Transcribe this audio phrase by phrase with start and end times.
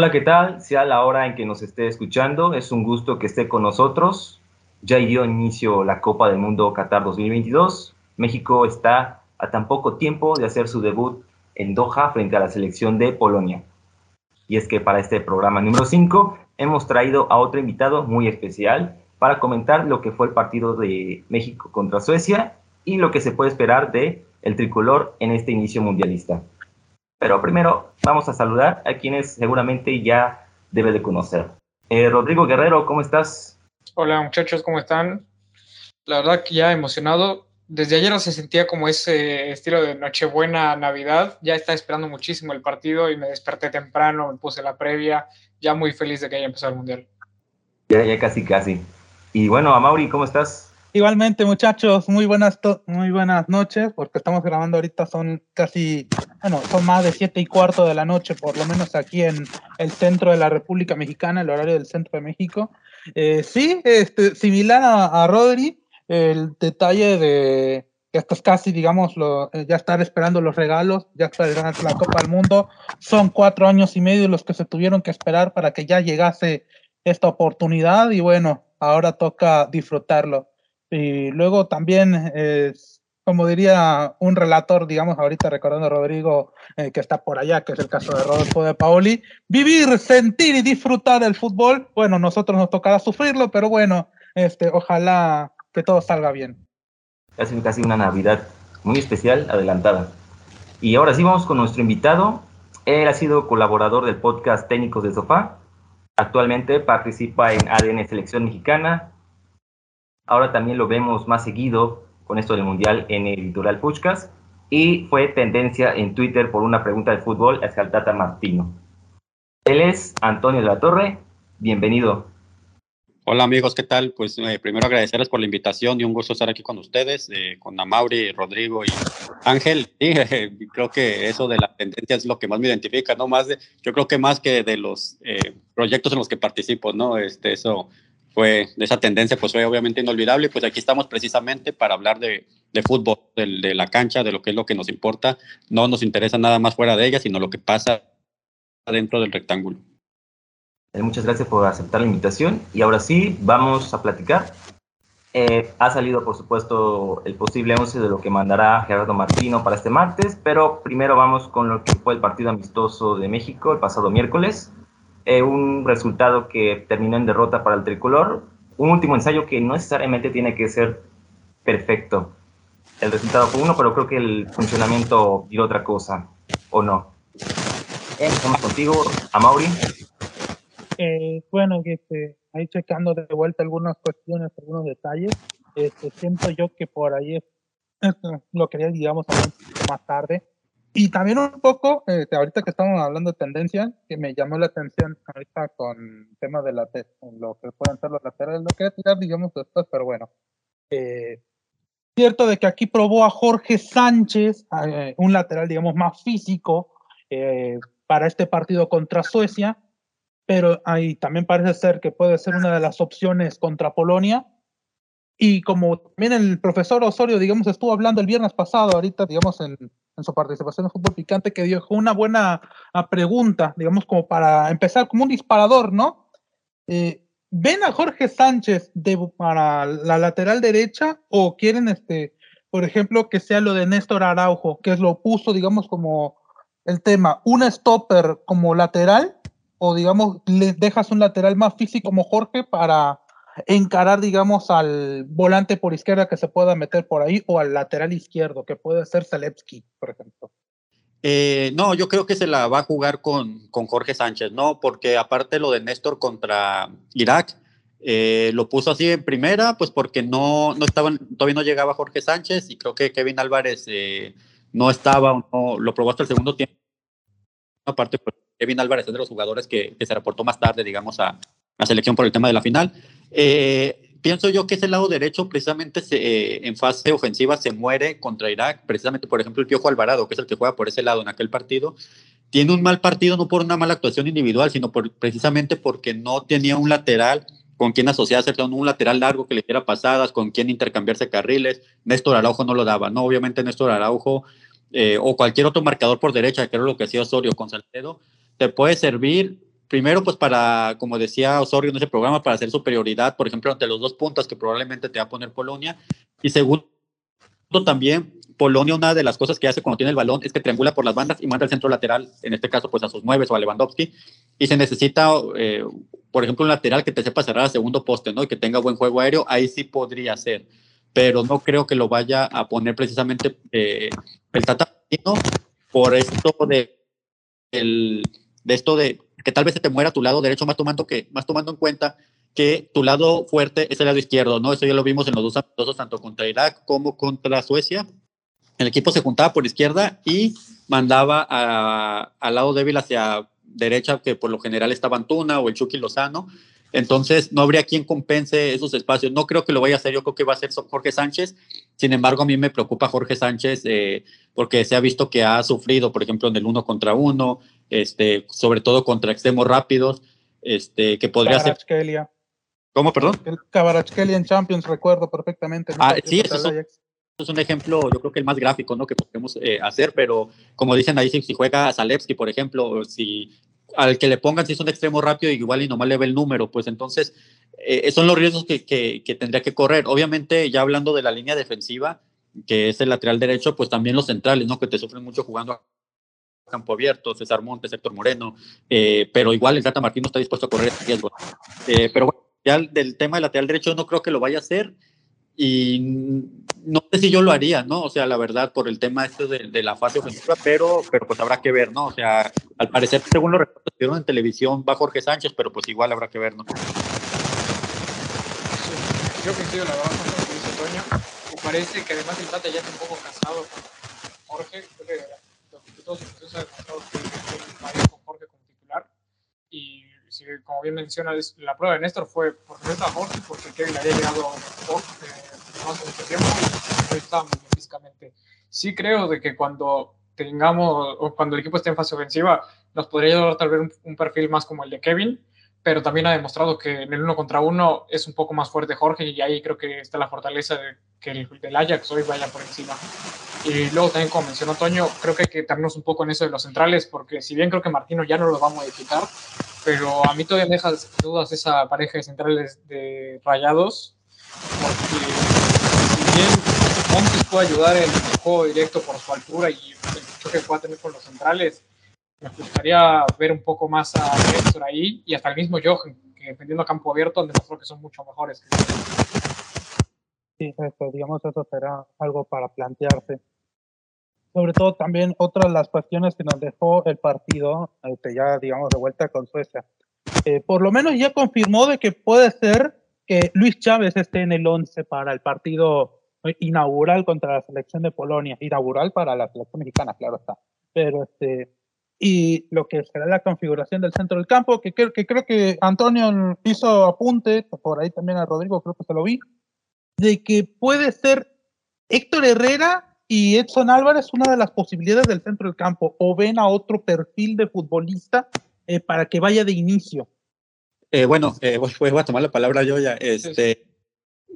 [0.00, 0.62] Hola, ¿qué tal?
[0.62, 4.40] Sea la hora en que nos esté escuchando, es un gusto que esté con nosotros.
[4.80, 7.94] Ya dio inicio la Copa del Mundo Qatar 2022.
[8.16, 11.22] México está a tan poco tiempo de hacer su debut
[11.54, 13.62] en Doha frente a la selección de Polonia.
[14.48, 18.96] Y es que para este programa número 5 hemos traído a otro invitado muy especial
[19.18, 22.54] para comentar lo que fue el partido de México contra Suecia
[22.86, 26.40] y lo que se puede esperar de el tricolor en este inicio mundialista.
[27.20, 31.48] Pero primero vamos a saludar a quienes seguramente ya debe de conocer.
[31.90, 33.60] Eh, Rodrigo Guerrero, ¿cómo estás?
[33.94, 35.26] Hola muchachos, ¿cómo están?
[36.06, 37.46] La verdad que ya emocionado.
[37.68, 41.38] Desde ayer se sentía como ese estilo de Nochebuena, Navidad.
[41.42, 45.26] Ya estaba esperando muchísimo el partido y me desperté temprano, me puse la previa.
[45.60, 47.06] Ya muy feliz de que haya empezado el Mundial.
[47.90, 48.80] Ya, ya casi, casi.
[49.34, 50.69] Y bueno, Amaury, ¿cómo estás?
[50.92, 56.08] Igualmente, muchachos, muy buenas, muy buenas noches, porque estamos grabando ahorita, son casi,
[56.42, 59.44] bueno, son más de siete y cuarto de la noche, por lo menos aquí en
[59.78, 62.72] el centro de la República Mexicana, el horario del centro de México.
[63.14, 69.66] Eh, sí, este, similar a, Rodri, el detalle de que estás casi, digamos, lo, eh,
[69.68, 72.68] ya estar esperando los regalos, ya esperando la Copa del Mundo,
[72.98, 76.66] son cuatro años y medio los que se tuvieron que esperar para que ya llegase
[77.04, 80.49] esta oportunidad y bueno, ahora toca disfrutarlo.
[80.90, 87.00] Y luego también es, como diría un relator, digamos, ahorita recordando a Rodrigo, eh, que
[87.00, 91.22] está por allá, que es el caso de Rodolfo de Paoli, vivir, sentir y disfrutar
[91.22, 96.66] el fútbol, bueno, nosotros nos tocará sufrirlo, pero bueno, este, ojalá que todo salga bien.
[97.36, 98.42] Casi, casi una Navidad
[98.82, 100.08] muy especial, adelantada.
[100.80, 102.42] Y ahora sí vamos con nuestro invitado.
[102.86, 105.58] Él ha sido colaborador del podcast Técnicos del Sofá.
[106.16, 109.12] Actualmente participa en ADN Selección Mexicana,
[110.30, 114.30] Ahora también lo vemos más seguido con esto del Mundial en el Editorial Puchcas
[114.70, 118.72] y fue tendencia en Twitter por una pregunta de fútbol hacia el Tata Martino.
[119.64, 121.18] Él es Antonio de la Torre,
[121.58, 122.28] bienvenido.
[123.26, 124.12] Hola amigos, ¿qué tal?
[124.12, 127.56] Pues eh, primero agradecerles por la invitación y un gusto estar aquí con ustedes, eh,
[127.58, 128.88] con Amauri, Rodrigo y
[129.44, 129.88] Ángel.
[129.98, 130.14] Sí,
[130.72, 133.26] creo que eso de la tendencia es lo que más me identifica, ¿no?
[133.26, 136.92] Más de, yo creo que más que de los eh, proyectos en los que participo,
[136.92, 137.18] ¿no?
[137.18, 137.88] Este, eso
[138.32, 140.48] fue de esa tendencia, pues fue obviamente inolvidable.
[140.48, 144.42] Pues aquí estamos precisamente para hablar de, de fútbol, de, de, la cancha, de lo
[144.42, 145.38] que es lo que nos importa.
[145.68, 148.02] No nos interesa nada más fuera de ella, sino lo que pasa
[148.86, 149.78] dentro del rectángulo.
[150.92, 154.52] Eh, muchas gracias por aceptar la invitación y ahora sí, vamos a platicar.
[155.32, 159.76] Eh, ha salido, por supuesto, el posible 11 de lo que mandará Gerardo Martino para
[159.76, 163.78] este martes, pero primero vamos con lo que fue el partido amistoso de México el
[163.78, 164.72] pasado miércoles.
[165.30, 168.42] Eh, un resultado que terminó en derrota para el tricolor,
[168.78, 171.02] un último ensayo que no necesariamente tiene que ser
[171.62, 172.32] perfecto.
[173.00, 176.28] El resultado fue uno, pero creo que el funcionamiento dio otra cosa,
[176.70, 177.12] ¿o no?
[178.18, 178.92] Empezamos contigo,
[179.32, 179.66] Amaury.
[180.98, 185.30] Eh, bueno, que este, ahí checando de vuelta algunas cuestiones, algunos detalles,
[185.76, 187.38] este, siento yo que por ahí
[188.52, 189.26] lo quería, digamos,
[189.88, 190.42] más tarde,
[190.92, 194.66] y también un poco, este, ahorita que estamos hablando de tendencia, que me llamó la
[194.66, 196.88] atención ahorita con el tema de la
[197.38, 200.28] lo que pueden ser los laterales, lo quería tirar, digamos, después, pero bueno.
[200.90, 201.40] Eh,
[202.16, 206.92] cierto de que aquí probó a Jorge Sánchez, eh, un lateral, digamos, más físico
[207.30, 207.78] eh,
[208.08, 209.78] para este partido contra Suecia,
[210.44, 214.44] pero ahí también parece ser que puede ser una de las opciones contra Polonia.
[215.38, 219.78] Y como también el profesor Osorio, digamos, estuvo hablando el viernes pasado, ahorita, digamos, en,
[220.20, 222.60] en su participación en Fútbol Picante, que dio una buena
[222.92, 226.28] ah, pregunta, digamos, como para empezar, como un disparador, ¿no?
[226.86, 228.92] Eh, ¿Ven a Jorge Sánchez
[229.36, 232.34] para la lateral derecha o quieren, este,
[232.70, 236.36] por ejemplo, que sea lo de Néstor Araujo, que es lo puso, digamos, como
[236.84, 239.36] el tema, un stopper como lateral
[239.78, 243.20] o, digamos, le dejas un lateral más físico como Jorge para
[243.66, 248.12] encarar, digamos, al volante por izquierda que se pueda meter por ahí o al lateral
[248.12, 250.50] izquierdo, que puede ser Zelewski, por ejemplo.
[251.22, 254.80] Eh, no, yo creo que se la va a jugar con, con Jorge Sánchez, ¿no?
[254.80, 257.56] Porque aparte lo de Néstor contra Irak,
[258.00, 262.22] eh, lo puso así en primera, pues porque no, no estaban, todavía no llegaba Jorge
[262.22, 264.34] Sánchez y creo que Kevin Álvarez eh,
[264.72, 266.74] no estaba, no, lo probó hasta el segundo tiempo.
[267.84, 271.20] Aparte, pues, Kevin Álvarez es de los jugadores que, que se reportó más tarde, digamos,
[271.20, 271.38] a
[271.80, 272.92] la selección por el tema de la final.
[273.30, 278.50] Eh, pienso yo que ese lado derecho precisamente eh, en fase ofensiva se muere contra
[278.50, 281.22] Irak, precisamente por ejemplo el Piojo Alvarado, que es el que juega por ese lado
[281.22, 281.96] en aquel partido,
[282.50, 286.42] tiene un mal partido no por una mala actuación individual, sino por, precisamente porque no
[286.42, 287.46] tenía un lateral
[287.76, 291.80] con quien asociarse, un lateral largo que le diera pasadas, con quien intercambiarse carriles.
[292.04, 293.24] Néstor Araujo no lo daba, ¿no?
[293.24, 294.44] Obviamente Néstor Araujo
[294.92, 298.20] eh, o cualquier otro marcador por derecha, que era lo que hacía Osorio con Salcedo,
[298.58, 303.36] te puede servir primero, pues para, como decía Osorio en ese programa, para hacer superioridad,
[303.36, 305.98] por ejemplo, ante los dos puntos que probablemente te va a poner Polonia.
[306.40, 306.88] Y segundo,
[307.84, 310.94] también, Polonia, una de las cosas que hace cuando tiene el balón es que triangula
[310.94, 313.46] por las bandas y manda al centro lateral, en este caso, pues a sus nueve
[313.48, 314.12] o a Lewandowski.
[314.60, 315.84] Y se necesita, eh,
[316.30, 318.44] por ejemplo, un lateral que te sepa cerrar a segundo poste, ¿no?
[318.44, 320.68] Y que tenga buen juego aéreo, ahí sí podría ser.
[321.12, 324.10] Pero no creo que lo vaya a poner precisamente eh,
[324.52, 324.96] el Tata
[325.90, 326.96] por esto de,
[327.72, 328.22] el,
[328.62, 331.28] de esto de que tal vez se te muera tu lado derecho, más tomando, que,
[331.32, 332.16] más tomando en cuenta
[332.54, 334.72] que tu lado fuerte es el lado izquierdo, ¿no?
[334.72, 338.06] Eso ya lo vimos en los dos amistosos, tanto contra Irak como contra Suecia.
[338.78, 340.54] El equipo se juntaba por izquierda y
[340.88, 345.98] mandaba al lado débil hacia derecha, que por lo general estaba Antuna o el Chucky
[345.98, 346.48] Lozano.
[346.92, 349.30] Entonces, no habría quien compense esos espacios.
[349.30, 351.54] No creo que lo vaya a hacer, yo creo que va a ser Jorge Sánchez.
[351.94, 355.62] Sin embargo, a mí me preocupa Jorge Sánchez eh, porque se ha visto que ha
[355.62, 357.60] sufrido, por ejemplo, en el uno contra uno,
[357.90, 360.22] este, sobre todo contra extremos rápidos,
[360.62, 361.76] este, que podría ser.
[362.92, 363.40] ¿Cómo, perdón?
[363.44, 365.92] El Cabarachkelia en Champions, recuerdo perfectamente.
[365.98, 369.06] Ah, sí, eso es, un, ejemplo, yo creo que el más gráfico, ¿no?
[369.06, 373.52] Que podemos eh, hacer, pero como dicen ahí, si, juega a Zalewski, por ejemplo, si
[373.96, 376.34] al que le pongan si es un extremo rápido, igual y nomás le ve el
[376.34, 377.34] número, pues entonces
[377.78, 380.04] eh, son los riesgos que, que, que, tendría que correr.
[380.06, 382.20] Obviamente, ya hablando de la línea defensiva,
[382.66, 384.78] que es el lateral derecho, pues también los centrales, ¿no?
[384.78, 385.80] Que te sufren mucho jugando
[386.70, 388.56] campo abierto, César Montes, Héctor Moreno,
[388.88, 391.30] eh, pero igual el Tata Martín no está dispuesto a correr ese riesgo.
[391.86, 394.60] Eh, pero bueno, ya del tema del lateral derecho no creo que lo vaya a
[394.60, 394.94] hacer
[395.56, 396.00] y
[396.86, 398.00] no sé si yo lo haría, ¿no?
[398.00, 401.38] O sea, la verdad, por el tema este de, la fase ofensiva, pero, pero pues
[401.40, 402.06] habrá que ver, ¿no?
[402.06, 403.66] O sea, al parecer, según que
[403.98, 406.64] vieron en televisión, va Jorge Sánchez, pero pues igual habrá que ver, ¿no?
[409.44, 411.22] yo coincido la verdad con lo que dice Toño.
[411.62, 413.66] Parece que además el Tata ya está un poco casado
[414.46, 414.84] con Jorge.
[416.10, 417.18] Todos los ha demostrado que
[417.84, 419.06] va con Jorge como titular.
[419.70, 423.96] Y si, como bien mencionas, la prueba de Néstor fue por a Jorge, porque Kevin
[423.96, 426.46] había llegado eh, más mucho tiempo
[427.12, 428.34] y estaba muy bien físicamente.
[428.68, 433.06] Sí creo de que cuando tengamos, o cuando el equipo esté en fase ofensiva, nos
[433.06, 435.40] podría ayudar tal vez un, un perfil más como el de Kevin,
[435.80, 438.96] pero también ha demostrado que en el uno contra uno es un poco más fuerte
[438.96, 442.48] Jorge y ahí creo que está la fortaleza de que el del Ajax hoy vaya
[442.48, 442.94] por encima.
[443.64, 446.44] Y luego también, como mencionó Toño, creo que hay que darnos un poco en eso
[446.44, 449.22] de los centrales, porque si bien creo que Martino ya no lo va a modificar,
[449.84, 450.92] pero a mí todavía me deja
[451.22, 454.16] dudas esa pareja de centrales de rayados,
[454.80, 455.26] porque
[456.16, 456.48] si bien
[457.12, 460.80] Montes puede ayudar en el juego directo por su altura y el choque que pueda
[460.80, 461.84] tener con los centrales,
[462.40, 466.46] me gustaría ver un poco más a Héctor ahí y hasta el mismo Johan, que
[466.46, 468.64] defendiendo a campo abierto demostró que son mucho mejores.
[470.58, 473.40] Sí, eso, digamos, eso será algo para plantearse.
[474.52, 478.88] Sobre todo también otra de las cuestiones que nos dejó el partido, este, ya digamos
[478.90, 479.84] de vuelta con Suecia.
[480.44, 484.52] Eh, por lo menos ya confirmó de que puede ser que Luis Chávez esté en
[484.52, 486.20] el 11 para el partido
[486.58, 490.58] inaugural contra la selección de Polonia, inaugural para la selección mexicana, claro está.
[490.92, 491.72] Pero este,
[492.18, 495.78] y lo que será la configuración del centro del campo, que, que, que creo que
[495.80, 499.38] Antonio hizo apunte, por ahí también a Rodrigo creo que se lo vi,
[500.18, 501.50] de que puede ser
[502.08, 506.58] Héctor Herrera y Edson Álvarez una de las posibilidades del centro del campo, o ven
[506.58, 508.48] a otro perfil de futbolista
[508.88, 510.26] eh, para que vaya de inicio.
[511.12, 513.12] Eh, bueno, eh, voy, a tomar la palabra yo ya.
[513.12, 513.84] Este,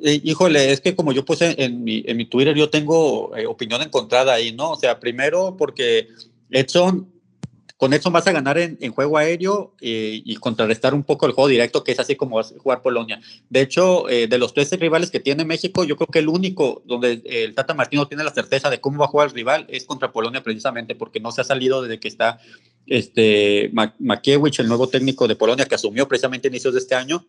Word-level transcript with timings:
eh, 0.03 0.21
híjole, 0.25 0.73
es 0.73 0.81
que 0.81 0.97
como 0.97 1.13
yo 1.13 1.25
puse 1.25 1.55
en 1.63 1.85
mi, 1.85 2.03
en 2.05 2.17
mi 2.17 2.25
Twitter, 2.25 2.57
yo 2.57 2.69
tengo 2.69 3.31
opinión 3.47 3.81
encontrada 3.81 4.35
ahí, 4.35 4.51
¿no? 4.51 4.73
O 4.73 4.77
sea, 4.77 4.99
primero 4.99 5.57
porque 5.57 6.09
Edson 6.51 7.14
con 7.77 7.93
eso 7.93 8.11
vas 8.11 8.27
a 8.27 8.33
ganar 8.33 8.57
en, 8.57 8.93
juego 8.93 9.19
aéreo 9.19 9.75
eh, 9.81 10.23
y 10.25 10.37
contrarrestar 10.37 10.95
un 10.95 11.03
poco 11.03 11.27
el 11.27 11.33
juego 11.33 11.49
directo, 11.49 11.83
que 11.83 11.93
es 11.93 11.99
así 11.99 12.15
como 12.15 12.37
vas 12.37 12.53
a 12.53 12.59
jugar 12.59 12.83
Polonia. 12.83 13.21
De 13.51 13.61
hecho, 13.63 14.09
eh, 14.09 14.29
de 14.29 14.39
los 14.39 14.55
tres 14.55 14.71
rivales 14.79 15.11
que 15.11 15.19
tiene 15.19 15.45
México, 15.45 15.83
yo 15.85 15.97
creo 15.97 16.07
que 16.07 16.21
el 16.21 16.29
único 16.29 16.83
donde 16.87 17.23
el 17.25 17.55
Tata 17.55 17.75
Martino 17.75 18.07
tiene 18.07 18.23
la 18.23 18.33
certeza 18.33 18.71
de 18.71 18.81
cómo 18.81 18.99
va 18.99 19.07
a 19.07 19.09
jugar 19.09 19.29
el 19.29 19.35
rival 19.35 19.67
es 19.69 19.85
contra 19.85 20.13
Polonia, 20.13 20.43
precisamente 20.43 20.95
porque 20.95 21.19
no 21.19 21.33
se 21.33 21.41
ha 21.41 21.45
salido 21.45 21.83
desde 21.83 21.99
que 21.99 22.09
está 22.09 22.39
este 22.87 23.73
Makiewicz, 23.99 24.61
el 24.61 24.69
nuevo 24.69 24.89
técnico 24.89 25.27
de 25.27 25.37
Polonia, 25.37 25.67
que 25.67 25.75
asumió 25.75 26.07
precisamente 26.07 26.49
a 26.49 26.51
inicios 26.51 26.75
de 26.75 26.81
este 26.81 26.95
año. 26.95 27.27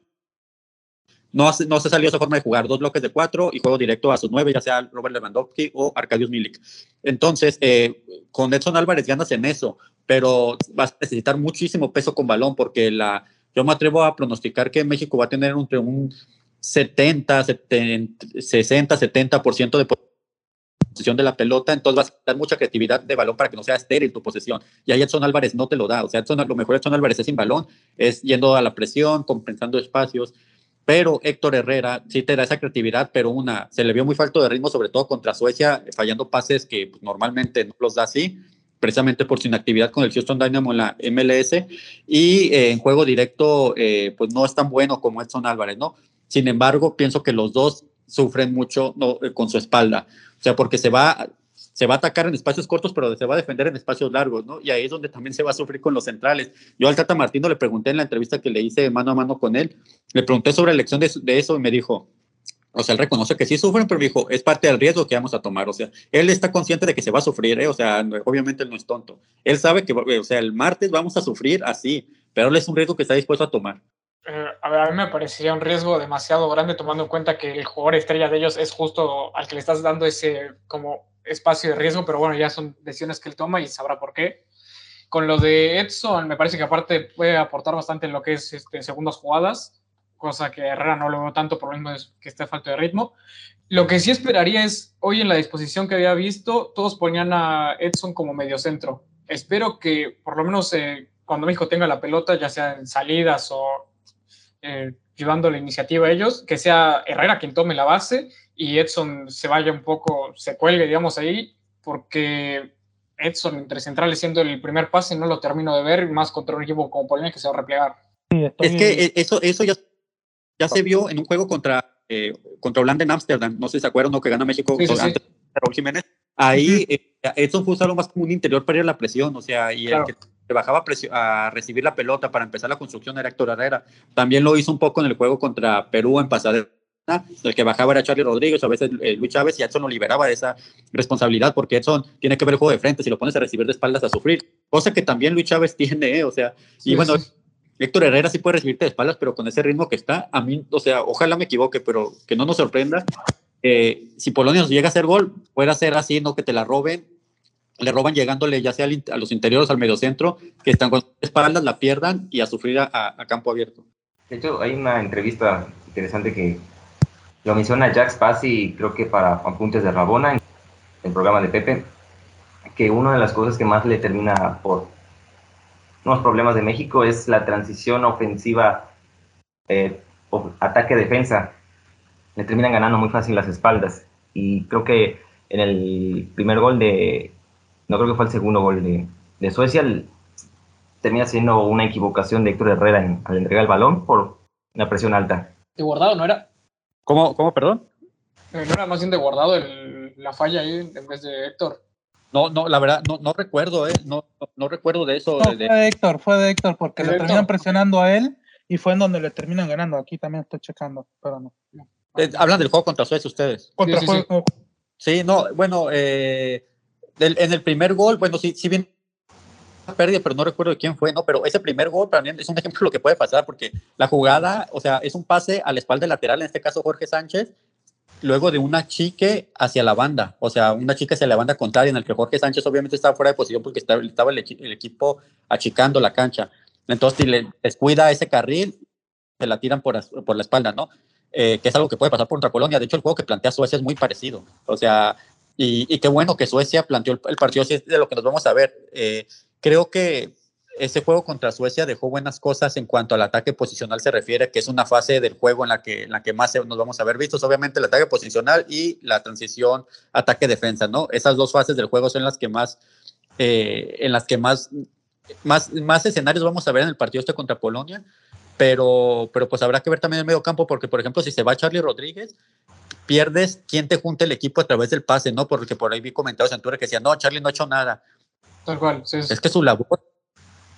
No, 1.32 1.52
no 1.68 1.80
se 1.82 1.90
salió 1.90 2.08
esa 2.08 2.18
forma 2.18 2.38
de 2.38 2.44
jugar, 2.44 2.66
dos 2.66 2.80
bloques 2.80 3.02
de 3.02 3.10
cuatro 3.10 3.50
y 3.52 3.60
juego 3.60 3.78
directo 3.78 4.10
a 4.10 4.18
sus 4.18 4.32
nueve, 4.32 4.54
ya 4.54 4.62
sea 4.62 4.90
Robert 4.94 5.14
Lewandowski 5.14 5.70
o 5.74 5.92
Arkadiusz 5.94 6.30
Milik. 6.30 6.62
Entonces, 7.04 7.58
eh, 7.60 8.06
con 8.32 8.54
Edson 8.54 8.78
Álvarez 8.78 9.06
ganas 9.06 9.30
en 9.34 9.44
eso, 9.44 9.78
pero 10.06 10.58
vas 10.74 10.92
a 10.92 10.98
necesitar 11.02 11.38
muchísimo 11.38 11.92
peso 11.92 12.14
con 12.14 12.28
balón 12.28 12.56
porque 12.56 12.92
la, 12.92 13.26
yo 13.56 13.64
me 13.64 13.72
atrevo 13.72 14.04
a 14.04 14.16
pronosticar 14.16 14.70
que 14.70 14.84
México 14.84 15.18
va 15.18 15.26
a 15.26 15.30
tener 15.30 15.52
entre 15.52 15.78
un 15.78 16.14
70, 16.60 17.44
70 17.44 18.28
60, 18.40 18.98
70% 18.98 19.78
de 19.78 19.86
posesión 19.86 21.18
de 21.18 21.24
la 21.24 21.36
pelota, 21.36 21.74
entonces 21.74 21.96
vas 21.96 22.10
a 22.10 22.16
dar 22.26 22.38
mucha 22.38 22.58
creatividad 22.58 23.02
de 23.02 23.16
balón 23.16 23.38
para 23.38 23.50
que 23.50 23.58
no 23.58 23.64
sea 23.64 23.76
estéril 23.76 24.12
tu 24.12 24.22
posesión. 24.22 24.62
Y 24.86 24.92
ahí 24.92 25.02
Edson 25.02 25.24
Álvarez 25.24 25.54
no 25.54 25.68
te 25.68 25.76
lo 25.76 25.88
da. 25.88 26.04
O 26.04 26.08
sea, 26.08 26.22
Edson, 26.22 26.38
lo 26.48 26.56
mejor 26.56 26.76
Edson 26.76 26.94
Álvarez 26.94 27.20
es 27.20 27.26
sin 27.26 27.36
balón, 27.36 27.68
es 27.98 28.22
yendo 28.22 28.56
a 28.56 28.62
la 28.62 28.74
presión, 28.74 29.24
compensando 29.24 29.78
espacios. 29.78 30.34
Pero 30.86 31.20
Héctor 31.24 31.56
Herrera 31.56 32.04
sí 32.08 32.24
te 32.24 32.36
da 32.36 32.44
esa 32.44 32.60
creatividad, 32.60 33.10
pero 33.12 33.32
una, 33.32 33.68
se 33.72 33.84
le 33.84 33.92
vio 33.92 34.06
muy 34.06 34.16
falto 34.16 34.42
de 34.42 34.50
ritmo, 34.50 34.70
sobre 34.70 34.90
todo 34.90 35.08
contra 35.08 35.34
Suecia, 35.34 35.84
fallando 35.96 36.30
pases 36.30 36.66
que 36.66 36.88
pues, 36.88 37.02
normalmente 37.02 37.66
no 37.66 37.76
los 37.80 37.96
da 37.96 38.04
así 38.04 38.40
precisamente 38.80 39.26
por 39.26 39.40
su 39.40 39.48
inactividad 39.48 39.92
con 39.92 40.04
el 40.04 40.12
Houston 40.12 40.40
Dynamo 40.40 40.72
en 40.72 40.78
la 40.78 40.98
MLS 41.12 41.54
y 42.08 42.54
eh, 42.54 42.72
en 42.72 42.80
juego 42.80 43.06
directo 43.06 43.74
eh, 43.78 44.14
pues 44.18 44.34
no 44.34 44.46
es 44.46 44.54
tan 44.54 44.70
bueno 44.70 45.02
como 45.02 45.22
Edson 45.22 45.46
Álvarez, 45.46 45.78
¿no? 45.78 45.96
Sin 46.28 46.48
embargo, 46.48 46.96
pienso 46.96 47.24
que 47.24 47.32
los 47.32 47.54
dos 47.54 47.86
sufren 48.08 48.54
mucho. 48.54 48.96
Eh, 49.22 49.34
con 49.34 49.50
su 49.50 49.58
espalda, 49.58 50.08
o 50.40 50.42
sea, 50.42 50.56
porque 50.56 50.78
se 50.78 50.90
va, 50.90 51.30
se 51.54 51.86
va 51.88 51.96
a 51.96 51.98
atacar 51.98 52.28
en 52.28 52.34
espacios 52.34 52.68
cortos, 52.68 52.94
pero 52.94 53.16
se 53.16 53.26
va 53.26 53.36
a 53.36 53.38
defender 53.38 53.68
en 53.68 53.76
espacios 53.76 54.12
largos, 54.12 54.46
¿no? 54.46 54.60
Y 54.62 54.70
ahí 54.72 54.86
es 54.86 54.92
donde 54.92 55.10
también 55.10 55.34
se 55.34 55.44
va 55.44 55.52
a 55.52 55.54
sufrir 55.54 55.82
con 55.82 55.94
los 55.94 56.04
centrales. 56.04 56.52
Yo 56.78 56.88
al 56.88 56.96
Tata 56.96 57.16
Martino 57.16 57.50
le 57.50 57.56
pregunté 57.56 57.92
en 57.92 57.98
la 57.98 58.04
entrevista 58.04 58.40
que 58.40 58.50
le 58.50 58.62
hice 58.62 58.90
mano 58.90 59.12
a 59.12 59.16
mano 59.16 59.40
con 59.40 59.56
él, 59.56 59.76
le 60.14 60.24
pregunté 60.24 60.54
sobre 60.54 60.72
la 60.72 60.76
elección 60.76 61.00
de 61.00 61.40
eso 61.40 61.56
y 61.56 61.60
me 61.60 61.72
dijo, 61.72 62.08
o 62.76 62.84
sea, 62.84 62.94
él 62.94 63.00
reconoce 63.00 63.38
que 63.38 63.46
sí 63.46 63.58
sufren, 63.58 63.88
pero 63.88 64.00
dijo, 64.00 64.30
es 64.30 64.44
parte 64.44 64.68
del 64.68 64.80
riesgo 64.80 65.08
que 65.08 65.16
vamos 65.16 65.34
a 65.34 65.42
tomar. 65.42 65.70
O 65.70 65.74
sea, 65.74 65.90
él 66.12 66.30
está 66.30 66.52
consciente 66.52 66.86
de 66.86 66.94
que 66.94 67.02
se 67.02 67.12
va 67.12 67.20
a 67.20 67.22
sufrir, 67.22 67.60
¿eh? 67.60 67.68
O 67.68 67.74
sea, 67.74 68.06
obviamente 68.26 68.64
él 68.64 68.70
no 68.70 68.76
es 68.76 68.86
tonto. 68.86 69.20
Él 69.44 69.58
sabe 69.58 69.86
que, 69.86 69.94
o 69.94 70.24
sea, 70.24 70.40
el 70.40 70.54
martes 70.54 70.92
vamos 70.92 71.16
a 71.16 71.22
sufrir 71.22 71.64
así, 71.64 72.14
pero 72.34 72.50
él 72.50 72.56
es 72.56 72.68
un 72.68 72.76
riesgo 72.76 72.96
que 72.96 73.04
está 73.04 73.14
dispuesto 73.14 73.46
a 73.46 73.52
tomar. 73.52 73.82
Eh, 74.28 74.48
a, 74.62 74.70
ver, 74.70 74.80
a 74.82 74.90
mí 74.90 74.98
me 74.98 75.08
parecería 75.08 75.54
un 75.54 75.62
riesgo 75.62 76.00
demasiado 76.00 76.50
grande 76.50 76.76
tomando 76.76 77.04
en 77.04 77.10
cuenta 77.10 77.38
que 77.38 77.54
el 77.54 77.66
jugador 77.66 77.96
estrella 77.96 78.28
de 78.28 78.38
ellos 78.38 78.58
es 78.58 78.72
justo 78.72 79.36
al 79.36 79.48
que 79.48 79.56
le 79.56 79.60
estás 79.60 79.82
dando 79.82 80.06
ese 80.06 80.52
como 80.68 81.14
espacio 81.24 81.70
de 81.70 81.76
riesgo, 81.78 82.06
pero 82.06 82.20
bueno, 82.20 82.36
ya 82.36 82.50
son 82.50 82.76
decisiones 82.82 83.20
que 83.20 83.30
él 83.30 83.36
toma 83.36 83.62
y 83.62 83.68
sabrá 83.68 84.00
por 84.00 84.14
qué. 84.14 84.46
Con 85.08 85.28
lo 85.28 85.38
de 85.38 85.80
Edson, 85.80 86.28
me 86.28 86.36
parece 86.36 86.58
que 86.58 86.64
aparte 86.64 87.02
puede 87.16 87.38
aportar 87.38 87.74
bastante 87.74 88.06
en 88.06 88.12
lo 88.12 88.22
que 88.22 88.34
es 88.34 88.52
este, 88.52 88.82
segundas 88.82 89.16
jugadas 89.16 89.85
cosa 90.18 90.52
que 90.52 90.62
Herrera 90.62 90.96
no 90.96 91.10
lo 91.10 91.22
veo 91.22 91.34
tanto 91.34 91.58
por 91.58 91.70
lo 91.70 91.78
mismo 91.78 91.96
que 92.20 92.30
esté 92.30 92.48
falta 92.48 92.72
de 92.72 92.78
ritmo. 92.78 93.14
Lo 93.68 93.88
que 93.88 94.00
sí 94.00 94.12
esperaría 94.12 94.64
es, 94.64 94.96
hoy 95.00 95.22
en 95.22 95.30
la 95.30 95.36
disposición 95.36 95.88
que 95.88 95.96
había 95.96 96.14
visto, 96.14 96.72
todos 96.76 96.96
ponían 96.96 97.34
a 97.34 97.76
Edson 97.80 98.14
como 98.14 98.34
mediocentro. 98.34 99.04
Espero 99.28 99.80
que 99.80 100.18
por 100.24 100.38
lo 100.38 100.44
menos 100.44 100.72
eh, 100.74 101.10
cuando 101.26 101.48
México 101.48 101.68
tenga 101.68 101.88
la 101.88 102.00
pelota, 102.00 102.38
ya 102.38 102.50
sea 102.50 102.74
en 102.74 102.86
salidas 102.86 103.50
o 103.52 103.90
eh, 104.62 104.94
llevando 105.16 105.50
la 105.50 105.58
iniciativa 105.58 106.08
a 106.08 106.12
ellos, 106.12 106.44
que 106.46 106.58
sea 106.58 107.04
Herrera 107.08 107.40
quien 107.40 107.54
tome 107.54 107.74
la 107.74 107.86
base 107.86 108.30
y 108.56 108.78
Edson 108.78 109.32
se 109.32 109.48
vaya 109.48 109.72
un 109.72 109.82
poco, 109.82 110.34
se 110.36 110.58
cuelgue, 110.58 110.86
digamos, 110.86 111.18
ahí, 111.18 111.56
porque 111.84 112.74
Edson 113.18 113.56
entre 113.56 113.80
centrales 113.80 114.20
siendo 114.20 114.42
el 114.42 114.62
primer 114.62 114.92
pase 114.92 115.16
no 115.16 115.26
lo 115.26 115.40
termino 115.40 115.76
de 115.76 115.84
ver, 115.84 116.10
más 116.10 116.32
contra 116.32 116.56
un 116.56 116.64
equipo 116.64 116.90
como 116.90 117.08
Polonia 117.08 117.32
que 117.32 117.40
se 117.40 117.48
va 117.48 117.56
a 117.56 117.58
replegar. 117.58 117.96
es 118.30 118.76
que 118.76 119.14
eso, 119.16 119.42
eso 119.42 119.64
ya 119.64 119.74
ya 120.60 120.68
se 120.68 120.82
vio 120.82 121.10
en 121.10 121.20
un 121.20 121.26
juego 121.26 121.48
contra, 121.48 121.98
eh, 122.10 122.34
contra 122.60 122.82
Holanda 122.82 123.04
en 123.04 123.12
Ámsterdam, 123.12 123.58
no 123.60 123.68
sé 123.68 123.78
si 123.78 123.82
se 123.82 123.88
acuerdan, 123.88 124.12
no, 124.12 124.22
que 124.22 124.30
gana 124.30 124.46
México 124.46 124.76
sí, 124.78 124.86
antes 125.00 125.14
de 125.14 125.22
Raúl 125.54 125.74
Jiménez. 125.74 126.04
Ahí 126.36 126.86
eh, 126.90 127.16
Edson 127.36 127.64
fue 127.64 127.74
usado 127.74 127.96
más 127.96 128.08
como 128.08 128.26
un 128.26 128.32
interior 128.32 128.66
para 128.66 128.78
ir 128.78 128.84
a 128.84 128.86
la 128.86 128.98
presión, 128.98 129.36
o 129.36 129.42
sea, 129.42 129.74
y 129.74 129.88
el 129.88 130.04
que 130.48 130.54
bajaba 130.54 130.84
a, 131.12 131.50
recibir 131.52 131.84
la 131.84 131.96
pelota 131.96 132.32
para 132.32 132.46
empezar 132.46 132.70
la 132.70 132.78
construcción 132.78 133.18
era 133.18 133.30
Héctor 133.30 133.50
Herrera. 133.50 133.86
También 134.14 134.44
lo 134.44 134.56
hizo 134.58 134.72
un 134.72 134.80
poco 134.80 135.02
en 135.02 135.08
el 135.08 135.18
juego 135.18 135.40
contra 135.40 135.90
Perú 135.90 136.20
en 136.20 136.30
Pasadena. 136.30 136.68
El 137.44 137.54
que 137.54 137.64
bajaba 137.64 137.94
era 137.94 138.04
Charlie 138.04 138.24
Rodríguez, 138.24 138.64
a 138.64 138.68
veces 138.68 138.90
eh, 139.02 139.16
Luis 139.16 139.32
Chávez, 139.32 139.60
y 139.60 139.64
Edson 139.64 139.84
lo 139.84 139.88
liberaba 139.88 140.26
de 140.26 140.34
esa 140.34 140.56
responsabilidad, 140.92 141.54
porque 141.54 141.78
Edson 141.78 142.04
tiene 142.20 142.36
que 142.36 142.46
ver 142.46 142.54
el 142.54 142.60
juego 142.60 142.72
de 142.72 142.80
frente, 142.80 143.04
si 143.04 143.12
lo 143.12 143.20
pones 143.20 143.36
a 143.36 143.40
recibir 143.40 143.66
de 143.68 143.74
espaldas 143.74 144.04
a 144.04 144.10
sufrir, 144.10 144.40
cosa 144.70 144.92
que 144.92 145.04
también 145.04 145.34
Luis 145.34 145.46
Chávez 145.46 145.76
tiene, 145.76 146.24
o 146.24 146.32
sea, 146.32 146.56
y 146.84 146.96
bueno, 146.96 147.14
Héctor 147.78 148.06
Herrera 148.06 148.30
sí 148.30 148.40
puede 148.40 148.54
recibirte 148.54 148.86
de 148.86 148.90
espaldas, 148.90 149.18
pero 149.18 149.36
con 149.36 149.48
ese 149.48 149.62
ritmo 149.62 149.90
que 149.90 149.96
está, 149.96 150.30
a 150.32 150.42
mí, 150.42 150.66
o 150.70 150.80
sea, 150.80 151.02
ojalá 151.02 151.36
me 151.36 151.46
equivoque, 151.46 151.80
pero 151.82 152.14
que 152.26 152.36
no 152.36 152.46
nos 152.46 152.58
sorprenda. 152.58 153.06
Eh, 153.64 154.10
si 154.18 154.32
Polonia 154.32 154.62
nos 154.62 154.70
llega 154.70 154.88
a 154.88 154.90
hacer 154.90 155.06
gol, 155.06 155.34
puede 155.54 155.74
ser 155.76 155.96
así, 155.96 156.22
no 156.22 156.36
que 156.36 156.44
te 156.44 156.54
la 156.54 156.64
roben, 156.64 157.06
le 157.80 157.92
roban 157.92 158.14
llegándole 158.14 158.62
ya 158.62 158.72
sea 158.72 158.88
a 159.12 159.18
los 159.18 159.32
interiores, 159.32 159.70
al 159.70 159.78
mediocentro, 159.78 160.38
que 160.64 160.72
están 160.72 160.90
con 160.90 161.04
espaldas, 161.20 161.64
la 161.64 161.80
pierdan 161.80 162.28
y 162.32 162.42
a 162.42 162.46
sufrir 162.46 162.80
a, 162.80 163.16
campo 163.28 163.52
abierto. 163.52 163.84
De 164.30 164.38
hecho, 164.38 164.62
hay 164.62 164.74
una 164.74 165.00
entrevista 165.00 165.68
interesante 165.88 166.34
que 166.34 166.58
lo 167.44 167.56
menciona 167.56 167.92
Jack 167.92 168.12
Spassi, 168.12 168.74
creo 168.78 168.94
que 168.94 169.06
para 169.06 169.34
apuntes 169.34 169.84
de 169.84 169.92
Rabona, 169.92 170.34
en 170.34 170.40
el 171.04 171.12
programa 171.12 171.42
de 171.42 171.50
Pepe, 171.50 171.84
que 172.76 172.90
una 172.90 173.14
de 173.14 173.20
las 173.20 173.34
cosas 173.34 173.58
que 173.58 173.66
más 173.66 173.86
le 173.86 173.98
termina 173.98 174.60
por 174.64 174.88
unos 176.06 176.20
problemas 176.20 176.56
de 176.56 176.62
México 176.62 177.04
es 177.04 177.28
la 177.28 177.46
transición 177.46 178.06
ofensiva, 178.06 178.92
eh, 179.68 180.00
ataque-defensa. 180.60 181.54
Le 182.36 182.44
terminan 182.44 182.72
ganando 182.72 182.98
muy 182.98 183.10
fácil 183.10 183.36
las 183.36 183.48
espaldas. 183.48 184.06
Y 184.34 184.66
creo 184.66 184.84
que 184.84 185.20
en 185.50 185.60
el 185.60 186.30
primer 186.36 186.60
gol 186.60 186.78
de, 186.78 187.34
no 187.88 187.98
creo 187.98 188.12
que 188.12 188.16
fue 188.16 188.26
el 188.26 188.32
segundo 188.32 188.62
gol 188.62 188.84
de, 188.84 189.08
de 189.40 189.52
Suecia, 189.52 189.84
termina 191.02 191.26
siendo 191.26 191.64
una 191.66 191.86
equivocación 191.86 192.44
de 192.44 192.52
Héctor 192.52 192.70
Herrera 192.70 193.20
al 193.24 193.38
entregar 193.38 193.64
el 193.64 193.68
balón 193.68 194.06
por 194.06 194.38
una 194.76 194.90
presión 194.90 195.14
alta. 195.14 195.54
¿De 195.76 195.84
guardado 195.84 196.16
no 196.16 196.26
era? 196.26 196.50
¿Cómo, 197.04 197.36
cómo 197.36 197.54
perdón? 197.54 197.88
Eh, 198.54 198.64
no 198.68 198.74
era 198.74 198.86
más 198.86 199.00
bien 199.00 199.12
de 199.12 199.18
guardado 199.18 199.56
la 200.18 200.34
falla 200.34 200.62
ahí 200.62 200.92
en 200.96 201.08
vez 201.08 201.22
de 201.22 201.48
Héctor. 201.48 201.82
No, 202.36 202.50
no, 202.50 202.68
la 202.68 202.80
verdad, 202.80 203.02
no, 203.08 203.18
no 203.22 203.32
recuerdo, 203.32 203.88
¿eh? 203.88 203.94
No, 204.04 204.26
no, 204.58 204.68
recuerdo 204.68 205.06
de 205.06 205.16
eso. 205.16 205.38
No, 205.38 205.46
fue 205.46 205.56
de 205.56 205.88
Héctor, 205.88 206.20
fue 206.20 206.38
de 206.38 206.50
Héctor, 206.50 206.76
porque 206.76 207.06
le 207.06 207.12
terminan 207.12 207.48
presionando 207.48 208.02
a 208.02 208.14
él 208.14 208.36
y 208.68 208.76
fue 208.76 208.92
en 208.92 209.00
donde 209.00 209.22
le 209.22 209.32
terminan 209.32 209.70
ganando. 209.70 209.96
Aquí 209.96 210.18
también 210.18 210.42
estoy 210.42 210.60
checando, 210.60 211.08
pero 211.24 211.40
no. 211.40 211.54
Eh, 212.18 212.30
hablan 212.38 212.60
del 212.60 212.68
juego 212.68 212.84
contra 212.84 213.06
Suecia 213.06 213.30
ustedes. 213.30 213.72
Contra 213.74 214.02
sí, 214.02 214.06
juego. 214.06 214.44
sí, 214.98 215.24
no, 215.24 215.46
bueno, 215.54 215.88
eh, 215.94 216.68
en 217.20 217.54
el 217.54 217.64
primer 217.64 217.94
gol, 217.94 218.18
bueno, 218.18 218.38
sí, 218.38 218.54
sí 218.54 218.68
bien 218.68 218.90
pérdida, 219.96 220.20
pero 220.22 220.36
no 220.36 220.44
recuerdo 220.44 220.72
de 220.72 220.78
quién 220.78 220.98
fue, 220.98 221.14
¿no? 221.14 221.24
Pero 221.24 221.46
ese 221.46 221.62
primer 221.62 221.90
gol 221.90 222.10
también 222.10 222.38
es 222.38 222.50
un 222.50 222.58
ejemplo 222.58 222.80
de 222.82 222.86
lo 222.88 222.92
que 222.92 223.00
puede 223.00 223.16
pasar, 223.16 223.46
porque 223.46 223.72
la 223.96 224.10
jugada, 224.10 224.68
o 224.74 224.82
sea, 224.82 224.98
es 224.98 225.16
un 225.16 225.24
pase 225.24 225.62
a 225.64 225.72
la 225.72 225.80
espalda 225.80 226.06
lateral, 226.06 226.42
en 226.42 226.48
este 226.48 226.60
caso 226.60 226.84
Jorge 226.84 227.08
Sánchez, 227.08 227.54
luego 228.26 228.50
de 228.50 228.58
una 228.58 228.88
chique 228.88 229.50
hacia 229.58 229.84
la 229.84 229.94
banda, 229.94 230.36
o 230.40 230.50
sea, 230.50 230.74
una 230.74 230.96
chica 230.96 231.14
hacia 231.14 231.28
la 231.28 231.36
banda 231.36 231.56
contraria, 231.56 231.92
en 231.92 231.98
el 231.98 232.04
que 232.04 232.14
Jorge 232.14 232.40
Sánchez 232.40 232.66
obviamente 232.66 232.96
estaba 232.96 233.16
fuera 233.16 233.32
de 233.32 233.36
posición 233.36 233.62
porque 233.62 233.80
estaba, 233.80 234.04
estaba 234.04 234.32
el, 234.32 234.40
equipo 234.40 235.20
achicando 235.48 236.00
la 236.00 236.12
cancha. 236.12 236.50
Entonces, 236.88 237.18
si 237.18 237.26
le 237.26 237.48
descuida 237.62 238.10
ese 238.10 238.28
carril, 238.28 238.76
se 239.40 239.48
la 239.48 239.60
tiran 239.60 239.82
por, 239.82 239.96
la 239.96 240.42
espalda, 240.42 240.72
¿no? 240.72 240.90
Eh, 241.32 241.60
que 241.60 241.70
es 241.70 241.76
algo 241.76 241.88
que 241.88 241.98
puede 241.98 242.10
pasar 242.10 242.28
por 242.28 242.38
otra 242.38 242.50
colonia. 242.50 242.80
De 242.80 242.86
hecho, 242.86 242.96
el 242.96 243.04
juego 243.04 243.16
que 243.16 243.24
plantea 243.24 243.52
Suecia 243.52 243.76
es 243.76 243.84
muy 243.84 243.94
parecido. 243.94 244.44
O 244.66 244.76
sea, 244.76 245.16
y, 245.56 246.00
qué 246.00 246.08
bueno 246.08 246.36
que 246.36 246.48
Suecia 246.48 246.84
planteó 246.84 247.20
el, 247.28 247.36
partido, 247.36 247.62
así 247.62 247.76
es 247.76 247.86
de 247.86 247.98
lo 247.98 248.10
que 248.10 248.16
nos 248.16 248.24
vamos 248.24 248.46
a 248.48 248.54
ver. 248.54 248.76
Eh, 248.92 249.28
creo 249.60 249.92
que 249.92 250.34
ese 250.78 251.04
juego 251.04 251.24
contra 251.24 251.52
Suecia 251.52 251.86
dejó 251.86 252.10
buenas 252.10 252.40
cosas 252.40 252.76
en 252.78 252.86
cuanto 252.86 253.16
al 253.16 253.22
ataque 253.22 253.54
posicional 253.54 254.02
se 254.02 254.12
refiere, 254.12 254.52
que 254.52 254.60
es 254.60 254.68
una 254.68 254.86
fase 254.86 255.22
del 255.22 255.34
juego 255.34 255.64
en 255.64 255.70
la 255.70 255.82
que, 255.82 256.04
en 256.04 256.12
la 256.12 256.22
que 256.22 256.34
más 256.34 256.54
nos 256.66 256.78
vamos 256.78 257.00
a 257.00 257.04
ver 257.04 257.18
vistos, 257.18 257.44
obviamente 257.44 257.80
el 257.80 257.86
ataque 257.86 258.06
posicional 258.08 258.66
y 258.68 259.00
la 259.02 259.24
transición 259.24 259.86
ataque-defensa, 260.12 260.88
¿no? 260.88 261.08
Esas 261.12 261.38
dos 261.38 261.52
fases 261.52 261.76
del 261.76 261.86
juego 261.86 262.10
son 262.10 262.24
las 262.24 262.38
que 262.38 262.50
más, 262.50 262.78
eh, 263.38 263.96
en 264.00 264.12
las 264.12 264.26
que 264.26 264.38
más, 264.38 264.70
más, 265.44 265.72
más 265.72 266.06
escenarios 266.06 266.44
vamos 266.44 266.68
a 266.68 266.72
ver 266.72 266.84
en 266.84 266.90
el 266.90 266.98
partido 266.98 267.22
este 267.22 267.34
contra 267.34 267.58
Polonia, 267.58 268.04
pero, 268.58 269.30
pero 269.34 269.48
pues 269.48 269.62
habrá 269.62 269.80
que 269.80 269.90
ver 269.90 270.00
también 270.00 270.20
el 270.20 270.26
medio 270.26 270.44
campo, 270.44 270.68
porque 270.68 270.88
por 270.88 271.00
ejemplo, 271.00 271.24
si 271.24 271.32
se 271.32 271.44
va 271.44 271.56
Charlie 271.56 271.82
Rodríguez, 271.82 272.36
pierdes 273.06 273.62
quién 273.68 273.88
te 273.88 273.98
junte 273.98 274.26
el 274.26 274.32
equipo 274.34 274.60
a 274.60 274.66
través 274.66 274.90
del 274.90 275.04
pase, 275.04 275.32
¿no? 275.32 275.48
Porque 275.48 275.76
por 275.76 275.94
ahí 275.94 276.02
vi 276.02 276.12
comentarios 276.12 276.52
en 276.52 276.62
Twitter 276.62 276.80
que 276.80 276.86
decían, 276.86 277.04
no, 277.04 277.16
Charlie 277.16 277.40
no 277.40 277.48
ha 277.48 277.52
hecho 277.52 277.66
nada. 277.66 278.04
Tal 278.66 278.80
cual, 278.80 279.04
Es 279.12 279.40
que 279.40 279.50
su 279.50 279.62
labor 279.62 280.00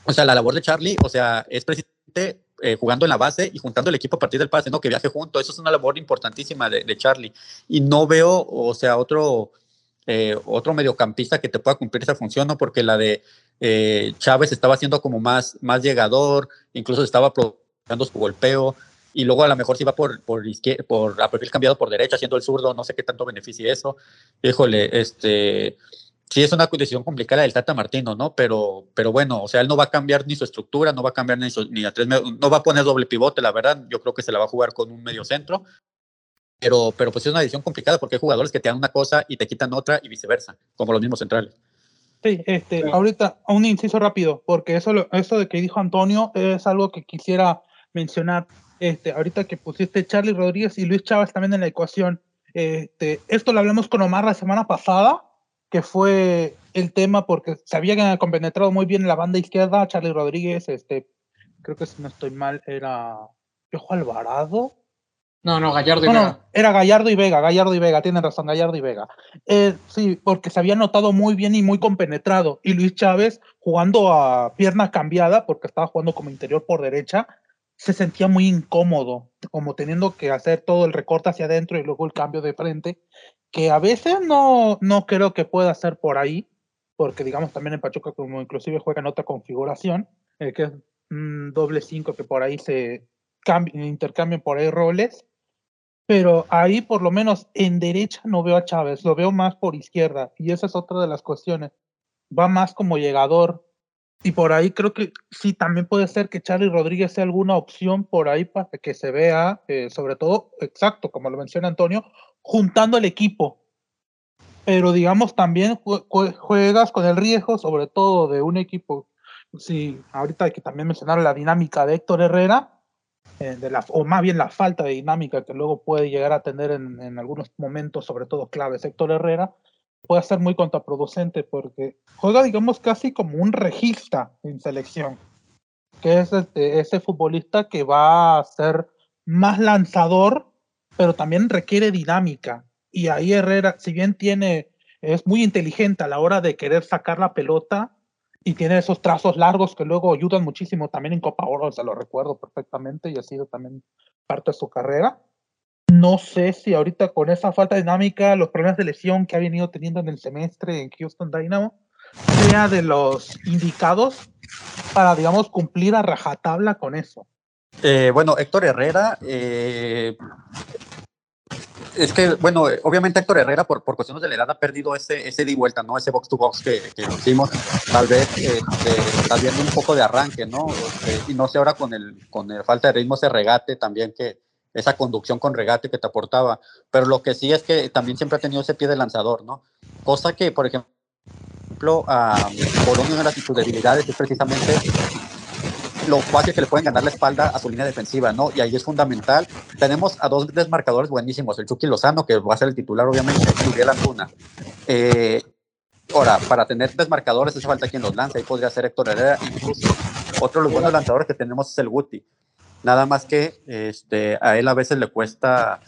o 0.07 0.13
sea, 0.13 0.23
la 0.23 0.33
labor 0.33 0.53
de 0.53 0.61
Charlie, 0.61 0.95
o 1.03 1.09
sea, 1.09 1.45
es 1.49 1.65
precisamente 1.65 2.39
eh, 2.61 2.77
jugando 2.79 3.05
en 3.05 3.09
la 3.09 3.17
base 3.17 3.51
y 3.53 3.57
juntando 3.57 3.89
el 3.89 3.95
equipo 3.95 4.15
a 4.15 4.19
partir 4.19 4.39
del 4.39 4.49
pase, 4.49 4.69
¿no? 4.69 4.79
Que 4.79 4.87
viaje 4.87 5.09
junto. 5.09 5.39
Eso 5.39 5.51
es 5.51 5.59
una 5.59 5.69
labor 5.69 5.97
importantísima 5.97 6.69
de, 6.69 6.97
Charlie. 6.97 7.33
Y 7.67 7.81
no 7.81 8.07
veo, 8.07 8.47
o 8.49 8.73
sea, 8.73 8.97
otro, 8.97 9.51
eh, 10.05 10.37
otro 10.45 10.73
mediocampista 10.73 11.41
que 11.41 11.49
te 11.49 11.59
pueda 11.59 11.75
cumplir 11.75 12.03
esa 12.03 12.15
función, 12.15 12.47
¿no? 12.47 12.57
Porque 12.57 12.83
la 12.83 12.97
de 12.97 13.21
eh, 13.59 14.13
Chávez 14.17 14.53
estaba 14.53 14.75
haciendo 14.75 15.01
como 15.01 15.19
más, 15.19 15.57
más 15.61 15.83
llegador, 15.83 16.47
incluso 16.71 17.03
estaba 17.03 17.33
provocando 17.33 18.05
su 18.05 18.17
golpeo. 18.17 18.75
Y 19.13 19.25
luego 19.25 19.43
a 19.43 19.47
lo 19.49 19.55
mejor 19.57 19.75
si 19.75 19.83
va 19.83 19.93
por, 19.93 20.21
por, 20.21 20.43
por 20.87 21.21
a 21.21 21.29
perfil 21.29 21.51
cambiado 21.51 21.77
por 21.77 21.89
derecha, 21.89 22.15
haciendo 22.15 22.37
el 22.37 22.43
zurdo, 22.43 22.73
no 22.73 22.83
sé 22.85 22.95
qué 22.95 23.03
tanto 23.03 23.25
beneficia 23.25 23.71
eso. 23.73 23.97
Híjole, 24.41 25.01
este 25.01 25.77
sí 26.29 26.43
es 26.43 26.51
una 26.51 26.67
decisión 26.67 27.03
complicada 27.03 27.43
del 27.43 27.53
Tata 27.53 27.73
Martino, 27.73 28.15
¿no? 28.15 28.35
Pero, 28.35 28.87
pero 28.93 29.11
bueno, 29.11 29.43
o 29.43 29.47
sea, 29.47 29.61
él 29.61 29.67
no 29.67 29.77
va 29.77 29.85
a 29.85 29.89
cambiar 29.89 30.25
ni 30.27 30.35
su 30.35 30.43
estructura, 30.43 30.91
no 30.91 31.03
va 31.03 31.09
a 31.09 31.13
cambiar 31.13 31.39
ni, 31.39 31.47
ni 31.71 31.85
a 31.85 31.93
tres, 31.93 32.07
no 32.07 32.49
va 32.49 32.57
a 32.57 32.63
poner 32.63 32.83
doble 32.83 33.05
pivote, 33.05 33.41
la 33.41 33.51
verdad, 33.51 33.85
yo 33.89 34.01
creo 34.01 34.13
que 34.13 34.21
se 34.21 34.31
la 34.31 34.39
va 34.39 34.45
a 34.45 34.49
jugar 34.49 34.73
con 34.73 34.91
un 34.91 35.03
medio 35.03 35.23
centro. 35.23 35.63
Pero, 36.59 36.91
pero 36.97 37.11
pues 37.11 37.23
es 37.25 37.31
una 37.31 37.41
decisión 37.41 37.61
complicada 37.61 37.99
porque 37.99 38.15
hay 38.15 38.19
jugadores 38.19 38.51
que 38.51 38.59
te 38.59 38.67
dan 38.67 38.79
una 38.79 38.89
cosa 38.89 39.23
y 39.27 39.37
te 39.37 39.45
quitan 39.45 39.73
otra 39.73 39.99
y 40.01 40.09
viceversa, 40.09 40.57
como 40.75 40.91
los 40.91 41.01
mismos 41.01 41.19
centrales. 41.19 41.55
Sí, 42.23 42.41
este, 42.47 42.83
ahorita 42.91 43.37
un 43.47 43.63
inciso 43.63 43.99
rápido, 43.99 44.41
porque 44.43 44.75
eso, 44.75 44.91
eso 45.11 45.37
de 45.37 45.47
que 45.47 45.61
dijo 45.61 45.79
Antonio 45.79 46.31
es 46.33 46.65
algo 46.65 46.91
que 46.91 47.03
quisiera 47.03 47.61
mencionar. 47.93 48.47
Este, 48.79 49.11
ahorita 49.11 49.43
que 49.43 49.57
pusiste 49.57 50.05
Charlie 50.05 50.33
Rodríguez 50.33 50.79
y 50.79 50.85
Luis 50.85 51.03
Chávez 51.03 51.31
también 51.31 51.53
en 51.53 51.61
la 51.61 51.67
ecuación, 51.67 52.21
este, 52.53 53.21
esto 53.27 53.53
lo 53.53 53.59
hablamos 53.59 53.87
con 53.87 54.01
Omar 54.01 54.25
la 54.25 54.33
semana 54.33 54.65
pasada 54.65 55.26
que 55.69 55.81
fue 55.81 56.55
el 56.73 56.93
tema 56.93 57.25
porque 57.25 57.57
se 57.65 57.77
había 57.77 58.17
compenetrado 58.17 58.71
muy 58.71 58.85
bien 58.85 59.07
la 59.07 59.15
banda 59.15 59.39
izquierda, 59.39 59.87
Charlie 59.87 60.13
Rodríguez, 60.13 60.69
este, 60.69 61.09
creo 61.61 61.75
que 61.75 61.85
si 61.85 62.01
no 62.01 62.07
estoy 62.07 62.31
mal, 62.31 62.61
era 62.65 63.17
Piojo 63.69 63.93
Alvarado, 63.93 64.73
No, 65.43 65.59
no, 65.59 65.71
Gallardo 65.73 66.05
y 66.05 66.07
Vega. 66.09 66.39
era 66.53 66.71
Gallardo 66.71 67.09
y 67.09 67.15
Vega, 67.15 67.41
Gallardo 67.41 67.73
y 67.75 67.79
Vega, 67.79 68.01
tienen 68.01 68.23
razón, 68.23 68.47
Gallardo 68.47 68.75
y 68.75 68.81
Vega. 68.81 69.07
Eh, 69.45 69.75
sí, 69.87 70.19
porque 70.21 70.49
se 70.49 70.59
había 70.59 70.75
notado 70.75 71.13
muy 71.13 71.35
bien 71.35 71.55
y 71.55 71.63
muy 71.63 71.79
compenetrado. 71.79 72.59
Y 72.63 72.73
Luis 72.73 72.95
Chávez, 72.95 73.39
jugando 73.59 74.11
a 74.11 74.55
pierna 74.55 74.91
cambiada, 74.91 75.45
porque 75.45 75.67
estaba 75.67 75.87
jugando 75.87 76.13
como 76.13 76.29
interior 76.29 76.65
por 76.65 76.81
derecha, 76.81 77.27
se 77.77 77.93
sentía 77.93 78.27
muy 78.27 78.47
incómodo, 78.47 79.29
como 79.51 79.75
teniendo 79.75 80.17
que 80.17 80.31
hacer 80.31 80.61
todo 80.65 80.85
el 80.85 80.93
recorte 80.93 81.29
hacia 81.29 81.45
adentro 81.45 81.77
y 81.77 81.83
luego 81.83 82.05
el 82.05 82.13
cambio 82.13 82.41
de 82.41 82.53
frente, 82.53 82.99
que 83.51 83.71
a 83.71 83.79
veces 83.79 84.19
no, 84.25 84.77
no 84.81 85.05
creo 85.05 85.33
que 85.33 85.45
pueda 85.45 85.73
ser 85.73 85.99
por 85.99 86.17
ahí, 86.17 86.47
porque 86.95 87.23
digamos 87.23 87.53
también 87.53 87.75
en 87.75 87.81
Pachuca 87.81 88.11
como 88.11 88.41
inclusive 88.41 88.79
juega 88.79 89.01
en 89.01 89.07
otra 89.07 89.23
configuración, 89.23 90.07
eh, 90.39 90.53
que 90.53 90.63
es 90.63 90.71
un 91.09 91.53
doble 91.53 91.81
cinco 91.81 92.13
que 92.13 92.23
por 92.23 92.43
ahí 92.43 92.57
se 92.57 93.07
intercambian 93.73 94.41
por 94.41 94.57
ahí 94.57 94.69
roles, 94.69 95.25
pero 96.05 96.45
ahí 96.49 96.81
por 96.81 97.01
lo 97.01 97.11
menos 97.11 97.47
en 97.53 97.79
derecha 97.79 98.21
no 98.23 98.43
veo 98.43 98.57
a 98.57 98.65
Chávez, 98.65 99.03
lo 99.03 99.15
veo 99.15 99.31
más 99.31 99.55
por 99.55 99.75
izquierda 99.75 100.33
y 100.37 100.51
esa 100.51 100.65
es 100.65 100.75
otra 100.75 100.99
de 100.99 101.07
las 101.07 101.21
cuestiones. 101.21 101.71
Va 102.37 102.47
más 102.47 102.73
como 102.73 102.97
llegador 102.97 103.65
y 104.23 104.31
por 104.31 104.51
ahí 104.51 104.71
creo 104.71 104.93
que 104.93 105.13
sí, 105.31 105.53
también 105.53 105.85
puede 105.87 106.07
ser 106.07 106.29
que 106.29 106.41
Charlie 106.41 106.69
Rodríguez 106.69 107.13
sea 107.13 107.23
alguna 107.23 107.55
opción 107.55 108.03
por 108.03 108.29
ahí 108.29 108.45
para 108.45 108.69
que 108.81 108.93
se 108.93 109.11
vea, 109.11 109.61
eh, 109.67 109.89
sobre 109.89 110.15
todo, 110.15 110.51
exacto, 110.59 111.11
como 111.11 111.29
lo 111.29 111.37
menciona 111.37 111.67
Antonio, 111.67 112.03
juntando 112.47 112.97
el 112.97 113.03
equipo. 113.03 113.59
Pero 114.63 114.93
digamos, 114.93 115.35
también 115.35 115.75
juegas 115.75 116.91
con 116.91 117.05
el 117.05 117.17
riesgo, 117.17 117.57
sobre 117.57 117.87
todo 117.87 118.27
de 118.29 118.41
un 118.41 118.57
equipo. 118.57 119.07
Sí, 119.57 120.01
ahorita 120.13 120.45
hay 120.45 120.51
que 120.51 120.61
también 120.61 120.87
mencionar 120.87 121.19
la 121.19 121.33
dinámica 121.33 121.85
de 121.85 121.95
Héctor 121.95 122.21
Herrera, 122.21 122.81
eh, 123.39 123.55
de 123.57 123.69
la, 123.69 123.85
o 123.89 124.05
más 124.05 124.21
bien 124.21 124.37
la 124.37 124.49
falta 124.49 124.85
de 124.85 124.91
dinámica 124.91 125.43
que 125.43 125.53
luego 125.53 125.83
puede 125.83 126.09
llegar 126.09 126.31
a 126.31 126.41
tener 126.41 126.71
en, 126.71 127.19
algunos 127.19 127.51
momentos, 127.57 128.05
sobre 128.05 128.25
todo 128.25 128.47
claves, 128.47 128.83
Héctor 128.83 129.11
Herrera, 129.11 129.53
puede 130.01 130.23
ser 130.23 130.39
muy 130.39 130.55
contraproducente 130.55 131.43
porque 131.43 131.97
juega, 132.15 132.43
digamos, 132.43 132.79
casi 132.79 133.11
como 133.11 133.37
un 133.37 133.51
regista 133.51 134.31
en 134.43 134.61
selección, 134.61 135.17
que 136.01 136.19
es 136.19 136.31
este, 136.31 136.79
ese 136.79 137.01
futbolista 137.01 137.67
que 137.67 137.83
va 137.83 138.39
a 138.39 138.43
ser 138.45 138.87
más 139.25 139.59
lanzador, 139.59 140.47
pero 140.97 141.13
también 141.13 141.49
requiere 141.49 141.91
dinámica. 141.91 142.65
Y 142.91 143.07
ahí 143.07 143.33
Herrera, 143.33 143.75
si 143.79 143.93
bien 143.93 144.13
tiene, 144.13 144.69
es 145.01 145.25
muy 145.27 145.43
inteligente 145.43 146.03
a 146.03 146.07
la 146.07 146.19
hora 146.19 146.41
de 146.41 146.55
querer 146.55 146.83
sacar 146.83 147.19
la 147.19 147.33
pelota 147.33 147.95
y 148.43 148.53
tiene 148.53 148.77
esos 148.77 149.01
trazos 149.01 149.37
largos 149.37 149.75
que 149.75 149.85
luego 149.85 150.13
ayudan 150.13 150.43
muchísimo 150.43 150.89
también 150.89 151.13
en 151.13 151.19
Copa 151.19 151.45
Oro, 151.45 151.71
se 151.71 151.83
lo 151.83 151.93
recuerdo 151.93 152.37
perfectamente 152.37 153.09
y 153.09 153.17
ha 153.17 153.23
sido 153.23 153.45
también 153.45 153.83
parte 154.25 154.51
de 154.51 154.57
su 154.57 154.69
carrera 154.69 155.19
no 155.91 156.17
sé 156.17 156.53
si 156.53 156.73
ahorita 156.73 157.09
con 157.09 157.29
esa 157.29 157.53
falta 157.53 157.75
de 157.75 157.81
dinámica, 157.81 158.35
los 158.35 158.49
problemas 158.49 158.77
de 158.77 158.83
lesión 158.83 159.25
que 159.25 159.35
ha 159.35 159.39
venido 159.39 159.69
teniendo 159.69 159.99
en 159.99 160.09
el 160.09 160.19
semestre 160.19 160.81
en 160.81 160.89
Houston 160.89 161.31
Dynamo, 161.31 161.79
sea 162.49 162.67
de 162.67 162.81
los 162.81 163.37
indicados 163.45 164.29
para, 164.93 165.15
digamos, 165.15 165.49
cumplir 165.49 165.95
a 165.95 166.01
rajatabla 166.01 166.75
con 166.75 166.95
eso. 166.95 167.25
Eh, 167.83 168.11
bueno, 168.13 168.37
Héctor 168.37 168.65
Herrera, 168.65 169.17
eh, 169.21 170.17
es 171.97 172.13
que, 172.13 172.35
bueno, 172.35 172.65
obviamente 172.83 173.19
Héctor 173.19 173.39
Herrera 173.39 173.63
por, 173.63 173.83
por 173.83 173.95
cuestiones 173.95 174.21
de 174.21 174.29
la 174.29 174.35
edad 174.35 174.51
ha 174.51 174.59
perdido 174.59 174.95
ese, 174.95 175.27
ese 175.27 175.45
de 175.45 175.55
vuelta, 175.55 175.83
¿no? 175.83 175.97
Ese 175.97 176.11
box 176.11 176.27
to 176.29 176.37
box 176.37 176.61
que, 176.61 176.81
que 176.95 177.03
hicimos, 177.03 177.49
tal 177.91 178.07
vez 178.07 178.37
eh, 178.37 178.59
está 179.21 179.35
viendo 179.35 179.61
un 179.61 179.69
poco 179.69 179.95
de 179.95 180.01
arranque, 180.01 180.45
¿no? 180.45 180.67
y 181.27 181.33
no 181.33 181.47
sé 181.47 181.57
ahora 181.57 181.73
con 181.73 181.93
el, 181.93 182.27
con 182.29 182.51
el 182.51 182.63
falta 182.63 182.89
de 182.89 182.93
ritmo 182.93 183.15
ese 183.15 183.29
regate 183.29 183.75
también 183.75 184.13
que, 184.17 184.39
esa 184.77 184.95
conducción 184.95 185.39
con 185.39 185.53
regate 185.53 185.89
que 185.89 185.97
te 185.97 186.07
aportaba. 186.07 186.59
Pero 186.91 187.07
lo 187.07 187.21
que 187.21 187.33
sí 187.33 187.51
es 187.51 187.63
que 187.63 187.89
también 187.89 188.17
siempre 188.17 188.37
ha 188.37 188.41
tenido 188.41 188.61
ese 188.61 188.75
pie 188.75 188.87
de 188.87 188.95
lanzador, 188.95 189.43
¿no? 189.43 189.63
Cosa 190.03 190.33
que, 190.33 190.51
por 190.51 190.67
ejemplo, 190.67 192.05
a 192.07 192.49
Polonia 192.85 193.19
una 193.19 193.31
de 193.31 193.41
sus 193.41 193.55
debilidades 193.55 194.07
es 194.07 194.15
precisamente 194.15 194.79
lo 196.07 196.19
fácil 196.19 196.53
que 196.53 196.61
le 196.61 196.67
pueden 196.67 196.85
ganar 196.85 197.03
la 197.03 197.09
espalda 197.09 197.49
a 197.49 197.59
su 197.59 197.69
línea 197.69 197.85
defensiva, 197.85 198.31
¿no? 198.31 198.51
Y 198.55 198.61
ahí 198.61 198.75
es 198.75 198.83
fundamental. 198.83 199.47
Tenemos 199.79 200.17
a 200.19 200.29
dos 200.29 200.47
desmarcadores 200.47 201.09
buenísimos, 201.09 201.57
el 201.59 201.65
Chucky 201.65 201.87
Lozano, 201.87 202.25
que 202.25 202.37
va 202.37 202.53
a 202.53 202.57
ser 202.57 202.69
el 202.69 202.75
titular, 202.75 203.07
obviamente, 203.07 203.45
y 203.65 203.69
Uriel 203.69 203.89
Antuna. 203.89 204.29
Eh, 204.87 205.41
ahora, 206.13 206.37
para 206.47 206.65
tener 206.65 206.93
desmarcadores 206.95 207.55
hace 207.55 207.67
falta 207.67 207.87
quien 207.87 208.01
los 208.01 208.15
lance, 208.15 208.37
ahí 208.37 208.43
podría 208.43 208.69
ser 208.69 208.85
Héctor 208.85 209.09
Herrera, 209.09 209.37
incluso 209.41 209.87
otro 210.41 210.61
de 210.61 210.65
los 210.65 210.73
buenos 210.73 210.91
lanzadores 210.91 211.27
que 211.27 211.33
tenemos 211.33 211.71
es 211.71 211.77
el 211.77 211.89
Guti. 211.89 212.25
Nada 212.83 213.05
más 213.05 213.25
que 213.25 213.61
este, 213.65 214.37
a 214.41 214.57
él 214.57 214.67
a 214.67 214.73
veces 214.73 214.97
le 214.97 215.07
cuesta 215.07 215.79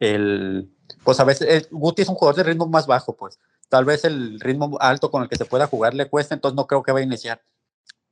el. 0.00 0.70
Pues 1.04 1.20
a 1.20 1.24
veces. 1.24 1.68
Guti 1.70 2.02
es 2.02 2.08
un 2.08 2.14
jugador 2.14 2.36
de 2.36 2.50
ritmo 2.50 2.66
más 2.66 2.86
bajo, 2.86 3.14
pues. 3.16 3.38
Tal 3.68 3.84
vez 3.84 4.04
el 4.04 4.40
ritmo 4.40 4.78
alto 4.80 5.10
con 5.10 5.22
el 5.22 5.28
que 5.28 5.36
se 5.36 5.44
pueda 5.44 5.66
jugar 5.66 5.94
le 5.94 6.08
cuesta, 6.08 6.34
entonces 6.34 6.56
no 6.56 6.66
creo 6.66 6.82
que 6.82 6.92
va 6.92 7.00
a 7.00 7.02
iniciar. 7.02 7.42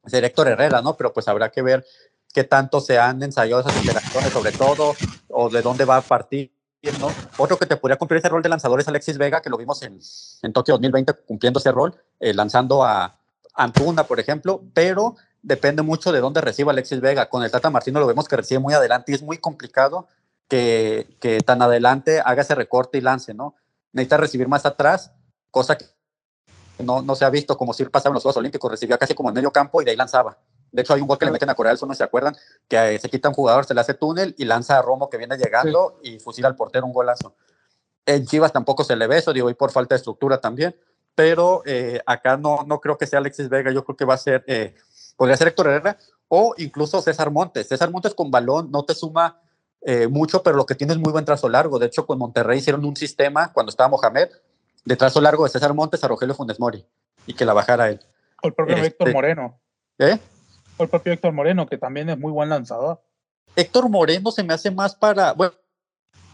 Ser 0.07 0.25
Héctor 0.25 0.49
Herrera, 0.49 0.83
¿no? 0.83 0.97
Pero 0.97 1.13
pues 1.13 1.29
habrá 1.29 1.51
que 1.51 1.63
ver 1.63 1.85
qué 2.33 2.45
tanto 2.45 2.81
se 2.81 2.99
han 2.99 3.23
ensayado 3.23 3.61
esas 3.61 3.77
interacciones, 3.79 4.31
sobre 4.33 4.53
todo, 4.53 4.95
o 5.29 5.49
de 5.49 5.63
dónde 5.63 5.85
va 5.85 5.97
a 5.97 6.03
partir. 6.03 6.53
¿no? 7.01 7.09
Otro 7.39 7.59
que 7.59 7.67
te 7.67 7.77
podría 7.77 7.97
cumplir 7.97 8.19
ese 8.19 8.29
rol 8.29 8.43
de 8.43 8.49
lanzador 8.49 8.79
es 8.81 8.87
Alexis 8.87 9.19
Vega, 9.19 9.41
que 9.41 9.51
lo 9.51 9.57
vimos 9.57 9.83
en, 9.83 9.99
en 10.43 10.53
Tokio 10.53 10.75
2020 10.75 11.15
cumpliendo 11.27 11.59
ese 11.59 11.73
rol, 11.73 11.95
eh, 12.21 12.35
lanzando 12.35 12.85
a 12.85 13.19
Antuna, 13.55 14.05
por 14.05 14.21
ejemplo, 14.21 14.63
pero 14.75 15.17
depende 15.43 15.83
mucho 15.83 16.13
de 16.13 16.21
dónde 16.21 16.41
reciba 16.41 16.73
Alexis 16.73 17.01
Vega. 17.01 17.29
Con 17.29 17.43
el 17.43 17.51
Tata 17.51 17.71
Martino 17.71 18.01
lo 18.01 18.07
vemos 18.07 18.29
que 18.29 18.37
recibe 18.37 18.61
muy 18.61 18.75
adelante 18.75 19.13
y 19.13 19.15
es 19.15 19.23
muy 19.23 19.39
complicado 19.39 20.07
que, 20.49 21.17
que 21.21 21.41
tan 21.41 21.63
adelante 21.63 22.21
haga 22.25 22.43
ese 22.43 22.55
recorte 22.55 22.99
y 22.99 23.01
lance, 23.01 23.35
¿no? 23.35 23.55
Necesita 23.93 24.19
recibir 24.19 24.47
más 24.47 24.67
atrás, 24.67 25.13
cosa 25.51 25.77
que 25.77 25.87
no, 26.79 27.03
no 27.03 27.15
se 27.15 27.25
ha 27.25 27.31
visto 27.31 27.57
como 27.57 27.73
si 27.73 27.85
pasaba 27.85 28.11
en 28.11 28.15
los 28.15 28.23
Juegos 28.23 28.37
Olímpicos, 28.37 28.71
recibía 28.71 28.99
casi 28.99 29.15
como 29.15 29.31
en 29.31 29.35
medio 29.35 29.51
campo 29.51 29.81
y 29.81 29.85
de 29.85 29.93
ahí 29.93 29.97
lanzaba. 29.97 30.39
De 30.73 30.83
hecho, 30.83 30.95
hay 30.95 31.01
un 31.01 31.09
gol 31.09 31.19
que 31.19 31.25
le 31.25 31.31
meten 31.31 31.49
a 31.49 31.55
Corea 31.55 31.71
del 31.71 31.79
Sur, 31.79 31.89
no 31.89 31.95
se 31.95 32.05
acuerdan, 32.05 32.37
que 32.69 32.99
se 32.99 33.09
quita 33.09 33.29
un 33.29 33.35
jugador, 33.35 33.65
se 33.65 33.75
le 33.75 33.81
hace 33.81 33.95
túnel 33.95 34.35
y 34.37 34.45
lanza 34.45 34.79
a 34.79 34.83
Romo 34.83 35.09
que 35.09 35.17
viene 35.17 35.37
llegando 35.37 35.99
y 36.03 36.19
fusila 36.19 36.49
al 36.49 36.57
portero 36.57 36.87
un 36.87 36.93
golazo. 36.93 37.35
En 38.05 38.27
Chivas 38.27 38.53
tampoco 38.53 38.85
se 38.85 38.97
le 38.97 39.07
ve 39.07 39.19
eso, 39.19 39.33
digo, 39.33 39.49
y 39.51 39.55
por 39.55 39.71
falta 39.71 39.95
de 39.95 39.99
estructura 39.99 40.41
también, 40.41 40.77
pero 41.15 41.63
eh, 41.65 42.01
acá 42.05 42.37
no, 42.37 42.65
no 42.67 42.81
creo 42.81 42.99
que 42.99 43.07
sea 43.07 43.21
Alexis 43.21 43.49
Vega, 43.49 43.73
yo 43.73 43.85
creo 43.85 43.97
que 43.97 44.05
va 44.05 44.15
a 44.15 44.19
ser 44.19 44.45
eh, 44.47 44.75
podría 45.17 45.37
ser 45.37 45.49
Héctor 45.49 45.69
Herrera 45.69 45.99
o 46.29 46.55
incluso 46.59 47.01
César 47.01 47.31
Montes. 47.31 47.69
César 47.69 47.91
Montes 47.91 48.15
con 48.15 48.31
balón 48.31 48.71
no 48.71 48.85
te 48.85 48.95
suma 48.95 49.41
eh, 49.83 50.09
mucho, 50.09 50.43
pero 50.43 50.57
lo 50.57 50.67
que 50.67 50.75
tiene 50.75 50.93
es 50.93 50.99
muy 50.99 51.13
buen 51.13 51.25
trazo 51.25 51.49
largo. 51.49 51.79
De 51.79 51.87
hecho, 51.87 52.07
con 52.07 52.19
Monterrey 52.19 52.59
hicieron 52.59 52.85
un 52.85 52.97
sistema 52.97 53.53
cuando 53.53 53.71
estaba 53.71 53.89
Mohamed 53.89 54.29
de 54.87 54.97
trazo 54.97 55.21
largo 55.21 55.45
de 55.45 55.51
César 55.51 55.75
Montes 55.75 56.03
a 56.03 56.09
Rogelio 56.09 56.35
Funes 56.35 56.59
Mori 56.59 56.87
y 57.27 57.35
que 57.35 57.45
la 57.45 57.53
bajara 57.53 57.91
él. 57.91 58.01
O 58.43 58.47
el 58.49 58.55
propio 58.55 58.77
Este, 58.77 58.87
Héctor 58.87 59.13
Moreno. 59.13 59.61
¿Eh? 59.99 60.19
O 60.79 60.83
el 60.85 60.89
propio 60.89 61.13
Héctor 61.13 61.33
Moreno, 61.33 61.67
que 61.67 61.77
también 61.77 62.09
es 62.09 62.19
muy 62.19 62.33
buen 62.33 62.49
lanzador. 62.49 63.03
Héctor 63.57 63.89
Moreno 63.89 64.31
se 64.31 64.45
me 64.45 64.55
hace 64.55 64.71
más 64.71 64.95
para, 64.95 65.33
bueno, 65.33 65.53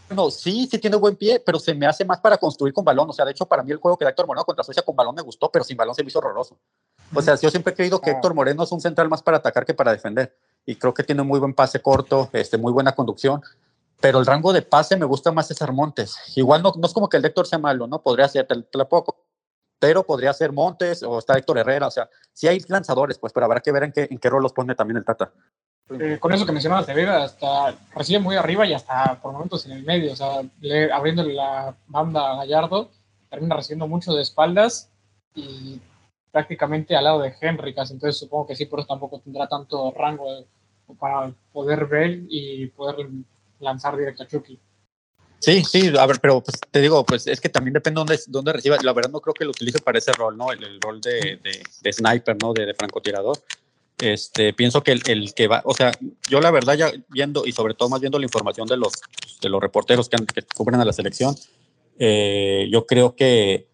no, 0.09 0.29
sí, 0.29 0.67
sí 0.69 0.77
tiene 0.77 0.97
buen 0.97 1.15
pie, 1.15 1.41
pero 1.43 1.57
se 1.57 1.73
me 1.73 1.87
hace 1.87 2.05
más 2.05 2.19
para 2.19 2.37
construir 2.37 2.73
con 2.73 2.85
balón. 2.85 3.09
O 3.09 3.13
sea, 3.13 3.25
de 3.25 3.31
hecho, 3.31 3.45
para 3.47 3.63
mí 3.63 3.71
el 3.71 3.77
juego 3.77 3.97
que 3.97 4.05
da 4.05 4.11
Héctor 4.11 4.27
Moreno 4.27 4.45
contra 4.45 4.63
Suecia 4.63 4.83
con 4.83 4.95
balón 4.95 5.15
me 5.15 5.21
gustó, 5.23 5.49
pero 5.49 5.65
sin 5.65 5.75
balón 5.75 5.95
se 5.95 6.03
me 6.03 6.09
hizo 6.09 6.19
horroroso. 6.19 6.57
O 7.15 7.21
sea, 7.21 7.35
yo 7.35 7.49
siempre 7.49 7.73
he 7.73 7.75
creído 7.75 7.99
que 7.99 8.11
Ah. 8.11 8.13
Héctor 8.13 8.35
Moreno 8.35 8.63
es 8.63 8.71
un 8.71 8.81
central 8.81 9.09
más 9.09 9.23
para 9.23 9.37
atacar 9.37 9.65
que 9.65 9.73
para 9.73 9.91
defender. 9.91 10.37
Y 10.65 10.75
creo 10.75 10.93
que 10.93 11.03
tiene 11.03 11.23
muy 11.23 11.39
buen 11.39 11.53
pase 11.53 11.81
corto, 11.81 12.29
este, 12.33 12.57
muy 12.57 12.71
buena 12.71 12.93
conducción. 12.93 13.41
Pero 14.03 14.19
el 14.19 14.25
rango 14.25 14.51
de 14.51 14.61
pase 14.61 14.97
me 14.97 15.05
gusta 15.05 15.31
más 15.31 15.47
César 15.47 15.71
Montes. 15.71 16.17
Igual 16.35 16.61
no, 16.61 16.73
no 16.77 16.85
es 16.85 16.91
como 16.93 17.07
que 17.07 17.15
el 17.15 17.23
Héctor 17.23 17.47
sea 17.47 17.57
malo, 17.57 17.87
¿no? 17.87 18.01
Podría 18.01 18.27
ser, 18.27 18.45
te, 18.45 18.61
te 18.61 18.77
la 18.77 18.83
puedo 18.83 19.05
pero 19.79 20.03
podría 20.03 20.33
ser 20.33 20.51
Montes 20.51 21.03
o 21.03 21.19
está 21.19 21.37
Héctor 21.37 21.57
Herrera. 21.59 21.87
O 21.87 21.91
sea, 21.91 22.09
sí 22.33 22.49
hay 22.49 22.59
lanzadores, 22.67 23.17
pues, 23.17 23.31
pero 23.31 23.45
habrá 23.45 23.61
que 23.61 23.71
ver 23.71 23.83
en 23.83 23.93
qué, 23.93 24.07
en 24.11 24.17
qué 24.17 24.29
rol 24.29 24.43
los 24.43 24.51
pone 24.51 24.75
también 24.75 24.97
el 24.97 25.05
Tata. 25.05 25.31
Eh, 25.89 26.17
con 26.19 26.33
eso 26.33 26.45
que 26.45 26.51
mencionabas 26.51 26.85
de 26.85 26.93
Vega, 26.93 27.23
hasta 27.23 27.75
recibe 27.95 28.19
muy 28.19 28.35
arriba 28.35 28.65
y 28.65 28.73
hasta 28.73 29.21
por 29.21 29.31
momentos 29.31 29.65
en 29.65 29.71
el 29.71 29.83
medio, 29.83 30.11
o 30.11 30.15
sea, 30.17 30.41
le, 30.59 30.91
abriendo 30.91 31.23
la 31.23 31.73
banda 31.87 32.31
a 32.31 32.35
Gallardo, 32.37 32.91
termina 33.29 33.55
recibiendo 33.55 33.87
mucho 33.87 34.13
de 34.13 34.21
espaldas 34.21 34.89
y 35.33 35.81
prácticamente 36.29 36.95
al 36.95 37.05
lado 37.05 37.21
de 37.21 37.33
Henry, 37.39 37.73
entonces 37.77 38.17
supongo 38.17 38.47
que 38.47 38.55
sí, 38.55 38.65
por 38.65 38.79
eso 38.79 38.87
tampoco 38.87 39.19
tendrá 39.19 39.47
tanto 39.47 39.93
rango 39.95 40.29
de- 40.33 40.45
para 40.99 41.33
poder 41.53 41.85
ver 41.85 42.21
y 42.29 42.67
poder 42.67 43.07
lanzar 43.63 43.97
directo 43.97 44.23
a 44.23 44.27
Chucky. 44.27 44.59
Sí, 45.39 45.63
sí, 45.65 45.91
a 45.97 46.05
ver, 46.05 46.19
pero 46.21 46.41
pues, 46.41 46.57
te 46.71 46.79
digo, 46.79 47.05
pues 47.05 47.27
es 47.27 47.41
que 47.41 47.49
también 47.49 47.73
depende 47.73 47.99
dónde, 47.99 48.17
dónde 48.27 48.53
reciba. 48.53 48.77
La 48.81 48.93
verdad 48.93 49.11
no 49.11 49.19
creo 49.19 49.33
que 49.33 49.43
lo 49.43 49.51
utilice 49.51 49.79
para 49.79 49.97
ese 49.97 50.13
rol, 50.13 50.37
¿no? 50.37 50.51
El, 50.51 50.63
el 50.63 50.79
rol 50.79 51.01
de, 51.01 51.39
de, 51.43 51.63
de 51.81 51.93
sniper, 51.93 52.37
¿no? 52.41 52.53
De, 52.53 52.65
de 52.65 52.73
francotirador. 52.73 53.37
Este, 53.97 54.53
pienso 54.53 54.83
que 54.83 54.91
el, 54.91 55.01
el, 55.07 55.33
que 55.33 55.47
va, 55.47 55.61
o 55.65 55.73
sea, 55.73 55.91
yo 56.29 56.41
la 56.41 56.51
verdad 56.51 56.75
ya 56.75 56.91
viendo 57.09 57.45
y 57.45 57.51
sobre 57.51 57.73
todo 57.73 57.89
más 57.89 58.01
viendo 58.01 58.19
la 58.19 58.25
información 58.25 58.67
de 58.67 58.77
los, 58.77 58.93
de 59.41 59.49
los 59.49 59.61
reporteros 59.61 60.09
que, 60.09 60.17
que 60.25 60.41
cubren 60.43 60.81
a 60.81 60.85
la 60.85 60.93
selección, 60.93 61.35
eh, 61.99 62.67
yo 62.71 62.85
creo 62.85 63.15
que, 63.15 63.67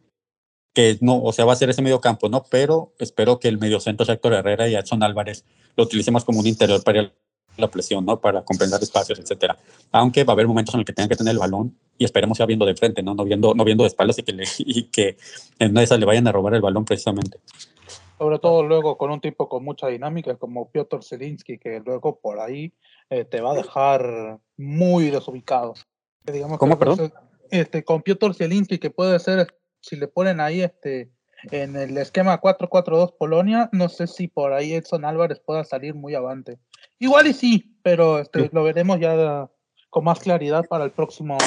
que 0.74 0.98
no, 1.02 1.22
o 1.22 1.32
sea, 1.34 1.46
va 1.46 1.54
a 1.54 1.56
ser 1.56 1.70
ese 1.70 1.82
medio 1.82 2.02
campo, 2.02 2.30
¿no? 2.30 2.44
Pero 2.50 2.94
espero 3.00 3.40
que 3.40 3.48
el 3.48 3.60
mediocentro 3.60 4.06
sea 4.06 4.16
Héctor 4.16 4.34
Herrera 4.34 4.68
y 4.68 4.76
Edson 4.76 5.04
Álvarez 5.04 5.46
lo 5.76 5.84
utilicemos 5.86 6.26
como 6.26 6.40
un 6.40 6.48
interior 6.48 6.84
para 6.84 7.12
la 7.58 7.68
presión, 7.70 8.06
¿no? 8.06 8.20
Para 8.20 8.42
compensar 8.44 8.82
espacios, 8.82 9.20
etcétera. 9.20 9.58
Aunque 9.92 10.24
va 10.24 10.34
a 10.34 10.36
haber 10.36 10.48
momentos 10.48 10.74
en 10.76 10.80
los 10.80 10.86
que 10.86 10.94
tengan 10.94 11.10
que 11.10 11.16
tener 11.16 11.34
el 11.34 11.40
balón 11.40 11.76
y 11.98 12.06
esperemos 12.06 12.38
ya 12.38 12.46
viendo 12.46 12.66
de 12.66 12.76
frente, 12.76 13.04
¿no? 13.04 13.14
No 13.14 13.24
viendo, 13.24 13.54
no 13.54 13.64
viendo 13.64 13.84
de 13.84 13.90
espaldas 13.90 14.18
y 14.20 14.24
que, 14.24 14.34
le, 14.34 14.44
y 14.60 14.84
que 14.84 15.18
en 15.60 15.72
una 15.72 15.82
de 15.82 15.86
esas 15.86 16.00
le 16.00 16.06
vayan 16.06 16.28
a 16.28 16.32
robar 16.32 16.54
el 16.54 16.62
balón 16.62 16.86
precisamente. 16.86 17.40
Sobre 18.18 18.40
todo 18.40 18.64
luego 18.64 18.98
con 18.98 19.12
un 19.12 19.22
tipo 19.22 19.48
con 19.48 19.64
mucha 19.64 19.88
dinámica 19.88 20.36
como 20.36 20.70
Piotr 20.72 21.04
Zelinsky, 21.04 21.58
que 21.58 21.82
luego 21.86 22.20
por 22.20 22.40
ahí 22.40 22.74
eh, 23.10 23.24
te 23.24 23.40
va 23.40 23.54
a 23.54 23.56
dejar 23.56 24.40
muy 24.58 25.10
desubicado. 25.10 25.74
Digamos 26.26 26.58
¿Cómo, 26.58 26.78
perdón? 26.78 27.14
Este, 27.50 27.84
con 27.84 28.02
Piotr 28.02 28.36
Zelinsky, 28.36 28.78
que 28.78 28.90
puede 28.90 29.18
ser, 29.20 29.48
si 29.82 29.96
le 29.96 30.08
ponen 30.08 30.40
ahí 30.42 30.62
este, 30.62 31.12
en 31.52 31.76
el 31.76 31.98
esquema 31.98 32.40
4-4-2 32.40 33.16
Polonia, 33.18 33.70
no 33.72 33.90
sé 33.90 34.08
si 34.08 34.28
por 34.28 34.54
ahí 34.54 34.74
Edson 34.74 35.06
Álvarez 35.06 35.40
pueda 35.40 35.64
salir 35.64 35.96
muy 35.96 36.14
avante. 36.14 36.60
Igual 37.00 37.28
y 37.28 37.34
sí, 37.34 37.78
pero 37.82 38.20
este, 38.20 38.50
lo 38.52 38.64
veremos 38.64 39.00
ya 39.00 39.50
con 39.90 40.04
más 40.04 40.20
claridad 40.20 40.66
para 40.68 40.84
el 40.84 40.92
próximo, 40.92 41.38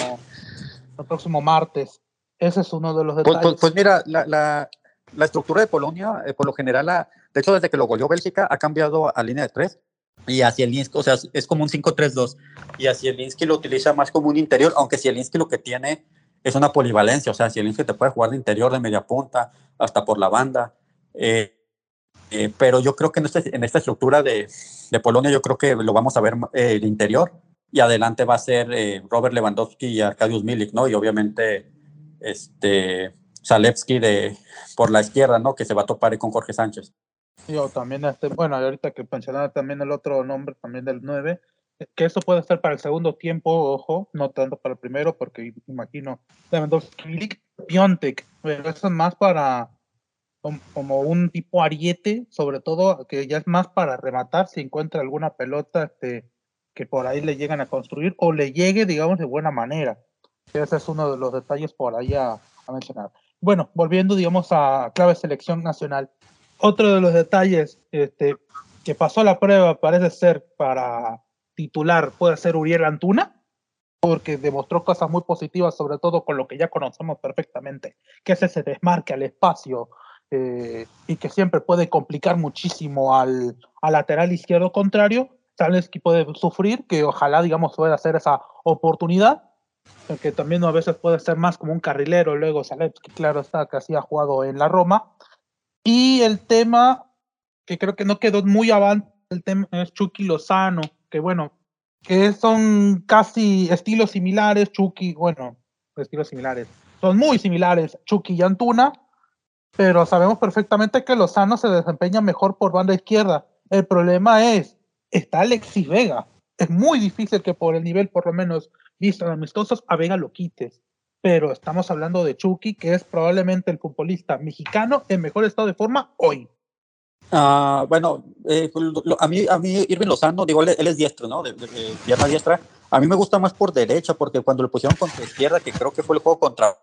el 0.98 1.04
próximo 1.04 1.40
martes. 1.40 2.00
Ese 2.38 2.62
es 2.62 2.72
uno 2.72 2.96
de 2.96 3.04
los 3.04 3.14
pues, 3.14 3.26
detalles. 3.26 3.42
Pues, 3.42 3.60
pues 3.60 3.74
mira, 3.74 4.02
la, 4.06 4.26
la, 4.26 4.70
la, 5.14 5.24
estructura 5.24 5.60
de 5.60 5.66
Polonia, 5.66 6.22
eh, 6.26 6.34
por 6.34 6.46
lo 6.46 6.52
general, 6.52 6.86
la, 6.86 7.08
de 7.32 7.40
hecho, 7.40 7.54
desde 7.54 7.70
que 7.70 7.76
lo 7.76 7.86
goleó 7.86 8.08
Bélgica, 8.08 8.48
ha 8.50 8.56
cambiado 8.58 9.16
a 9.16 9.22
línea 9.22 9.44
de 9.44 9.50
tres. 9.50 9.78
Y 10.26 10.42
hacia 10.42 10.64
el 10.64 10.88
o 10.92 11.02
sea, 11.02 11.16
es 11.32 11.46
como 11.46 11.64
un 11.64 11.70
5-3-2. 11.70 12.36
Y 12.78 12.86
hacia 12.86 13.10
el 13.10 13.32
lo 13.46 13.54
utiliza 13.54 13.92
más 13.92 14.10
como 14.10 14.28
un 14.28 14.36
interior, 14.36 14.72
aunque 14.76 14.98
si 14.98 15.08
el 15.08 15.20
lo 15.34 15.48
que 15.48 15.58
tiene 15.58 16.04
es 16.44 16.54
una 16.54 16.72
polivalencia. 16.72 17.32
O 17.32 17.34
sea, 17.34 17.50
si 17.50 17.60
el 17.60 17.74
te 17.74 17.94
puede 17.94 18.12
jugar 18.12 18.30
de 18.30 18.36
interior, 18.36 18.72
de 18.72 18.80
media 18.80 19.06
punta, 19.06 19.52
hasta 19.78 20.04
por 20.04 20.18
la 20.18 20.28
banda. 20.28 20.74
Eh, 21.14 21.56
eh, 22.32 22.52
pero 22.56 22.80
yo 22.80 22.96
creo 22.96 23.12
que 23.12 23.20
en, 23.20 23.26
este, 23.26 23.54
en 23.54 23.62
esta 23.62 23.78
estructura 23.78 24.22
de, 24.22 24.48
de, 24.90 25.00
Polonia, 25.00 25.30
yo 25.30 25.42
creo 25.42 25.58
que 25.58 25.74
lo 25.74 25.92
vamos 25.92 26.16
a 26.16 26.20
ver 26.20 26.34
eh, 26.54 26.72
el 26.72 26.84
interior 26.84 27.32
y 27.70 27.80
adelante 27.80 28.24
va 28.24 28.36
a 28.36 28.38
ser 28.38 28.72
eh, 28.72 29.02
Robert 29.10 29.34
Lewandowski 29.34 29.86
y 29.86 30.00
Arkadiusz 30.00 30.42
Milik, 30.42 30.72
¿no? 30.72 30.88
Y 30.88 30.94
obviamente 30.94 31.70
este 32.20 33.14
Zalewski 33.44 33.98
de, 33.98 34.36
por 34.76 34.90
la 34.90 35.00
izquierda, 35.00 35.38
¿no? 35.38 35.54
Que 35.54 35.66
se 35.66 35.74
va 35.74 35.82
a 35.82 35.86
topar 35.86 36.16
con 36.16 36.30
Jorge 36.30 36.54
Sánchez. 36.54 36.94
Yo 37.48 37.68
también, 37.68 38.04
este, 38.04 38.28
bueno, 38.28 38.56
ahorita 38.56 38.92
que 38.92 39.06
mencionaba 39.10 39.50
también 39.50 39.82
el 39.82 39.90
otro 39.90 40.24
nombre 40.24 40.54
también 40.60 40.84
del 40.84 41.00
9, 41.02 41.40
que 41.94 42.04
eso 42.04 42.20
puede 42.20 42.42
ser 42.44 42.60
para 42.60 42.74
el 42.74 42.80
segundo 42.80 43.14
tiempo, 43.14 43.50
ojo, 43.50 44.08
no 44.12 44.30
tanto 44.30 44.56
para 44.56 44.74
el 44.74 44.78
primero, 44.78 45.16
porque 45.16 45.52
imagino 45.66 46.20
Lewandowski, 46.50 47.08
Milik, 47.08 47.42
Piontek, 47.66 48.26
eso 48.44 48.86
es 48.86 48.92
más 48.92 49.14
para 49.16 49.70
como 50.74 51.00
un 51.00 51.30
tipo 51.30 51.62
ariete, 51.62 52.26
sobre 52.28 52.60
todo, 52.60 53.06
que 53.06 53.26
ya 53.26 53.38
es 53.38 53.46
más 53.46 53.68
para 53.68 53.96
rematar 53.96 54.48
si 54.48 54.60
encuentra 54.60 55.00
alguna 55.00 55.34
pelota 55.34 55.84
este, 55.84 56.28
que 56.74 56.86
por 56.86 57.06
ahí 57.06 57.20
le 57.20 57.36
llegan 57.36 57.60
a 57.60 57.66
construir 57.66 58.14
o 58.18 58.32
le 58.32 58.52
llegue, 58.52 58.86
digamos, 58.86 59.18
de 59.18 59.24
buena 59.24 59.50
manera. 59.50 59.98
Ese 60.52 60.76
es 60.76 60.88
uno 60.88 61.10
de 61.10 61.16
los 61.16 61.32
detalles 61.32 61.72
por 61.72 61.94
ahí 61.94 62.14
a, 62.14 62.40
mencionar. 62.72 63.10
Bueno, 63.40 63.70
volviendo, 63.74 64.14
digamos, 64.14 64.48
a 64.50 64.92
clave 64.94 65.14
selección 65.14 65.62
nacional. 65.62 66.10
Otro 66.58 66.94
de 66.94 67.00
los 67.00 67.12
detalles 67.12 67.80
este, 67.90 68.36
que 68.84 68.94
pasó 68.94 69.24
la 69.24 69.38
prueba 69.38 69.80
parece 69.80 70.10
ser 70.10 70.46
para 70.56 71.22
titular, 71.54 72.12
puede 72.16 72.36
ser 72.36 72.56
Uriel 72.56 72.84
Antuna, 72.84 73.42
porque 74.00 74.36
demostró 74.36 74.84
cosas 74.84 75.10
muy 75.10 75.22
positivas, 75.22 75.76
sobre 75.76 75.98
todo 75.98 76.24
con 76.24 76.36
lo 76.36 76.48
que 76.48 76.56
ya 76.56 76.68
conocemos 76.68 77.18
perfectamente, 77.18 77.96
que 78.24 78.32
es 78.32 78.42
ese 78.42 78.62
desmarque 78.62 79.12
al 79.12 79.22
espacio, 79.22 79.90
eh, 80.32 80.86
y 81.06 81.16
que 81.16 81.28
siempre 81.28 81.60
puede 81.60 81.88
complicar 81.88 82.36
muchísimo 82.36 83.16
al, 83.16 83.56
al 83.80 83.92
lateral 83.92 84.32
izquierdo 84.32 84.72
contrario, 84.72 85.28
que 85.90 86.00
puede 86.00 86.26
sufrir, 86.34 86.84
que 86.86 87.04
ojalá, 87.04 87.42
digamos, 87.42 87.76
pueda 87.76 87.94
hacer 87.94 88.16
esa 88.16 88.40
oportunidad, 88.64 89.42
que 90.20 90.32
también 90.32 90.64
a 90.64 90.70
veces 90.70 90.96
puede 90.96 91.18
ser 91.18 91.36
más 91.36 91.58
como 91.58 91.72
un 91.72 91.80
carrilero, 91.80 92.36
luego 92.36 92.62
que 92.62 93.12
claro 93.12 93.40
está, 93.40 93.66
que 93.66 93.76
así 93.76 93.94
ha 93.94 94.00
jugado 94.00 94.44
en 94.44 94.58
la 94.58 94.68
Roma. 94.68 95.12
Y 95.84 96.22
el 96.22 96.40
tema 96.40 97.06
que 97.64 97.78
creo 97.78 97.94
que 97.94 98.04
no 98.04 98.18
quedó 98.18 98.42
muy 98.42 98.70
avante, 98.70 99.08
el 99.30 99.42
tema 99.42 99.68
es 99.72 99.92
Chucky 99.92 100.24
Lozano, 100.24 100.82
que 101.10 101.20
bueno, 101.20 101.52
que 102.02 102.32
son 102.32 103.04
casi 103.06 103.68
estilos 103.70 104.10
similares, 104.10 104.72
Chucky, 104.72 105.14
bueno, 105.14 105.56
estilos 105.96 106.28
similares, 106.28 106.68
son 107.00 107.16
muy 107.16 107.38
similares, 107.38 107.98
Chucky 108.04 108.34
y 108.34 108.42
Antuna, 108.42 108.92
pero 109.76 110.04
sabemos 110.06 110.38
perfectamente 110.38 111.04
que 111.04 111.16
Lozano 111.16 111.56
se 111.56 111.68
desempeña 111.68 112.20
mejor 112.20 112.56
por 112.58 112.72
banda 112.72 112.94
izquierda. 112.94 113.46
El 113.70 113.86
problema 113.86 114.54
es, 114.54 114.76
está 115.10 115.40
Alexis 115.40 115.88
Vega. 115.88 116.26
Es 116.58 116.68
muy 116.68 116.98
difícil 116.98 117.42
que 117.42 117.54
por 117.54 117.74
el 117.74 117.82
nivel, 117.82 118.08
por 118.08 118.26
lo 118.26 118.32
menos 118.32 118.70
visto 118.98 119.26
amistosos, 119.26 119.82
a 119.88 119.96
Vega 119.96 120.16
lo 120.16 120.30
quites. 120.30 120.82
Pero 121.22 121.52
estamos 121.52 121.90
hablando 121.90 122.24
de 122.24 122.36
Chucky, 122.36 122.74
que 122.74 122.94
es 122.94 123.04
probablemente 123.04 123.70
el 123.70 123.78
futbolista 123.78 124.38
mexicano 124.38 125.04
en 125.08 125.20
mejor 125.20 125.44
estado 125.44 125.68
de 125.68 125.74
forma 125.74 126.12
hoy. 126.18 126.48
Uh, 127.30 127.86
bueno, 127.86 128.24
eh, 128.46 128.70
a, 129.18 129.28
mí, 129.28 129.46
a 129.48 129.58
mí 129.58 129.86
Irving 129.88 130.06
Lozano, 130.06 130.44
digo, 130.44 130.62
él, 130.62 130.68
es 130.68 130.96
diestro, 130.98 131.28
¿no? 131.28 131.42
De, 131.42 131.54
de, 131.54 131.66
de, 131.66 131.94
pierna 132.04 132.26
diestra. 132.26 132.60
A 132.90 133.00
mí 133.00 133.06
me 133.06 133.16
gusta 133.16 133.38
más 133.38 133.54
por 133.54 133.72
derecha, 133.72 134.12
porque 134.12 134.42
cuando 134.42 134.62
le 134.62 134.68
pusieron 134.68 134.98
contra 134.98 135.24
izquierda, 135.24 135.60
que 135.60 135.72
creo 135.72 135.92
que 135.92 136.02
fue 136.02 136.16
el 136.16 136.22
juego 136.22 136.38
contra 136.38 136.76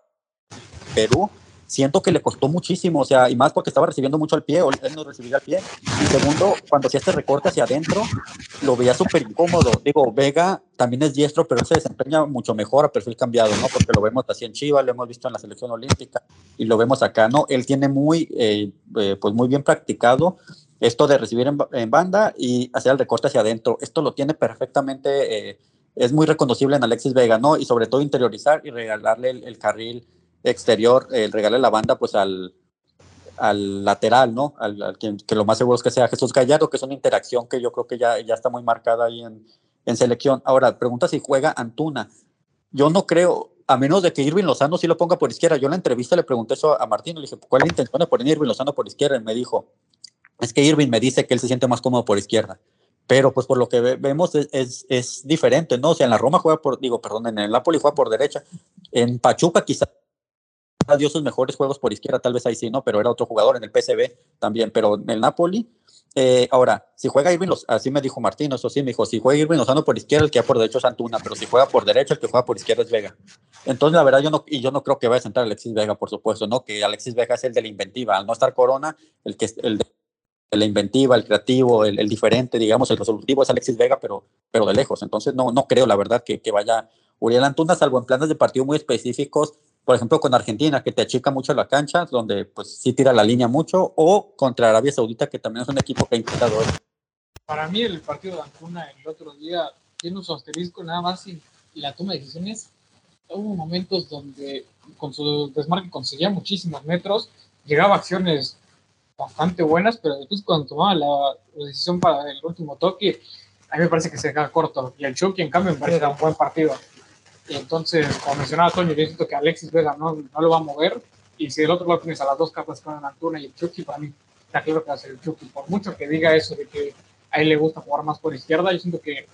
Perú, 0.92 1.30
siento 1.70 2.02
que 2.02 2.10
le 2.10 2.20
costó 2.20 2.48
muchísimo, 2.48 3.00
o 3.00 3.04
sea, 3.04 3.30
y 3.30 3.36
más 3.36 3.52
porque 3.52 3.70
estaba 3.70 3.86
recibiendo 3.86 4.18
mucho 4.18 4.34
al 4.34 4.42
pie, 4.42 4.60
o 4.60 4.70
él 4.70 4.94
no 4.96 5.04
recibía 5.04 5.36
al 5.36 5.42
pie. 5.42 5.60
Y 6.02 6.06
segundo, 6.06 6.54
cuando 6.68 6.88
hacía 6.88 6.98
este 6.98 7.12
recorte 7.12 7.48
hacia 7.48 7.62
adentro, 7.62 8.02
lo 8.62 8.76
veía 8.76 8.92
súper 8.92 9.22
incómodo. 9.22 9.70
Digo, 9.84 10.12
Vega 10.12 10.60
también 10.76 11.04
es 11.04 11.14
diestro, 11.14 11.46
pero 11.46 11.64
se 11.64 11.76
desempeña 11.76 12.24
mucho 12.26 12.56
mejor 12.56 12.86
a 12.86 12.90
perfil 12.90 13.16
cambiado, 13.16 13.54
¿no? 13.60 13.68
Porque 13.72 13.92
lo 13.94 14.00
vemos 14.00 14.24
así 14.26 14.44
en 14.44 14.52
Chivas, 14.52 14.84
lo 14.84 14.90
hemos 14.90 15.06
visto 15.06 15.28
en 15.28 15.32
la 15.32 15.38
selección 15.38 15.70
olímpica 15.70 16.24
y 16.58 16.64
lo 16.64 16.76
vemos 16.76 17.04
acá, 17.04 17.28
¿no? 17.28 17.46
Él 17.48 17.64
tiene 17.64 17.88
muy, 17.88 18.28
eh, 18.36 18.72
eh, 18.98 19.16
pues 19.20 19.32
muy 19.32 19.46
bien 19.46 19.62
practicado 19.62 20.38
esto 20.80 21.06
de 21.06 21.18
recibir 21.18 21.46
en, 21.46 21.90
banda 21.90 22.34
y 22.36 22.68
hacer 22.72 22.90
el 22.90 22.98
recorte 22.98 23.28
hacia 23.28 23.42
adentro. 23.42 23.78
Esto 23.80 24.02
lo 24.02 24.12
tiene 24.12 24.34
perfectamente, 24.34 25.50
eh, 25.50 25.58
es 25.94 26.12
muy 26.12 26.26
reconocible 26.26 26.74
en 26.74 26.82
Alexis 26.82 27.14
Vega, 27.14 27.38
¿no? 27.38 27.56
Y 27.56 27.64
sobre 27.64 27.86
todo 27.86 28.00
interiorizar 28.00 28.60
y 28.64 28.70
regalarle 28.70 29.30
el, 29.30 29.44
el 29.44 29.56
carril 29.56 30.04
exterior, 30.42 31.08
el 31.10 31.32
regale 31.32 31.58
la 31.58 31.70
banda 31.70 31.98
pues 31.98 32.14
al, 32.14 32.54
al 33.36 33.84
lateral, 33.84 34.34
¿no? 34.34 34.54
Al, 34.58 34.98
que, 34.98 35.34
lo 35.34 35.44
más 35.44 35.58
seguro 35.58 35.76
es 35.76 35.82
que 35.82 35.90
sea 35.90 36.08
Jesús 36.08 36.32
Gallardo, 36.32 36.68
que 36.68 36.76
es 36.76 36.82
una 36.82 36.94
interacción 36.94 37.48
que 37.48 37.60
yo 37.60 37.72
creo 37.72 37.86
que 37.86 37.98
ya, 37.98 38.20
ya 38.20 38.34
está 38.34 38.50
muy 38.50 38.62
marcada 38.62 39.06
ahí 39.06 39.22
en, 39.22 39.46
en 39.86 39.96
selección. 39.96 40.42
Ahora, 40.44 40.78
pregunta 40.78 41.08
si 41.08 41.20
juega 41.20 41.52
Antuna. 41.56 42.10
Yo 42.70 42.90
no 42.90 43.06
creo, 43.06 43.52
a 43.66 43.76
menos 43.76 44.02
de 44.02 44.12
que 44.12 44.22
Irving 44.22 44.44
Lozano 44.44 44.78
sí 44.78 44.86
lo 44.86 44.96
ponga 44.96 45.18
por 45.18 45.30
izquierda. 45.30 45.56
Yo 45.56 45.66
en 45.66 45.70
la 45.70 45.76
entrevista 45.76 46.16
le 46.16 46.22
pregunté 46.22 46.54
eso 46.54 46.80
a 46.80 46.86
Martín, 46.86 47.16
le 47.16 47.22
dije, 47.22 47.36
¿cuál 47.36 47.62
es 47.62 47.68
la 47.68 47.72
intención 47.72 47.98
de 47.98 48.06
poner 48.06 48.26
Irving 48.28 48.46
Lozano 48.46 48.74
por 48.74 48.86
izquierda? 48.86 49.16
Y 49.16 49.20
me 49.20 49.34
dijo, 49.34 49.66
es 50.38 50.52
que 50.52 50.62
Irving 50.62 50.88
me 50.88 51.00
dice 51.00 51.26
que 51.26 51.34
él 51.34 51.40
se 51.40 51.46
siente 51.46 51.66
más 51.66 51.80
cómodo 51.80 52.04
por 52.04 52.18
izquierda. 52.18 52.60
Pero 53.06 53.32
pues 53.32 53.46
por 53.46 53.58
lo 53.58 53.68
que 53.68 53.80
vemos 53.80 54.34
es, 54.36 54.48
es, 54.52 54.86
es, 54.88 55.26
diferente, 55.26 55.78
¿no? 55.78 55.90
O 55.90 55.94
sea, 55.94 56.04
en 56.04 56.10
la 56.10 56.18
Roma 56.18 56.38
juega 56.38 56.62
por, 56.62 56.78
digo, 56.78 57.00
perdón, 57.00 57.26
en 57.26 57.38
el 57.38 57.50
Napoli 57.50 57.78
juega 57.80 57.94
por 57.94 58.08
derecha. 58.08 58.44
En 58.92 59.18
Pachuca 59.18 59.64
quizás 59.64 59.88
dio 60.96 61.08
sus 61.08 61.22
mejores 61.22 61.56
juegos 61.56 61.78
por 61.78 61.92
izquierda, 61.92 62.18
tal 62.18 62.32
vez 62.32 62.46
ahí 62.46 62.54
sí, 62.54 62.70
¿no? 62.70 62.82
Pero 62.82 63.00
era 63.00 63.10
otro 63.10 63.26
jugador 63.26 63.56
en 63.56 63.64
el 63.64 63.70
PSV 63.70 64.38
también, 64.38 64.70
pero 64.70 64.94
en 64.94 65.10
el 65.10 65.20
Napoli. 65.20 65.68
Eh, 66.14 66.48
ahora, 66.50 66.84
si 66.96 67.08
juega 67.08 67.32
Irving, 67.32 67.48
así 67.68 67.90
me 67.90 68.00
dijo 68.00 68.20
Martín, 68.20 68.52
eso 68.52 68.68
sí, 68.68 68.82
me 68.82 68.88
dijo, 68.88 69.06
si 69.06 69.20
juega 69.20 69.40
Irving 69.40 69.58
Lozano 69.58 69.84
por 69.84 69.96
izquierda, 69.96 70.24
el 70.24 70.30
que 70.30 70.40
va 70.40 70.46
por 70.46 70.58
derecho 70.58 70.78
es 70.78 70.84
Antuna, 70.84 71.18
pero 71.22 71.36
si 71.36 71.46
juega 71.46 71.66
por 71.66 71.84
derecha, 71.84 72.14
el 72.14 72.20
que 72.20 72.26
juega 72.26 72.44
por 72.44 72.56
izquierda 72.56 72.82
es 72.82 72.90
Vega. 72.90 73.16
Entonces, 73.64 73.94
la 73.94 74.02
verdad, 74.02 74.20
yo 74.20 74.30
no, 74.30 74.44
y 74.46 74.60
yo 74.60 74.72
no 74.72 74.82
creo 74.82 74.98
que 74.98 75.06
vaya 75.06 75.20
a 75.20 75.22
sentar 75.22 75.44
Alexis 75.44 75.72
Vega, 75.72 75.94
por 75.94 76.10
supuesto, 76.10 76.46
¿no? 76.48 76.64
Que 76.64 76.82
Alexis 76.82 77.14
Vega 77.14 77.36
es 77.36 77.44
el 77.44 77.52
de 77.52 77.62
la 77.62 77.68
inventiva, 77.68 78.16
al 78.16 78.26
no 78.26 78.32
estar 78.32 78.52
Corona, 78.54 78.96
el 79.24 79.36
que 79.36 79.48
el 79.62 79.78
de 79.78 79.86
la 80.50 80.64
inventiva, 80.64 81.14
el 81.14 81.24
creativo, 81.24 81.84
el, 81.84 81.98
el, 82.00 82.08
diferente, 82.08 82.58
digamos, 82.58 82.90
el 82.90 82.96
resolutivo 82.96 83.44
es 83.44 83.50
Alexis 83.50 83.76
Vega, 83.76 84.00
pero, 84.00 84.24
pero 84.50 84.66
de 84.66 84.74
lejos. 84.74 85.02
Entonces, 85.02 85.34
no, 85.34 85.52
no 85.52 85.66
creo, 85.68 85.86
la 85.86 85.94
verdad, 85.94 86.24
que, 86.24 86.40
que 86.40 86.50
vaya 86.50 86.88
Uriel 87.20 87.44
Antuna, 87.44 87.76
salvo 87.76 87.98
en 87.98 88.04
planes 88.04 88.28
de 88.28 88.34
partido 88.34 88.64
muy 88.64 88.76
específicos, 88.76 89.54
por 89.90 89.96
ejemplo, 89.96 90.20
con 90.20 90.32
Argentina, 90.32 90.84
que 90.84 90.92
te 90.92 91.02
achica 91.02 91.32
mucho 91.32 91.52
la 91.52 91.66
cancha, 91.66 92.04
donde 92.04 92.44
pues 92.44 92.76
sí 92.76 92.92
tira 92.92 93.12
la 93.12 93.24
línea 93.24 93.48
mucho, 93.48 93.92
o 93.96 94.36
contra 94.36 94.70
Arabia 94.70 94.92
Saudita, 94.92 95.28
que 95.28 95.40
también 95.40 95.64
es 95.64 95.68
un 95.68 95.78
equipo 95.78 96.06
que 96.06 96.14
ha 96.14 96.18
intentado 96.18 96.60
Para 97.44 97.66
mí 97.66 97.82
el 97.82 98.00
partido 98.00 98.36
de 98.36 98.42
Antuna 98.42 98.88
el 98.88 99.08
otro 99.08 99.32
día 99.32 99.68
tiene 99.96 100.18
un 100.18 100.24
asterisco 100.32 100.84
nada 100.84 101.00
más 101.02 101.26
y 101.26 101.42
la 101.74 101.92
toma 101.92 102.12
de 102.12 102.20
decisiones. 102.20 102.70
Hubo 103.30 103.56
momentos 103.56 104.08
donde 104.08 104.64
con 104.96 105.12
su 105.12 105.52
desmarque 105.52 105.90
conseguía 105.90 106.30
muchísimos 106.30 106.84
metros, 106.84 107.28
llegaba 107.66 107.96
a 107.96 107.98
acciones 107.98 108.56
bastante 109.18 109.64
buenas, 109.64 109.96
pero 109.96 110.18
después 110.18 110.40
cuando 110.44 110.66
tomaba 110.66 110.94
la, 110.94 111.66
decisión 111.66 111.98
para 111.98 112.30
el 112.30 112.38
último 112.44 112.76
toque, 112.76 113.20
a 113.68 113.76
mí 113.76 113.82
me 113.82 113.88
parece 113.88 114.08
que 114.08 114.18
se 114.18 114.32
queda 114.32 114.52
corto. 114.52 114.94
Y 114.98 115.04
el 115.04 115.16
Chucky, 115.16 115.42
en 115.42 115.50
cambio, 115.50 115.72
me 115.72 115.80
parece 115.80 116.06
un 116.06 116.16
buen 116.16 116.36
partido. 116.36 116.76
Entonces, 117.50 118.06
como 118.18 118.36
mencionaba 118.36 118.70
Toño, 118.70 118.92
yo 118.92 119.04
siento 119.04 119.26
que 119.26 119.34
Alexis 119.34 119.70
Vega 119.70 119.96
no, 119.98 120.14
no 120.14 120.40
lo 120.40 120.50
va 120.50 120.58
a 120.58 120.62
mover. 120.62 121.02
Y 121.36 121.50
si 121.50 121.62
el 121.62 121.70
otro 121.70 121.86
lado 121.86 122.00
tienes 122.00 122.20
a 122.20 122.26
las 122.26 122.38
dos 122.38 122.52
capas 122.52 122.80
con 122.80 123.04
Antuna 123.04 123.40
y 123.40 123.46
el 123.46 123.54
Chucky, 123.54 123.82
para 123.82 123.98
mí 123.98 124.12
está 124.46 124.62
claro 124.62 124.82
que 124.82 124.88
va 124.88 124.94
a 124.94 124.98
ser 124.98 125.12
el 125.12 125.20
Chucky. 125.20 125.46
Por 125.46 125.68
mucho 125.68 125.96
que 125.96 126.06
diga 126.06 126.34
eso 126.34 126.54
de 126.54 126.66
que 126.66 126.94
a 127.30 127.40
él 127.40 127.48
le 127.48 127.56
gusta 127.56 127.80
jugar 127.80 128.04
más 128.04 128.18
por 128.18 128.34
izquierda. 128.34 128.72
Yo 128.72 128.78
siento 128.78 129.00
que 129.00 129.26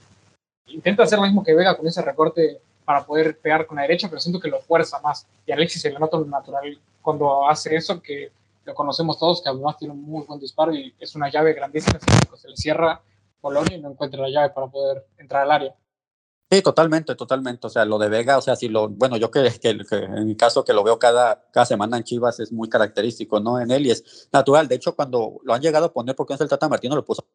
intenta 0.69 1.03
hacer 1.03 1.19
lo 1.19 1.25
mismo 1.25 1.45
que 1.45 1.55
Vega 1.55 1.77
con 1.77 1.87
ese 1.87 2.03
recorte 2.03 2.61
para 2.85 3.05
poder 3.05 3.37
pegar 3.39 3.67
con 3.67 3.77
la 3.77 3.83
derecha, 3.83 4.09
pero 4.09 4.21
siento 4.21 4.41
que 4.41 4.49
lo 4.49 4.61
fuerza 4.61 5.01
más. 5.01 5.27
Y 5.45 5.53
Alexis 5.53 5.83
se 5.83 5.91
le 5.91 5.99
nota 5.99 6.17
lo 6.17 6.25
natural 6.25 6.79
cuando 7.03 7.49
hace 7.49 7.75
eso, 7.75 8.01
que 8.01 8.31
lo 8.65 8.75
conocemos 8.75 9.19
todos, 9.19 9.43
que 9.43 9.49
además 9.49 9.77
tiene 9.79 9.95
un 9.95 10.03
muy 10.03 10.25
buen 10.25 10.41
disparo 10.41 10.73
y 10.73 10.95
es 10.99 11.15
una 11.15 11.31
llave 11.31 11.53
grandísima. 11.53 11.99
Se 12.37 12.49
le 12.49 12.57
cierra 12.57 13.01
Polonia 13.41 13.77
y 13.77 13.81
no 13.81 13.91
encuentra 13.91 14.23
la 14.23 14.29
llave 14.29 14.51
para 14.51 14.67
poder 14.69 15.05
entrar 15.19 15.43
al 15.43 15.51
área. 15.51 15.75
Sí, 16.49 16.63
totalmente, 16.63 17.17
totalmente. 17.17 17.67
O 17.67 17.71
sea, 17.71 17.85
lo 17.85 17.99
de 17.99 18.09
Vega, 18.09 18.39
o 18.39 18.41
sea, 18.41 18.55
si 18.55 18.69
lo, 18.69 18.89
bueno, 18.89 19.17
yo 19.17 19.31
que, 19.33 19.51
que, 19.61 19.71
en 19.71 20.27
mi 20.27 20.37
caso 20.37 20.65
que 20.65 20.73
lo 20.73 20.85
veo 20.85 20.99
cada, 20.99 21.45
cada 21.51 21.67
semana 21.67 21.97
en 21.97 22.05
Chivas 22.05 22.39
es 22.39 22.53
muy 22.53 22.69
característico, 22.69 23.41
¿no? 23.41 23.59
En 23.61 23.71
él 23.73 23.87
y 23.87 23.91
es 23.91 24.29
natural. 24.33 24.69
De 24.69 24.77
hecho, 24.77 24.95
cuando 24.95 25.41
lo 25.43 25.55
han 25.55 25.61
llegado 25.61 25.87
a 25.87 25.93
poner, 25.93 26.15
porque 26.15 26.33
no 26.33 26.37
es 26.37 26.41
el 26.43 26.49
Tata 26.49 26.69
Martino, 26.69 26.95
lo 26.95 27.05
puso 27.05 27.27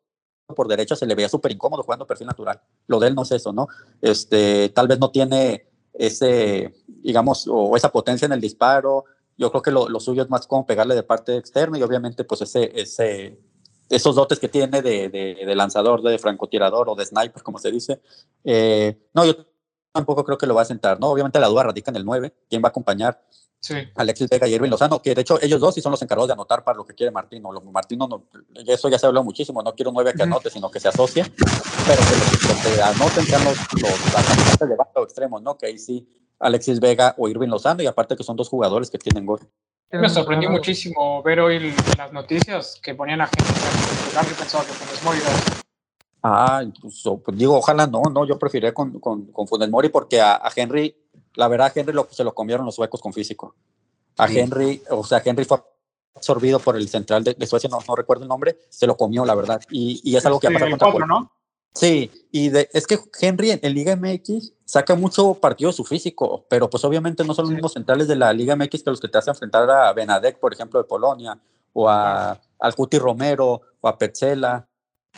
por 0.55 0.67
derecha, 0.67 0.95
se 0.95 1.05
le 1.05 1.15
veía 1.15 1.29
súper 1.29 1.51
incómodo 1.51 1.83
jugando 1.83 2.07
perfil 2.07 2.27
natural. 2.27 2.61
Lo 2.87 2.99
de 2.99 3.07
él 3.07 3.15
no 3.15 3.23
es 3.23 3.31
eso, 3.31 3.51
¿no? 3.51 3.67
Este, 4.01 4.69
tal 4.69 4.87
vez 4.87 4.99
no 4.99 5.11
tiene 5.11 5.67
ese, 5.93 6.73
digamos, 6.87 7.47
o 7.49 7.75
esa 7.75 7.91
potencia 7.91 8.25
en 8.25 8.33
el 8.33 8.41
disparo. 8.41 9.05
Yo 9.37 9.49
creo 9.51 9.61
que 9.61 9.71
lo, 9.71 9.89
lo 9.89 9.99
suyo 9.99 10.23
es 10.23 10.29
más 10.29 10.47
como 10.47 10.65
pegarle 10.65 10.95
de 10.95 11.03
parte 11.03 11.35
externa 11.35 11.77
y 11.77 11.83
obviamente 11.83 12.23
pues 12.23 12.41
ese, 12.41 12.71
ese, 12.79 13.39
esos 13.91 14.15
dotes 14.15 14.39
que 14.39 14.47
tiene 14.47 14.81
de, 14.81 15.09
de, 15.09 15.55
lanzador, 15.55 16.01
de 16.01 16.17
francotirador 16.17 16.89
o 16.89 16.95
de 16.95 17.05
sniper, 17.05 17.43
como 17.43 17.59
se 17.59 17.71
dice. 17.71 18.01
Eh, 18.43 18.97
no, 19.13 19.25
yo 19.25 19.35
tampoco 19.91 20.23
creo 20.23 20.37
que 20.37 20.47
lo 20.47 20.55
va 20.55 20.61
a 20.61 20.65
sentar, 20.65 20.99
¿no? 20.99 21.09
Obviamente 21.09 21.39
la 21.39 21.47
duda 21.47 21.63
radica 21.63 21.91
en 21.91 21.97
el 21.97 22.05
9, 22.05 22.33
quién 22.49 22.63
va 22.63 22.67
a 22.67 22.69
acompañar. 22.69 23.21
Sí. 23.59 23.75
Alexis 23.95 24.27
Vega 24.27 24.47
y 24.47 24.55
Irving 24.55 24.69
Lozano, 24.71 25.01
que 25.01 25.13
de 25.13 25.21
hecho 25.21 25.37
ellos 25.39 25.59
dos 25.59 25.75
sí 25.75 25.81
son 25.81 25.91
los 25.91 26.01
encargados 26.01 26.29
de 26.29 26.33
anotar 26.33 26.63
para 26.63 26.77
lo 26.77 26.85
que 26.85 26.95
quiere 26.95 27.11
Martino. 27.11 27.51
Martino, 27.71 28.07
no, 28.07 28.23
eso 28.65 28.89
ya 28.89 28.97
se 28.97 29.05
habló 29.05 29.23
muchísimo, 29.23 29.61
no 29.61 29.75
quiero 29.75 29.91
un 29.91 29.95
9 29.95 30.13
que 30.15 30.23
anote, 30.23 30.49
sino 30.49 30.71
que 30.71 30.79
se 30.79 30.87
asocie, 30.87 31.23
pero 31.85 32.01
que 32.01 32.47
los 32.47 32.75
que 32.75 32.81
anoten 32.81 33.25
sean 33.25 33.43
los, 33.43 33.57
los, 33.81 34.69
de 34.69 34.75
bajo 34.75 35.03
extremos, 35.03 35.43
¿no? 35.43 35.57
Que 35.57 35.67
ahí 35.67 35.77
sí 35.77 36.07
Alexis 36.39 36.79
Vega 36.79 37.13
o 37.19 37.27
Irving 37.27 37.49
Lozano, 37.49 37.83
y 37.83 37.87
aparte 37.87 38.15
que 38.15 38.23
son 38.23 38.35
dos 38.35 38.49
jugadores 38.49 38.89
que 38.89 38.97
tienen 38.97 39.27
gol. 39.27 39.41
Me 39.91 40.09
sorprendió 40.09 40.49
muchísimo 40.49 41.21
ver 41.21 41.41
hoy 41.41 41.73
las 41.97 42.13
noticias 42.13 42.79
que 42.81 42.95
ponían 42.95 43.21
a 43.21 43.27
gente 43.27 43.43
que 43.43 44.35
pensaba 44.35 44.63
que 44.63 44.71
Funes 44.71 45.03
Mori 45.03 45.19
Ah, 46.23 46.61
incluso, 46.63 47.17
pues 47.17 47.37
digo, 47.37 47.57
ojalá 47.57 47.87
no, 47.87 48.03
no, 48.03 48.25
yo 48.25 48.37
prefiero 48.37 48.73
con, 48.73 48.99
con, 48.99 49.25
con 49.31 49.47
Funes 49.47 49.69
Mori 49.69 49.89
porque 49.89 50.21
a, 50.21 50.41
Henry, 50.55 50.95
la 51.35 51.47
verdad, 51.47 51.71
a 51.75 51.79
Henry 51.79 51.93
lo, 51.93 52.07
se 52.09 52.23
lo 52.23 52.33
comieron 52.33 52.65
los 52.65 52.75
suecos 52.75 53.01
con 53.01 53.11
físico. 53.11 53.55
A 54.17 54.27
Henry, 54.27 54.81
o 54.91 55.03
sea, 55.03 55.21
Henry 55.23 55.45
fue 55.45 55.57
absorbido 56.15 56.59
por 56.59 56.75
el 56.75 56.87
central 56.87 57.23
de, 57.23 57.47
Suecia, 57.47 57.69
no, 57.69 57.79
no, 57.85 57.95
recuerdo 57.95 58.23
el 58.23 58.29
nombre, 58.29 58.57
se 58.69 58.85
lo 58.85 58.95
comió, 58.95 59.25
la 59.25 59.35
verdad. 59.35 59.61
Y, 59.71 59.99
y 60.03 60.15
es 60.15 60.25
algo 60.25 60.39
que 60.39 60.47
ha 60.47 60.51
pasado 60.51 60.77
contra 60.77 61.07
¿no? 61.07 61.31
Sí, 61.73 62.11
y 62.31 62.49
de, 62.49 62.69
es 62.73 62.85
que 62.85 62.99
Henry 63.19 63.51
en, 63.51 63.73
Liga 63.73 63.95
MX 63.95 64.53
saca 64.65 64.95
mucho 64.95 65.35
partido 65.35 65.71
de 65.71 65.75
su 65.75 65.85
físico, 65.85 66.45
pero 66.49 66.69
pues 66.69 66.83
obviamente 66.83 67.23
no 67.23 67.33
son 67.33 67.45
los 67.45 67.53
mismos 67.53 67.73
centrales 67.73 68.07
de 68.07 68.17
la 68.17 68.33
Liga 68.33 68.55
MX 68.55 68.83
que 68.83 68.89
los 68.89 68.99
que 68.99 69.07
te 69.07 69.17
hacen 69.17 69.31
enfrentar 69.31 69.69
a 69.69 69.93
Benadek, 69.93 70.37
por 70.39 70.53
ejemplo, 70.53 70.81
de 70.81 70.87
Polonia, 70.87 71.39
o 71.73 71.87
a, 71.87 72.39
al 72.59 72.75
Cuti 72.75 72.99
Romero, 72.99 73.61
o 73.79 73.87
a 73.87 73.97
Petzela, 73.97 74.67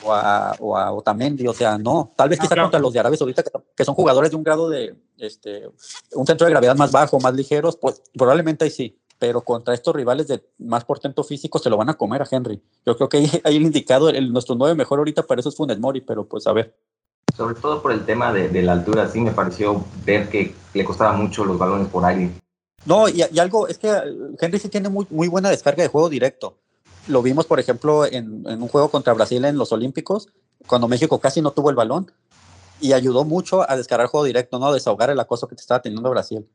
o 0.03 0.13
a, 0.13 0.55
o 0.59 0.77
a 0.77 0.91
Otamendi, 0.91 1.47
o 1.47 1.53
sea, 1.53 1.77
no, 1.77 2.13
tal 2.15 2.29
vez 2.29 2.39
quizá 2.39 2.55
contra 2.55 2.79
los 2.79 2.93
de 2.93 2.99
Arabia 2.99 3.17
Saudita, 3.17 3.43
que, 3.43 3.51
que, 3.75 3.85
son 3.85 3.95
jugadores 3.95 4.31
de 4.31 4.37
un 4.37 4.43
grado 4.43 4.69
de, 4.69 4.95
este, 5.17 5.69
un 6.13 6.25
centro 6.25 6.45
de 6.45 6.51
gravedad 6.51 6.75
más 6.75 6.91
bajo, 6.91 7.19
más 7.19 7.33
ligeros, 7.33 7.77
pues 7.77 8.01
probablemente 8.13 8.65
ahí 8.65 8.71
sí, 8.71 8.99
pero 9.23 9.39
contra 9.39 9.73
estos 9.73 9.95
rivales 9.95 10.27
de 10.27 10.43
más 10.57 10.83
portento 10.83 11.23
físico 11.23 11.57
se 11.57 11.69
lo 11.69 11.77
van 11.77 11.87
a 11.87 11.93
comer 11.93 12.21
a 12.21 12.27
Henry. 12.29 12.61
Yo 12.85 12.97
creo 12.97 13.07
que 13.07 13.19
ahí, 13.19 13.31
hay 13.45 13.55
el 13.55 13.61
indicado, 13.61 14.09
el, 14.09 14.33
nuestro 14.33 14.53
nueve 14.53 14.75
mejor 14.75 14.99
ahorita 14.99 15.23
para 15.23 15.39
eso 15.39 15.47
es 15.47 15.55
Funes 15.55 15.79
Mori, 15.79 16.01
pero 16.01 16.25
pues 16.25 16.45
a 16.45 16.51
ver. 16.51 16.75
Sobre 17.37 17.55
todo 17.55 17.81
por 17.81 17.93
el 17.93 18.05
tema 18.05 18.33
de, 18.33 18.61
la 18.61 18.73
altura, 18.73 19.07
sí 19.07 19.21
me 19.21 19.31
pareció 19.31 19.81
ver 20.05 20.27
que 20.27 20.53
le 20.73 20.83
costaba 20.83 21.13
mucho 21.13 21.45
los 21.45 21.57
balones 21.57 21.87
por 21.87 22.03
aire. 22.03 22.31
No, 22.85 23.07
y, 23.07 23.21
algo, 23.39 23.69
es 23.69 23.77
que 23.77 23.89
Henry 24.41 24.59
sí 24.59 24.67
tiene 24.67 24.89
muy, 24.89 25.07
muy 25.09 25.29
buena 25.29 25.49
descarga 25.49 25.83
de 25.83 25.87
juego 25.87 26.09
directo. 26.09 26.57
Lo 27.07 27.21
vimos, 27.21 27.45
por 27.45 27.61
ejemplo, 27.61 28.05
en, 28.05 28.43
en 28.45 28.61
un 28.61 28.67
juego 28.67 28.89
contra 28.89 29.13
Brasil 29.13 29.45
en 29.45 29.57
los 29.57 29.71
Olímpicos, 29.71 30.27
cuando 30.67 30.89
México 30.89 31.17
casi 31.19 31.41
no 31.41 31.51
tuvo 31.51 31.69
el 31.69 31.77
balón 31.77 32.11
y 32.81 32.91
ayudó 32.91 33.23
mucho 33.23 33.67
a 33.69 33.77
descargar 33.77 34.07
juego 34.07 34.25
directo, 34.25 34.59
¿no? 34.59 34.67
A 34.67 34.73
desahogar 34.73 35.11
el 35.11 35.19
acoso 35.21 35.47
que 35.47 35.55
te 35.55 35.61
estaba 35.61 35.81
teniendo 35.81 36.09
Brasil 36.09 36.45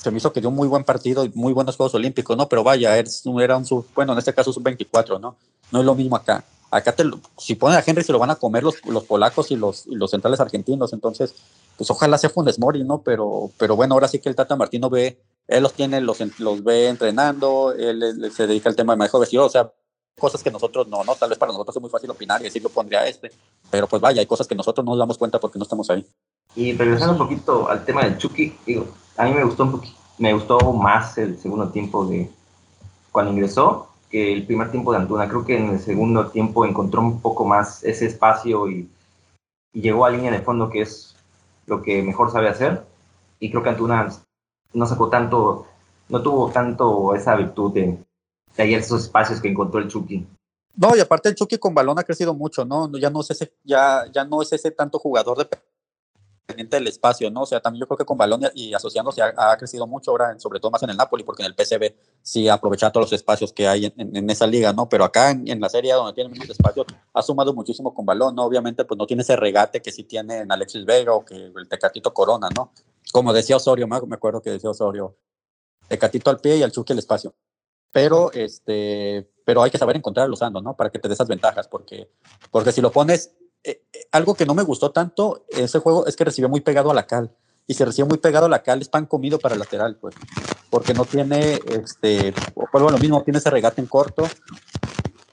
se 0.00 0.10
me 0.12 0.18
hizo 0.18 0.32
que 0.32 0.40
dio 0.40 0.48
un 0.48 0.54
muy 0.54 0.68
buen 0.68 0.84
partido 0.84 1.24
y 1.24 1.32
muy 1.34 1.52
buenos 1.52 1.76
Juegos 1.76 1.94
Olímpicos, 1.94 2.36
¿no? 2.36 2.48
Pero 2.48 2.62
vaya, 2.62 2.96
era 2.96 3.56
un 3.56 3.64
sub, 3.64 3.84
bueno, 3.94 4.12
en 4.12 4.18
este 4.18 4.32
caso 4.32 4.52
sub-24, 4.52 5.20
¿no? 5.20 5.36
No 5.72 5.80
es 5.80 5.84
lo 5.84 5.94
mismo 5.94 6.14
acá. 6.14 6.44
Acá 6.70 6.94
te, 6.94 7.04
si 7.36 7.56
ponen 7.56 7.78
a 7.78 7.84
Henry 7.84 8.04
se 8.04 8.12
lo 8.12 8.18
van 8.18 8.30
a 8.30 8.36
comer 8.36 8.62
los, 8.62 8.84
los 8.86 9.04
polacos 9.04 9.50
y 9.50 9.56
los, 9.56 9.86
y 9.86 9.96
los 9.96 10.10
centrales 10.10 10.38
argentinos, 10.38 10.92
entonces, 10.92 11.34
pues 11.76 11.90
ojalá 11.90 12.16
sea 12.16 12.30
Funes 12.30 12.60
Mori, 12.60 12.84
¿no? 12.84 13.02
Pero, 13.02 13.50
pero 13.58 13.74
bueno, 13.74 13.94
ahora 13.94 14.06
sí 14.06 14.20
que 14.20 14.28
el 14.28 14.36
Tata 14.36 14.54
Martino 14.54 14.88
ve, 14.88 15.18
él 15.48 15.62
los 15.62 15.72
tiene, 15.72 16.00
los, 16.00 16.18
los 16.38 16.62
ve 16.62 16.88
entrenando, 16.88 17.72
él, 17.72 18.30
se 18.32 18.46
dedica 18.46 18.68
al 18.68 18.76
tema 18.76 18.92
de 18.92 18.98
manejo 18.98 19.18
vestido, 19.18 19.46
o 19.46 19.50
sea, 19.50 19.72
cosas 20.16 20.42
que 20.44 20.50
nosotros 20.50 20.86
no, 20.86 21.02
¿no? 21.02 21.16
Tal 21.16 21.30
vez 21.30 21.38
para 21.38 21.50
nosotros 21.50 21.74
es 21.74 21.82
muy 21.82 21.90
fácil 21.90 22.10
opinar 22.10 22.40
y 22.40 22.44
decir 22.44 22.62
lo 22.62 22.68
pondría 22.68 23.06
este, 23.08 23.32
pero 23.68 23.88
pues 23.88 24.00
vaya, 24.00 24.20
hay 24.20 24.26
cosas 24.26 24.46
que 24.46 24.54
nosotros 24.54 24.84
no 24.84 24.92
nos 24.92 24.98
damos 24.98 25.18
cuenta 25.18 25.40
porque 25.40 25.58
no 25.58 25.64
estamos 25.64 25.90
ahí. 25.90 26.06
Y 26.54 26.72
regresando 26.74 27.12
un 27.12 27.18
poquito 27.18 27.68
al 27.68 27.84
tema 27.84 28.04
del 28.04 28.18
Chucky, 28.18 28.56
digo, 28.64 28.86
a 29.18 29.24
mí 29.24 29.32
me 29.32 29.44
gustó 29.44 29.64
un 29.64 29.72
poquito, 29.72 29.98
me 30.18 30.32
gustó 30.32 30.72
más 30.72 31.18
el 31.18 31.38
segundo 31.38 31.68
tiempo 31.70 32.06
de 32.06 32.30
cuando 33.10 33.32
ingresó 33.32 33.88
que 34.08 34.32
el 34.32 34.46
primer 34.46 34.70
tiempo 34.70 34.92
de 34.92 34.98
Antuna. 34.98 35.28
Creo 35.28 35.44
que 35.44 35.56
en 35.56 35.70
el 35.70 35.80
segundo 35.80 36.28
tiempo 36.28 36.64
encontró 36.64 37.00
un 37.02 37.20
poco 37.20 37.44
más 37.44 37.82
ese 37.84 38.06
espacio 38.06 38.70
y, 38.70 38.88
llegó 39.72 40.04
a 40.04 40.10
línea 40.10 40.32
de 40.32 40.40
fondo, 40.40 40.70
que 40.70 40.80
es 40.80 41.14
lo 41.66 41.82
que 41.82 42.02
mejor 42.02 42.32
sabe 42.32 42.48
hacer. 42.48 42.84
Y 43.38 43.50
creo 43.50 43.62
que 43.62 43.68
Antuna 43.68 44.08
no 44.72 44.86
sacó 44.86 45.08
tanto, 45.08 45.66
no 46.08 46.22
tuvo 46.22 46.50
tanto 46.50 47.14
esa 47.14 47.36
virtud 47.36 47.72
de, 47.72 47.98
ayer 48.56 48.80
esos 48.80 49.04
espacios 49.04 49.40
que 49.40 49.48
encontró 49.48 49.78
el 49.78 49.88
Chucky. 49.88 50.26
No, 50.74 50.96
y 50.96 51.00
aparte 51.00 51.28
el 51.28 51.34
Chucky 51.34 51.58
con 51.58 51.74
balón 51.74 51.98
ha 51.98 52.04
crecido 52.04 52.34
mucho, 52.34 52.64
¿no? 52.64 52.90
Ya 52.98 53.10
no 53.10 53.20
es 53.20 53.30
ese, 53.30 53.52
ya, 53.64 54.04
ya 54.12 54.24
no 54.24 54.42
es 54.42 54.52
ese 54.52 54.70
tanto 54.70 54.98
jugador 54.98 55.38
de 55.38 55.44
del 56.56 56.86
espacio, 56.86 57.30
¿no? 57.30 57.42
O 57.42 57.46
sea, 57.46 57.60
también 57.60 57.80
yo 57.80 57.86
creo 57.86 57.98
que 57.98 58.04
con 58.04 58.16
balón 58.16 58.40
y, 58.54 58.72
asociándose 58.72 59.20
ha, 59.22 59.56
crecido 59.58 59.86
mucho 59.86 60.10
ahora, 60.10 60.38
sobre 60.38 60.58
todo 60.58 60.70
más 60.70 60.82
en 60.82 60.90
el 60.90 60.96
Napoli, 60.96 61.22
porque 61.22 61.42
en 61.42 61.46
el 61.48 61.54
PCB 61.54 61.94
sí 62.22 62.48
aprovecha 62.48 62.90
todos 62.90 63.06
los 63.06 63.12
espacios 63.12 63.52
que 63.52 63.68
hay 63.68 63.92
en, 63.96 64.30
esa 64.30 64.46
liga, 64.46 64.72
¿no? 64.72 64.88
Pero 64.88 65.04
acá 65.04 65.30
en, 65.30 65.60
la 65.60 65.68
Serie 65.68 65.92
donde 65.92 66.14
tiene 66.14 66.30
menos 66.30 66.48
espacio, 66.48 66.86
ha 67.12 67.22
sumado 67.22 67.52
muchísimo 67.52 67.92
con 67.92 68.06
balón, 68.06 68.34
¿no? 68.34 68.44
Obviamente, 68.44 68.84
pues 68.86 68.96
no 68.96 69.06
tiene 69.06 69.22
ese 69.22 69.36
regate 69.36 69.82
que 69.82 69.92
sí 69.92 70.04
tiene 70.04 70.38
en 70.38 70.50
Alexis 70.50 70.86
Vega 70.86 71.12
o 71.12 71.24
que 71.24 71.34
el 71.36 71.68
Tecatito 71.68 72.14
Corona, 72.14 72.48
¿no? 72.56 72.72
Como 73.12 73.32
decía 73.32 73.56
Osorio, 73.56 73.86
me 73.86 73.96
acuerdo 73.96 74.40
que 74.40 74.50
decía 74.50 74.70
Osorio, 74.70 75.16
Tecatito 75.86 76.30
al 76.30 76.40
pie 76.40 76.56
y 76.56 76.62
al 76.62 76.72
Chucky 76.72 76.94
el 76.94 76.98
espacio. 76.98 77.34
Pero, 77.92 78.32
este, 78.32 79.30
pero 79.44 79.62
hay 79.62 79.70
que 79.70 79.78
saber 79.78 79.96
encontrar 79.96 80.26
a 80.26 80.28
Lozano, 80.28 80.60
¿no? 80.62 80.76
Para 80.76 80.90
que 80.90 80.98
te 80.98 81.08
dé 81.08 81.14
esas 81.14 81.28
ventajas, 81.28 81.68
porque, 81.68 82.10
porque 82.50 82.72
si 82.72 82.80
lo 82.80 82.90
pones 82.90 83.34
eh, 83.64 83.82
eh, 83.92 84.06
algo 84.12 84.34
que 84.34 84.46
no 84.46 84.54
me 84.54 84.62
gustó 84.62 84.90
tanto 84.90 85.44
en 85.50 85.64
ese 85.64 85.78
juego 85.78 86.06
es 86.06 86.16
que 86.16 86.24
recibió 86.24 86.48
muy 86.48 86.60
pegado 86.60 86.90
a 86.90 86.94
la 86.94 87.06
cal. 87.06 87.30
Y 87.66 87.74
si 87.74 87.84
recibe 87.84 88.08
muy 88.08 88.18
pegado 88.18 88.46
a 88.46 88.48
la 88.48 88.62
cal, 88.62 88.80
es 88.80 88.88
pan 88.88 89.04
comido 89.04 89.38
para 89.38 89.54
el 89.54 89.60
lateral, 89.60 89.96
pues. 89.96 90.14
Porque 90.70 90.94
no 90.94 91.04
tiene, 91.04 91.60
este, 91.66 92.32
bueno, 92.72 92.90
lo 92.90 92.98
mismo, 92.98 93.22
tiene 93.22 93.38
ese 93.38 93.50
regate 93.50 93.82
en 93.82 93.86
corto. 93.86 94.26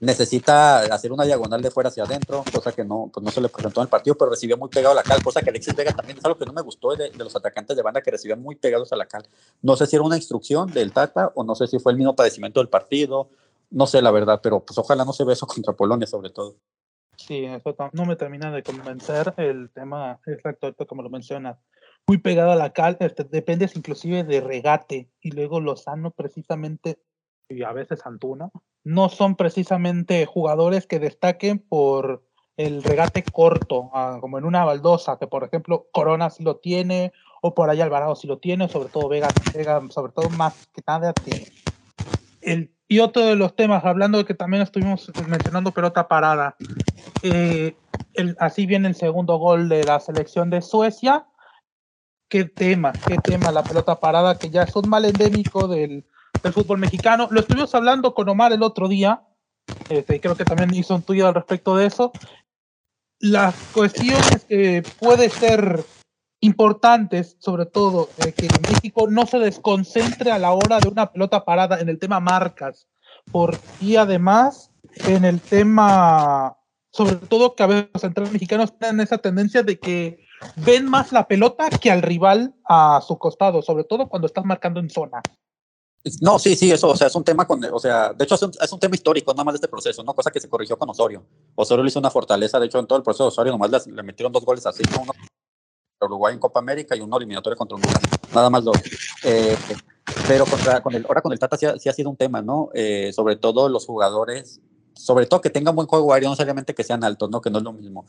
Necesita 0.02 0.80
hacer 0.94 1.14
una 1.14 1.24
diagonal 1.24 1.62
de 1.62 1.72
fuera 1.72 1.88
hacia 1.88 2.04
adentro, 2.04 2.44
cosa 2.54 2.74
que 2.74 2.84
no, 2.84 3.10
pues 3.14 3.24
no 3.24 3.32
se 3.32 3.40
le 3.40 3.48
presentó 3.48 3.80
en 3.80 3.86
el 3.86 3.90
partido, 3.90 4.18
pero 4.18 4.32
recibió 4.32 4.58
muy 4.58 4.68
pegado 4.68 4.92
a 4.92 4.96
la 4.96 5.04
cal, 5.04 5.24
cosa 5.24 5.42
que 5.42 5.50
Alexis 5.50 5.74
Vega 5.74 5.94
también 5.94 6.18
es 6.18 6.26
algo 6.26 6.38
que 6.38 6.46
no 6.46 6.52
me 6.52 6.62
gustó 6.62 6.94
de, 6.96 7.10
de, 7.10 7.24
los 7.24 7.34
atacantes 7.34 7.78
de 7.78 7.82
banda 7.82 8.02
que 8.02 8.12
recibían 8.12 8.42
muy 8.42 8.56
pegados 8.56 8.92
a 8.92 8.98
la 8.98 9.06
cal. 9.06 9.26
No 9.62 9.78
sé 9.78 9.88
si 9.88 9.96
era 9.96 10.04
una 10.04 10.18
instrucción 10.18 10.70
del 10.72 10.92
Tata 10.92 11.32
o 11.36 11.46
no 11.46 11.56
sé 11.56 11.68
si 11.68 11.80
fue 11.80 11.94
el 11.94 11.98
mismo 11.98 12.16
padecimiento 12.18 12.60
del 12.60 12.68
partido, 12.68 13.30
no 13.72 13.88
sé 13.88 14.02
la 14.02 14.12
verdad, 14.12 14.42
pero 14.44 14.60
pues 14.60 14.78
ojalá 14.78 15.06
no 15.06 15.14
se 15.14 15.24
ve 15.24 15.34
eso 15.34 15.48
contra 15.48 15.74
Polonia 15.74 16.06
sobre 16.06 16.30
todo. 16.30 16.58
Sí, 17.18 17.46
eso 17.46 17.76
no 17.94 18.06
me 18.06 18.16
termina 18.16 18.52
de 18.52 18.64
convencer 18.64 19.34
el 19.38 19.70
tema 19.72 20.20
exacto, 20.26 20.74
como 20.88 21.02
lo 21.02 21.10
mencionas. 21.10 21.58
Muy 22.08 22.20
pegado 22.20 22.52
a 22.52 22.56
la 22.56 22.72
cal, 22.72 22.98
este, 23.00 23.24
dependes 23.24 23.76
inclusive 23.76 24.24
de 24.24 24.42
regate 24.42 25.10
y 25.22 25.32
luego 25.32 25.60
Lozano 25.60 26.12
precisamente 26.12 27.00
y 27.50 27.64
a 27.64 27.72
veces 27.72 28.06
Antuna 28.06 28.50
no 28.84 29.10
son 29.10 29.36
precisamente 29.36 30.26
jugadores 30.26 30.88
que 30.88 31.00
destaquen 31.00 31.60
por 31.60 32.24
el 32.58 32.84
regate 32.84 33.24
corto, 33.24 33.90
ah, 33.94 34.20
como 34.22 34.38
en 34.38 34.46
una 34.46 34.64
baldosa, 34.64 35.18
que 35.18 35.28
por 35.28 35.44
ejemplo 35.44 35.88
Corona 35.92 36.30
sí 36.30 36.44
lo 36.44 36.58
tiene, 36.58 37.12
o 37.42 37.54
por 37.54 37.70
ahí 37.70 37.82
Alvarado 37.82 38.16
sí 38.16 38.28
lo 38.28 38.38
tiene, 38.38 38.70
sobre 38.70 38.90
todo 38.90 39.10
Vega, 39.10 39.28
Vega 39.54 39.82
sobre 39.90 40.14
todo 40.14 40.30
más 40.30 40.68
que 40.74 40.82
nada 40.88 41.14
tiene. 41.14 41.48
El 42.42 42.75
y 42.88 43.00
otro 43.00 43.24
de 43.24 43.36
los 43.36 43.56
temas, 43.56 43.84
hablando 43.86 44.18
de 44.18 44.26
que 44.26 44.34
también 44.34 44.64
estuvimos 44.64 45.12
mencionando 45.28 45.72
pelota 45.72 46.08
parada, 46.08 46.56
eh, 47.24 47.76
así 48.40 48.66
viene 48.66 48.88
el 48.88 48.96
segundo 48.96 49.38
gol 49.38 49.70
de 49.70 49.84
la 49.84 50.00
selección 50.00 50.50
de 50.50 50.62
Suecia. 50.62 51.26
¿Qué 52.30 52.46
tema? 52.46 52.94
¿Qué 53.08 53.18
tema 53.18 53.52
la 53.52 53.64
pelota 53.64 54.00
parada? 54.00 54.38
Que 54.38 54.50
ya 54.50 54.64
es 54.64 54.76
un 54.76 54.90
mal 54.90 55.06
endémico 55.06 55.68
del, 55.68 56.06
del 56.44 56.54
fútbol 56.54 56.80
mexicano. 56.80 57.28
Lo 57.32 57.40
estuvimos 57.40 57.74
hablando 57.76 58.14
con 58.14 58.30
Omar 58.30 58.54
el 58.54 58.64
otro 58.64 58.88
día, 58.88 59.24
este, 59.90 60.20
creo 60.20 60.36
que 60.36 60.46
también 60.46 60.74
hizo 60.74 60.96
un 60.96 61.02
tuyo 61.02 61.28
al 61.28 61.34
respecto 61.34 61.76
de 61.76 61.88
eso. 61.88 62.12
las 63.20 63.56
cuestiones 63.74 64.46
que 64.48 64.84
puede 65.00 65.30
ser 65.30 65.84
importantes, 66.46 67.36
sobre 67.40 67.66
todo, 67.66 68.10
eh, 68.26 68.32
que 68.32 68.48
México 68.72 69.08
no 69.10 69.26
se 69.26 69.40
desconcentre 69.40 70.32
a 70.32 70.40
la 70.40 70.54
hora 70.54 70.80
de 70.80 70.88
una 70.88 71.12
pelota 71.12 71.44
parada 71.44 71.80
en 71.80 71.90
el 71.90 72.00
tema 72.00 72.20
marcas, 72.20 72.88
por, 73.32 73.58
y 73.82 73.96
además 73.96 74.72
en 75.08 75.26
el 75.26 75.42
tema, 75.42 76.56
sobre 76.92 77.16
todo 77.16 77.56
que 77.56 77.64
a 77.64 77.68
veces 77.68 77.90
los 77.94 78.02
centrales 78.02 78.32
mexicanos 78.32 78.78
tienen 78.78 79.02
esa 79.02 79.18
tendencia 79.18 79.64
de 79.64 79.80
que 79.80 80.20
ven 80.58 80.86
más 80.86 81.12
la 81.12 81.28
pelota 81.28 81.70
que 81.70 81.90
al 81.90 82.04
rival 82.04 82.54
a 82.70 83.02
su 83.06 83.18
costado, 83.18 83.62
sobre 83.62 83.84
todo 83.84 84.08
cuando 84.08 84.28
estás 84.28 84.46
marcando 84.46 84.80
en 84.80 84.90
zona. 84.90 85.22
No, 86.22 86.38
sí, 86.38 86.56
sí, 86.56 86.72
eso, 86.72 86.90
o 86.90 86.96
sea, 86.96 87.08
es 87.08 87.16
un 87.16 87.24
tema 87.24 87.48
con, 87.48 87.60
o 87.66 87.80
sea, 87.80 88.14
de 88.14 88.24
hecho 88.24 88.36
es 88.36 88.72
un, 88.72 88.80
tema 88.80 88.94
histórico, 88.94 89.34
nada 89.34 89.44
más 89.44 89.54
de 89.54 89.58
este 89.58 89.68
proceso, 89.68 90.04
¿no? 90.04 90.14
Cosa 90.14 90.30
que 90.30 90.40
se 90.40 90.48
corrigió 90.48 90.78
con 90.78 90.88
Osorio. 90.88 91.26
Osorio 91.56 91.84
le 91.84 91.90
hizo 91.90 91.98
una 91.98 92.12
fortaleza, 92.12 92.60
de 92.60 92.68
hecho, 92.68 92.78
en 92.78 92.86
todo 92.86 92.98
el 93.00 93.04
proceso 93.04 93.24
de 93.24 93.30
Osorio 93.30 93.52
nomás 93.52 93.88
le, 93.88 93.92
le 93.92 94.04
metieron 94.04 94.32
dos 94.32 94.46
goles 94.46 94.64
así, 94.68 94.84
uno 95.02 95.12
Uruguay 96.06 96.34
en 96.34 96.40
Copa 96.40 96.60
América 96.60 96.96
y 96.96 97.02
uno 97.02 97.18
eliminatorio 97.18 97.58
contra 97.58 97.76
Honduras, 97.76 98.02
nada 98.34 98.50
más 98.50 98.64
dos. 98.64 98.78
Eh, 99.24 99.58
pero 100.28 100.46
contra, 100.46 100.82
con 100.82 100.94
el, 100.94 101.06
ahora 101.08 101.22
con 101.22 101.32
el 101.34 101.40
Tata 101.40 101.58
sí 101.58 101.90
ha, 101.90 101.94
sido 101.94 102.10
un 102.10 102.16
tema, 102.16 102.42
¿no? 102.42 102.70
Eh, 102.74 103.12
sobre 103.14 103.36
todo 103.36 103.70
los 103.70 103.86
jugadores, 103.86 104.62
sobre 104.94 105.26
todo 105.26 105.42
que 105.42 105.50
tengan 105.50 105.76
buen 105.76 105.88
juego 105.88 106.14
aéreo, 106.14 106.30
no 106.30 106.34
necesariamente 106.34 106.74
que 106.74 106.84
sean 106.84 107.04
altos, 107.04 107.30
¿no? 107.30 107.42
Que 107.42 107.50
no 107.50 107.58
es 107.58 107.64
lo 107.64 107.74
mismo. 107.74 108.06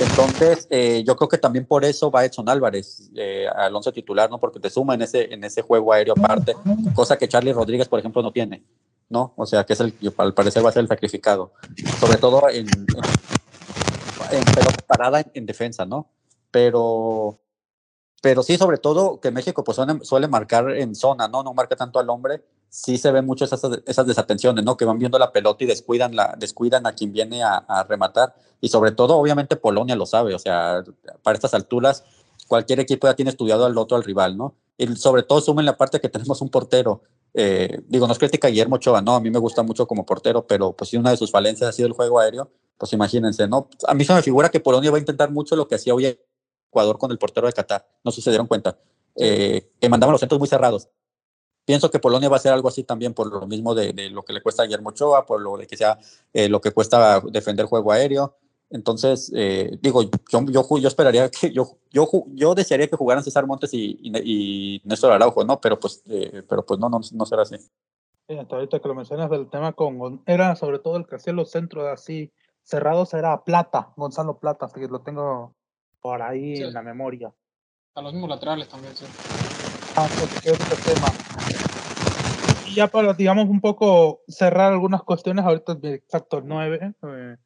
Entonces, 0.00 0.66
eh, 0.70 1.02
yo 1.06 1.16
creo 1.16 1.28
que 1.28 1.38
también 1.38 1.64
por 1.64 1.84
eso 1.84 2.10
va 2.10 2.24
Edson 2.24 2.48
Álvarez 2.48 3.10
eh, 3.16 3.46
al 3.54 3.74
once 3.74 3.90
titular, 3.92 4.30
¿no? 4.30 4.38
Porque 4.38 4.60
te 4.60 4.70
suma 4.70 4.94
en 4.94 5.02
ese, 5.02 5.32
en 5.32 5.44
ese 5.44 5.62
juego 5.62 5.92
aéreo 5.92 6.14
aparte, 6.16 6.54
cosa 6.94 7.16
que 7.16 7.28
Charlie 7.28 7.52
Rodríguez, 7.52 7.88
por 7.88 7.98
ejemplo, 7.98 8.22
no 8.22 8.32
tiene, 8.32 8.62
¿no? 9.08 9.32
O 9.36 9.46
sea, 9.46 9.64
que 9.64 9.72
es 9.72 9.80
el, 9.80 9.94
al 10.18 10.34
parecer 10.34 10.64
va 10.64 10.70
a 10.70 10.72
ser 10.72 10.82
el 10.82 10.88
sacrificado. 10.88 11.52
Sobre 12.00 12.18
todo 12.18 12.48
en, 12.50 12.66
en, 14.30 14.44
parada 14.86 15.24
en 15.32 15.46
defensa, 15.46 15.86
¿no? 15.86 16.08
Pero, 16.50 17.40
pero 18.22 18.42
sí, 18.42 18.56
sobre 18.56 18.78
todo 18.78 19.20
que 19.20 19.30
México 19.30 19.64
pues 19.64 19.78
suele, 20.02 20.28
marcar 20.28 20.70
en 20.70 20.94
zona, 20.94 21.28
¿no? 21.28 21.42
No 21.42 21.54
marca 21.54 21.76
tanto 21.76 21.98
al 21.98 22.10
hombre. 22.10 22.44
Sí 22.68 22.98
se 22.98 23.12
ven 23.12 23.24
mucho 23.24 23.44
esas, 23.44 23.62
esas 23.86 24.06
desatenciones, 24.06 24.64
¿no? 24.64 24.76
Que 24.76 24.84
van 24.84 24.98
viendo 24.98 25.18
la 25.18 25.32
pelota 25.32 25.64
y 25.64 25.66
descuidan, 25.66 26.16
la, 26.16 26.34
descuidan 26.38 26.86
a 26.86 26.92
quien 26.92 27.12
viene 27.12 27.42
a, 27.42 27.86
rematar. 27.88 28.34
Y 28.60 28.68
sobre 28.68 28.92
todo, 28.92 29.16
obviamente, 29.16 29.56
Polonia 29.56 29.96
lo 29.96 30.06
sabe. 30.06 30.34
O 30.34 30.38
sea, 30.38 30.82
para 31.22 31.36
estas 31.36 31.54
alturas, 31.54 32.04
cualquier 32.48 32.80
equipo 32.80 33.06
ya 33.06 33.14
tiene 33.14 33.30
estudiado 33.30 33.66
al 33.66 33.78
otro, 33.78 33.96
al 33.96 34.04
rival, 34.04 34.36
¿no? 34.36 34.54
Y 34.78 34.86
sobre 34.96 35.22
todo, 35.22 35.40
sumen 35.40 35.64
la 35.64 35.76
parte 35.76 36.00
que 36.00 36.08
tenemos 36.08 36.40
un 36.40 36.48
portero. 36.48 37.02
Eh, 37.38 37.82
digo, 37.86 38.06
no 38.06 38.14
es 38.14 38.18
crítica 38.18 38.48
a 38.48 38.50
Guillermo 38.50 38.76
Ochoa, 38.76 39.02
no, 39.02 39.14
a 39.14 39.20
mí 39.20 39.30
me 39.30 39.38
gusta 39.38 39.62
mucho 39.62 39.86
como 39.86 40.06
portero, 40.06 40.46
pero 40.46 40.72
pues 40.72 40.88
si 40.88 40.96
una 40.96 41.10
de 41.10 41.18
sus 41.18 41.30
falencias 41.30 41.68
ha 41.68 41.72
sido 41.72 41.86
el 41.86 41.92
juego 41.92 42.18
aéreo, 42.18 42.50
pues 42.78 42.94
imagínense, 42.94 43.46
¿no? 43.46 43.68
A 43.86 43.92
mí 43.92 44.06
se 44.06 44.14
me 44.14 44.22
figura 44.22 44.48
que 44.48 44.58
Polonia 44.58 44.90
va 44.90 44.96
a 44.96 45.00
intentar 45.00 45.30
mucho 45.30 45.54
lo 45.54 45.68
que 45.68 45.74
hacía 45.74 45.94
hoy 45.94 46.18
Ecuador 46.76 46.98
con 46.98 47.10
el 47.10 47.18
portero 47.18 47.46
de 47.46 47.54
Qatar. 47.54 47.86
No 48.04 48.10
se 48.10 48.30
dieron 48.30 48.46
cuenta. 48.46 48.76
Eh, 49.14 49.70
que 49.80 49.88
mandaban 49.88 50.12
los 50.12 50.20
centros 50.20 50.38
muy 50.38 50.46
cerrados. 50.46 50.90
Pienso 51.64 51.90
que 51.90 51.98
Polonia 51.98 52.28
va 52.28 52.36
a 52.36 52.38
hacer 52.38 52.52
algo 52.52 52.68
así 52.68 52.84
también 52.84 53.14
por 53.14 53.32
lo 53.32 53.46
mismo 53.46 53.74
de, 53.74 54.10
lo 54.10 54.22
que 54.22 54.34
le 54.34 54.42
cuesta 54.42 54.62
a 54.62 54.66
Guillermo 54.66 54.90
Ochoa, 54.90 55.24
por 55.24 55.40
lo 55.40 55.56
de 55.56 55.66
que 55.66 55.76
sea 55.76 55.98
eh, 56.34 56.50
lo 56.50 56.60
que 56.60 56.70
cuesta 56.70 57.20
defender 57.20 57.64
juego 57.64 57.92
aéreo. 57.92 58.36
Entonces, 58.68 59.32
eh, 59.34 59.78
digo, 59.80 60.02
yo, 60.02 60.10
yo, 60.48 60.78
yo, 60.78 60.88
esperaría 60.88 61.30
que 61.40 61.50
yo, 61.50 61.78
yo, 61.90 62.08
yo 62.34 62.54
desearía 62.54 62.88
que 62.88 62.96
jugaran 62.96 63.24
César 63.24 63.46
Montes 63.46 63.72
y, 63.72 63.98
y, 64.02 64.82
Néstor 64.84 65.12
Araujo, 65.12 65.44
¿no? 65.44 65.60
Pero 65.60 65.80
pues, 65.80 66.02
pero 66.46 66.64
pues 66.66 66.78
no, 66.78 66.90
no, 66.90 67.00
no 67.10 67.26
será 67.26 67.42
así. 67.42 67.56
hasta 68.28 68.54
ahorita 68.54 68.80
que 68.80 68.88
lo 68.88 68.94
mencionas 68.94 69.30
del 69.30 69.48
tema 69.48 69.72
con 69.72 70.22
era 70.26 70.54
sobre 70.56 70.78
todo 70.78 70.98
el 70.98 71.06
que 71.06 71.16
hacía 71.16 71.32
los 71.32 71.50
centros 71.50 71.86
así 71.88 72.30
cerrados 72.62 73.14
era 73.14 73.44
Plata, 73.44 73.92
Gonzalo 73.96 74.38
Plata, 74.38 74.66
así 74.66 74.80
que 74.80 74.88
lo 74.88 75.00
tengo 75.00 75.55
por 76.06 76.22
ahí 76.22 76.62
en 76.62 76.72
la 76.72 76.82
memoria. 76.82 77.32
A 77.96 78.00
los 78.00 78.12
mismos 78.12 78.30
laterales 78.30 78.68
también, 78.68 78.94
sí. 78.94 79.06
Ah, 79.96 80.06
pues, 80.16 80.46
este 80.46 80.94
tema. 80.94 81.08
Y 82.64 82.76
ya 82.76 82.86
para, 82.86 83.12
digamos, 83.12 83.48
un 83.48 83.60
poco 83.60 84.22
cerrar 84.28 84.72
algunas 84.72 85.02
cuestiones, 85.02 85.44
ahorita 85.44 85.76
exacto 85.82 86.38
el 86.38 86.46
9, 86.46 86.94
eh, 87.02 87.36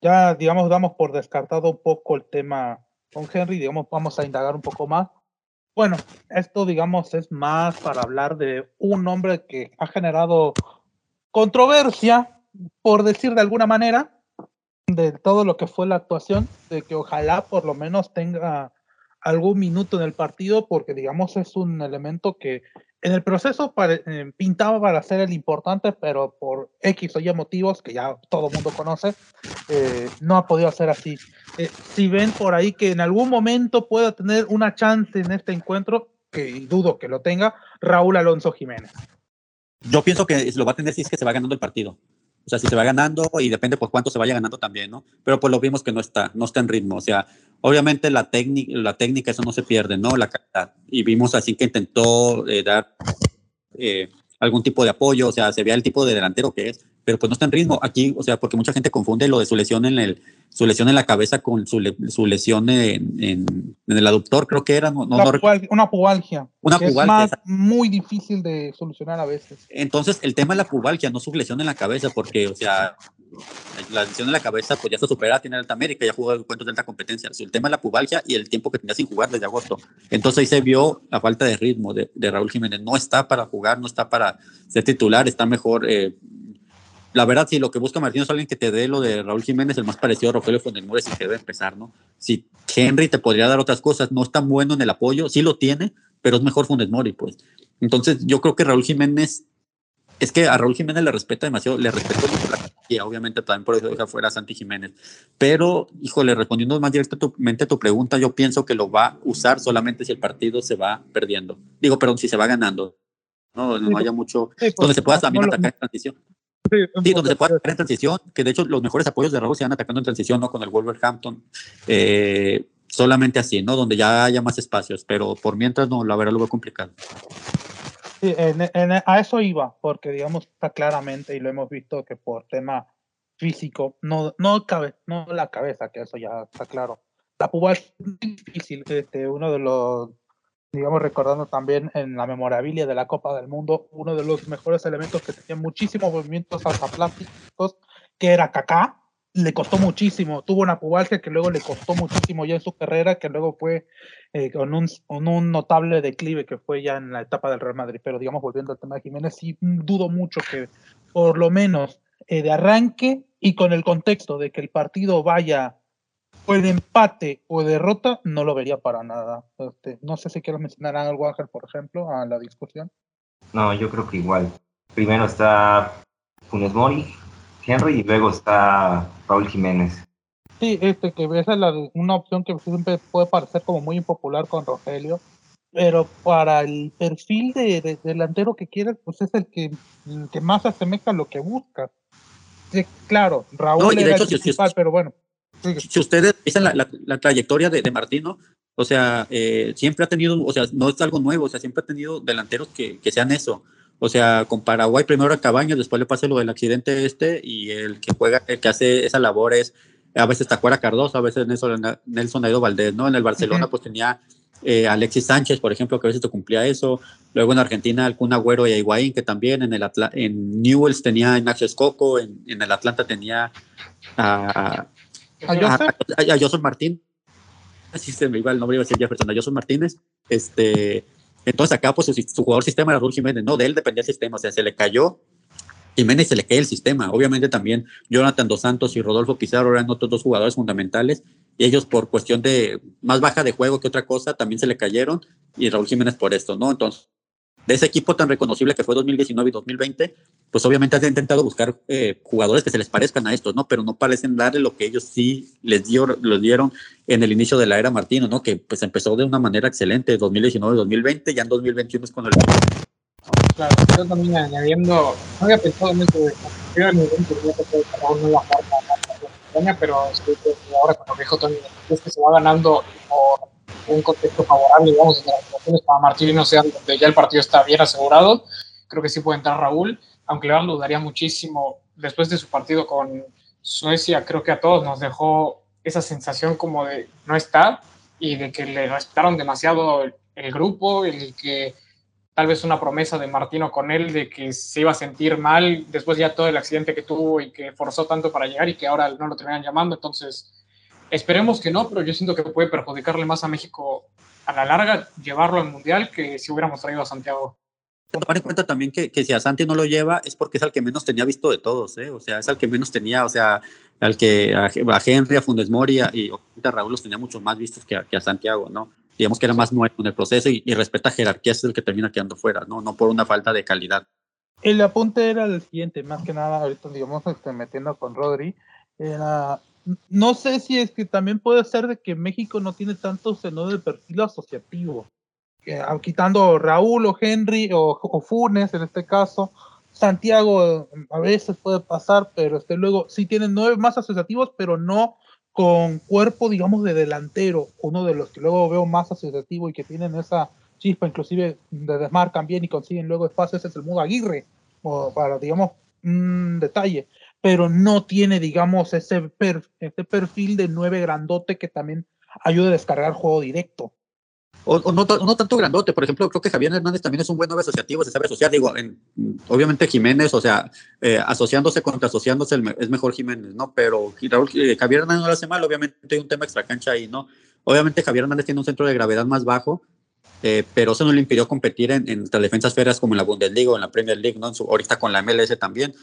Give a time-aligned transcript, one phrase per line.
[0.00, 4.56] ya, digamos, damos por descartado un poco el tema con Henry, digamos, vamos a indagar
[4.56, 5.06] un poco más.
[5.76, 5.96] Bueno,
[6.30, 10.52] esto, digamos, es más para hablar de un hombre que ha generado
[11.30, 12.40] controversia,
[12.82, 14.19] por decir de alguna manera,
[14.94, 18.72] de todo lo que fue la actuación, de que ojalá por lo menos tenga
[19.20, 22.62] algún minuto en el partido, porque digamos es un elemento que
[23.02, 27.82] en el proceso eh, pintaba para ser el importante, pero por X o Y motivos
[27.82, 29.14] que ya todo el mundo conoce,
[29.68, 31.16] eh, no ha podido ser así.
[31.56, 35.52] Eh, si ven por ahí que en algún momento pueda tener una chance en este
[35.52, 38.92] encuentro, que dudo que lo tenga, Raúl Alonso Jiménez.
[39.80, 41.96] Yo pienso que lo va a tener si es que se va ganando el partido.
[42.44, 45.04] O sea, si se va ganando y depende por cuánto se vaya ganando también, ¿no?
[45.24, 46.96] Pero pues lo vimos que no está, no está en ritmo.
[46.96, 47.26] O sea,
[47.60, 50.16] obviamente la, técnica la técnica, eso no se pierde, ¿no?
[50.16, 50.74] La calidad.
[50.88, 52.96] Y vimos así que intentó eh, dar
[53.78, 54.08] eh,
[54.40, 57.18] algún tipo de apoyo, o sea, se veía el tipo de delantero que es, pero
[57.18, 57.80] pues no está en ritmo.
[57.82, 60.88] Aquí, o sea, porque mucha gente confunde lo de su lesión en el, su lesión
[60.88, 64.92] en la cabeza con su, su lesión en, en, el aductor, creo que era.
[64.92, 65.68] No, no, una pubalgia.
[65.70, 66.48] Una pubalgia.
[66.88, 69.66] Es más, muy difícil de solucionar a veces.
[69.68, 72.96] Entonces, el tema de la pubalgia, no su lesión en la cabeza, porque, o sea,
[73.90, 76.66] la lesión en la cabeza, pues ya se supera, tiene Alta América, ya jugó encuentros
[76.66, 77.30] de alta competencia.
[77.38, 79.78] el tema de la pubalgia y el tiempo que tenía sin jugar desde agosto.
[80.10, 82.80] Entonces ahí se vio la falta de ritmo de, de Raúl Jiménez.
[82.80, 85.90] No está para jugar, no está para ser titular, está mejor.
[85.90, 86.14] Eh,
[87.12, 89.42] la verdad, si lo que busca Martino es alguien que te dé lo de Raúl
[89.42, 91.92] Jiménez, el más parecido a Rogelio Funes Mori, si debe empezar, ¿no?
[92.18, 95.42] Si Henry te podría dar otras cosas, no es tan bueno en el apoyo, sí
[95.42, 95.92] lo tiene,
[96.22, 97.38] pero es mejor Funes Mori, pues.
[97.80, 99.44] Entonces, yo creo que Raúl Jiménez,
[100.20, 103.64] es que a Raúl Jiménez le respeta demasiado, le respeto mucho la y obviamente también
[103.64, 104.90] por eso deja fuera a Santi Jiménez.
[105.38, 109.60] Pero, híjole, respondiendo más directamente a tu pregunta, yo pienso que lo va a usar
[109.60, 111.56] solamente si el partido se va perdiendo.
[111.80, 112.96] Digo, perdón, si se va ganando.
[113.54, 114.50] No, no haya mucho.
[114.76, 116.16] donde se pueda también atacar en transición.
[116.70, 119.56] Sí, donde se puede atacar en transición, que de hecho los mejores apoyos de Raúl
[119.56, 120.50] se van atacando en transición, ¿no?
[120.50, 121.42] Con el Wolverhampton.
[121.86, 123.76] Eh, solamente así, ¿no?
[123.76, 126.92] Donde ya haya más espacios, pero por mientras no, la verdad lo veo complicado.
[128.20, 128.34] Sí,
[129.06, 132.86] a eso iba, porque digamos está claramente, y lo hemos visto, que por tema
[133.36, 137.00] físico, no, no, cabe, no la cabeza, que eso ya está claro.
[137.38, 140.10] La púa es difícil, este, uno de los
[140.72, 144.86] digamos, recordando también en la memorabilia de la Copa del Mundo, uno de los mejores
[144.86, 146.62] elementos que tenía muchísimos movimientos
[146.94, 147.76] plásticos,
[148.18, 149.00] que era Kaká,
[149.32, 153.16] le costó muchísimo, tuvo una pubalgia que luego le costó muchísimo ya en su carrera,
[153.16, 153.86] que luego fue
[154.32, 158.00] eh, con, un, notable declive que fue ya en la etapa del Real Madrid.
[158.02, 160.68] Pero digamos, volviendo al tema de Jiménez, sí dudo mucho que
[161.12, 165.76] por lo menos eh, de arranque y con el contexto de que el partido vaya
[166.48, 169.44] el empate o derrota, no lo vería para nada.
[169.58, 172.90] Este, no sé si quieres mencionar algo, Ángel, por ejemplo, a la discusión.
[173.52, 174.50] No, yo creo que igual.
[174.94, 175.92] Primero está
[176.48, 177.06] Funes Mori,
[177.66, 180.04] Henry y luego está Raúl Jiménez.
[180.58, 184.66] Sí, este, que esa es una opción que siempre puede parecer como muy impopular con
[184.66, 185.20] Rogelio,
[185.72, 189.70] pero para el perfil de, delantero que quieres, pues es el que,
[190.30, 191.90] que más asemeja a lo que buscas.
[192.72, 195.14] Sí, claro, Raúl era el principal, pero bueno.
[195.78, 198.38] Si ustedes dicen la, la, trayectoria de, de Martino,
[198.74, 201.82] o sea, eh, siempre ha tenido, o sea, no es algo nuevo, o sea, siempre
[201.82, 203.62] ha tenido delanteros que, que sean eso.
[203.98, 207.70] O sea, con Paraguay primero a Cabañas, después le pasa lo del accidente este y
[207.70, 209.74] el que juega, el que hace esa labor es
[210.14, 213.06] a veces Tacuara Cardoso, a veces Nelson, Nelson Aido Valdés, ¿no?
[213.06, 214.20] En el Barcelona pues tenía
[214.62, 217.00] eh, Alexis Sánchez, por ejemplo, que a veces te cumplía eso.
[217.32, 219.82] Luego en Argentina, algún Agüero y Higuaín, que también en el
[220.12, 223.52] en Newells tenía a Ignacio Escoco, en, en, el Atlanta tenía
[224.16, 224.86] a,
[225.46, 227.02] a, a, Joseph Martín.
[227.92, 229.96] Así se me iba el nombre, iba a Jefferson, a Joseph Martínez.
[230.28, 231.04] Este,
[231.44, 234.06] entonces acá pues su, su jugador sistema era Raúl Jiménez, no, de él dependía el
[234.06, 235.18] sistema, o sea, se le cayó
[235.96, 237.10] Jiménez se le cae el sistema.
[237.10, 241.22] Obviamente también Jonathan Dos Santos y Rodolfo Pizarro eran otros dos jugadores fundamentales
[241.58, 244.76] y ellos por cuestión de más baja de juego que otra cosa también se le
[244.76, 245.20] cayeron
[245.56, 246.70] y Raúl Jiménez por esto, ¿no?
[246.70, 247.08] Entonces,
[247.66, 250.14] de ese equipo tan reconocible que fue 2019 y 2020,
[250.50, 253.68] pues obviamente han intentado buscar eh, jugadores que se les parezcan a estos, ¿no?
[253.68, 256.72] Pero no parecen darle lo que ellos sí les, dio, les dieron
[257.06, 258.42] en el inicio de la era Martino, ¿no?
[258.42, 262.36] Que pues empezó de una manera excelente, 2019-2020, ya en 2021 es cuando el
[263.54, 266.32] Claro, yo también añadiendo, no había pensado en eso de
[266.76, 271.22] el nivel tenía que ser no iba a jugar para pero ahora con lo que
[271.22, 271.54] dijo Tony,
[271.90, 273.48] es que se va ganando por
[273.90, 277.40] un contexto favorable, digamos, desde las situaciones para Martín no sean donde ya el partido
[277.40, 278.44] está bien asegurado,
[278.88, 283.24] creo que sí puede entrar Raúl, aunque le dudaría muchísimo después de su partido con
[283.62, 287.80] Suecia, creo que a todos nos dejó esa sensación como de no está
[288.18, 291.74] y de que le respetaron demasiado el, el grupo, el que
[292.34, 295.84] tal vez una promesa de Martino con él de que se iba a sentir mal
[295.88, 298.86] después ya todo el accidente que tuvo y que forzó tanto para llegar y que
[298.86, 299.96] ahora no lo terminan llamando.
[299.96, 300.59] Entonces,
[301.10, 304.04] esperemos que no, pero yo siento que puede perjudicarle más a México
[304.46, 307.56] a la larga llevarlo al Mundial que si hubiéramos traído a Santiago.
[308.10, 310.64] Tomar en cuenta también que, que, si a Santi no lo lleva es porque es
[310.64, 312.10] al que menos tenía visto de todos, ¿eh?
[312.10, 313.60] o sea, es al que menos tenía, o sea,
[314.00, 314.68] al que a,
[315.04, 318.20] Henry, a Fundes Moria y a Raúl los tenía mucho más vistos que que a
[318.20, 318.90] Santiago, ¿no?
[319.20, 322.10] digamos que era más nuevo en el proceso y, respeta jerarquías es el que termina
[322.10, 322.80] quedando fuera, ¿no?
[322.80, 324.06] No por una falta de calidad.
[324.62, 328.54] El apunte era el siguiente, más que nada, ahorita digamos, este, metiendo con Rodri,
[328.98, 329.60] era,
[330.08, 333.66] no sé si es que también puede ser de que México no tiene tanto seno
[333.68, 335.06] de perfil asociativo,
[335.86, 339.52] ah, quitando Raúl o Henry o, Funes en este caso,
[339.92, 345.16] Santiago a veces puede pasar, pero este, luego sí tienen nueve más asociativos, pero no
[345.52, 349.84] con cuerpo, digamos, de delantero, uno de los que luego veo más asociativo y que
[349.84, 354.46] tienen esa chispa, inclusive de desmarcan bien y consiguen luego espacios, es el Mudo Aguirre,
[354.82, 355.72] o para, digamos,
[356.02, 357.06] un detalle,
[357.40, 359.30] pero no tiene, digamos, ese,
[359.80, 362.06] ese perfil de nueve grandote que también
[362.44, 363.92] ayuda a descargar juego directo.
[364.64, 367.60] O, no, tanto grandote, por ejemplo, creo que Javier Hernández también es un buen nuevo
[367.60, 369.00] asociativo, se sabe asociar, digo, en,
[369.48, 370.70] obviamente Jiménez, o sea,
[371.00, 373.72] eh, asociándose contra asociándose es mejor Jiménez, ¿no?
[373.74, 377.08] Pero eh, Javier Hernández no lo hace mal, obviamente hay un tema extra cancha ahí,
[377.08, 377.26] ¿no?
[377.64, 379.80] Obviamente Javier Hernández tiene un centro de gravedad más bajo,
[380.42, 383.70] eh, pero eso no le impidió competir en, en defensas ferias como en la Bundesliga
[383.70, 384.52] o en la Premier League, ¿no?
[384.68, 385.94] ahorita con la MLS también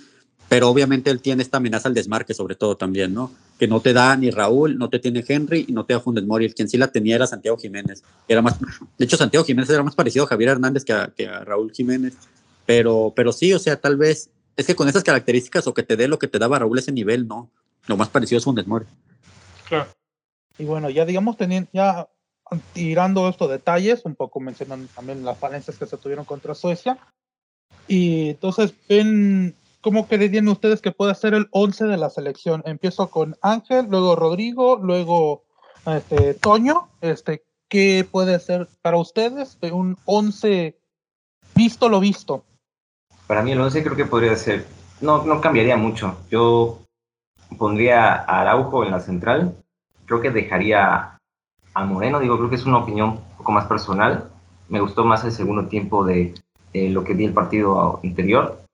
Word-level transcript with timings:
pero 0.49 0.69
obviamente 0.69 1.09
él 1.09 1.21
tiene 1.21 1.43
esta 1.43 1.57
amenaza 1.57 1.89
al 1.89 1.93
desmarque 1.93 2.33
sobre 2.33 2.55
todo 2.55 2.77
también, 2.77 3.13
¿no? 3.13 3.31
Que 3.59 3.67
no 3.67 3.81
te 3.81 3.93
da 3.93 4.15
ni 4.15 4.31
Raúl, 4.31 4.77
no 4.77 4.89
te 4.89 4.99
tiene 4.99 5.23
Henry 5.27 5.65
y 5.67 5.73
no 5.73 5.85
te 5.85 5.93
da 5.93 5.99
Fundes 5.99 6.25
Mori, 6.25 6.45
el 6.45 6.55
quien 6.55 6.69
sí 6.69 6.77
la 6.77 6.87
tenía 6.87 7.15
era 7.15 7.27
Santiago 7.27 7.57
Jiménez. 7.57 8.03
Era 8.27 8.41
más, 8.41 8.57
de 8.59 9.05
hecho, 9.05 9.17
Santiago 9.17 9.45
Jiménez 9.45 9.69
era 9.69 9.83
más 9.83 9.95
parecido 9.95 10.25
a 10.25 10.27
Javier 10.27 10.51
Hernández 10.51 10.85
que 10.85 10.93
a, 10.93 11.11
que 11.15 11.27
a 11.27 11.43
Raúl 11.43 11.71
Jiménez, 11.73 12.15
pero, 12.65 13.13
pero 13.15 13.31
sí, 13.31 13.53
o 13.53 13.59
sea, 13.59 13.79
tal 13.79 13.97
vez, 13.97 14.29
es 14.55 14.65
que 14.65 14.75
con 14.75 14.87
esas 14.87 15.03
características 15.03 15.67
o 15.67 15.73
que 15.73 15.83
te 15.83 15.97
dé 15.97 16.07
lo 16.07 16.19
que 16.19 16.27
te 16.27 16.39
daba 16.39 16.59
Raúl 16.59 16.79
ese 16.79 16.91
nivel, 16.91 17.27
no, 17.27 17.49
lo 17.87 17.97
más 17.97 18.09
parecido 18.09 18.37
es 18.37 18.45
Fundes 18.45 18.67
Mori. 18.67 18.85
Claro. 19.67 19.89
Y 20.57 20.65
bueno, 20.65 20.89
ya 20.89 21.05
digamos, 21.05 21.37
teniendo, 21.37 21.69
ya 21.73 22.07
tirando 22.73 23.27
estos 23.27 23.49
detalles, 23.49 24.05
un 24.05 24.15
poco 24.15 24.39
mencionando 24.39 24.87
también 24.95 25.25
las 25.25 25.37
falencias 25.37 25.77
que 25.77 25.85
se 25.85 25.97
tuvieron 25.97 26.25
contra 26.25 26.55
Suecia, 26.55 26.97
y 27.87 28.29
entonces 28.29 28.73
ven 28.87 29.55
¿Cómo 29.81 30.07
creerían 30.07 30.47
ustedes 30.47 30.81
que 30.81 30.91
puede 30.91 31.13
ser 31.15 31.33
el 31.33 31.47
11 31.51 31.85
de 31.85 31.97
la 31.97 32.09
selección? 32.09 32.63
Empiezo 32.65 33.09
con 33.09 33.35
Ángel, 33.41 33.87
luego 33.89 34.15
Rodrigo, 34.15 34.77
luego 34.81 35.43
este, 35.85 36.33
Toño. 36.33 36.89
Este, 37.01 37.43
¿Qué 37.69 38.07
puede 38.09 38.39
ser 38.39 38.67
para 38.81 38.97
ustedes 38.97 39.57
un 39.71 39.97
11 40.05 40.75
visto 41.53 41.89
lo 41.89 41.99
visto? 41.99 42.43
Para 43.27 43.43
mí 43.43 43.51
el 43.51 43.61
11 43.61 43.83
creo 43.83 43.95
que 43.95 44.05
podría 44.05 44.35
ser, 44.35 44.65
no, 45.01 45.23
no 45.23 45.41
cambiaría 45.41 45.77
mucho. 45.77 46.17
Yo 46.31 46.79
pondría 47.57 48.13
a 48.13 48.41
Araujo 48.41 48.83
en 48.83 48.91
la 48.91 48.99
central, 48.99 49.55
creo 50.05 50.21
que 50.21 50.31
dejaría 50.31 51.19
a 51.73 51.85
Moreno, 51.85 52.19
digo, 52.19 52.37
creo 52.37 52.49
que 52.49 52.55
es 52.55 52.65
una 52.65 52.79
opinión 52.79 53.09
un 53.09 53.37
poco 53.37 53.51
más 53.51 53.65
personal. 53.65 54.29
Me 54.69 54.79
gustó 54.79 55.05
más 55.05 55.23
el 55.23 55.31
segundo 55.31 55.67
tiempo 55.67 56.03
de 56.03 56.33
lo 56.73 57.03
que 57.03 57.13
vi 57.13 57.25
el 57.25 57.33
partido 57.33 57.99
interior 58.03 58.66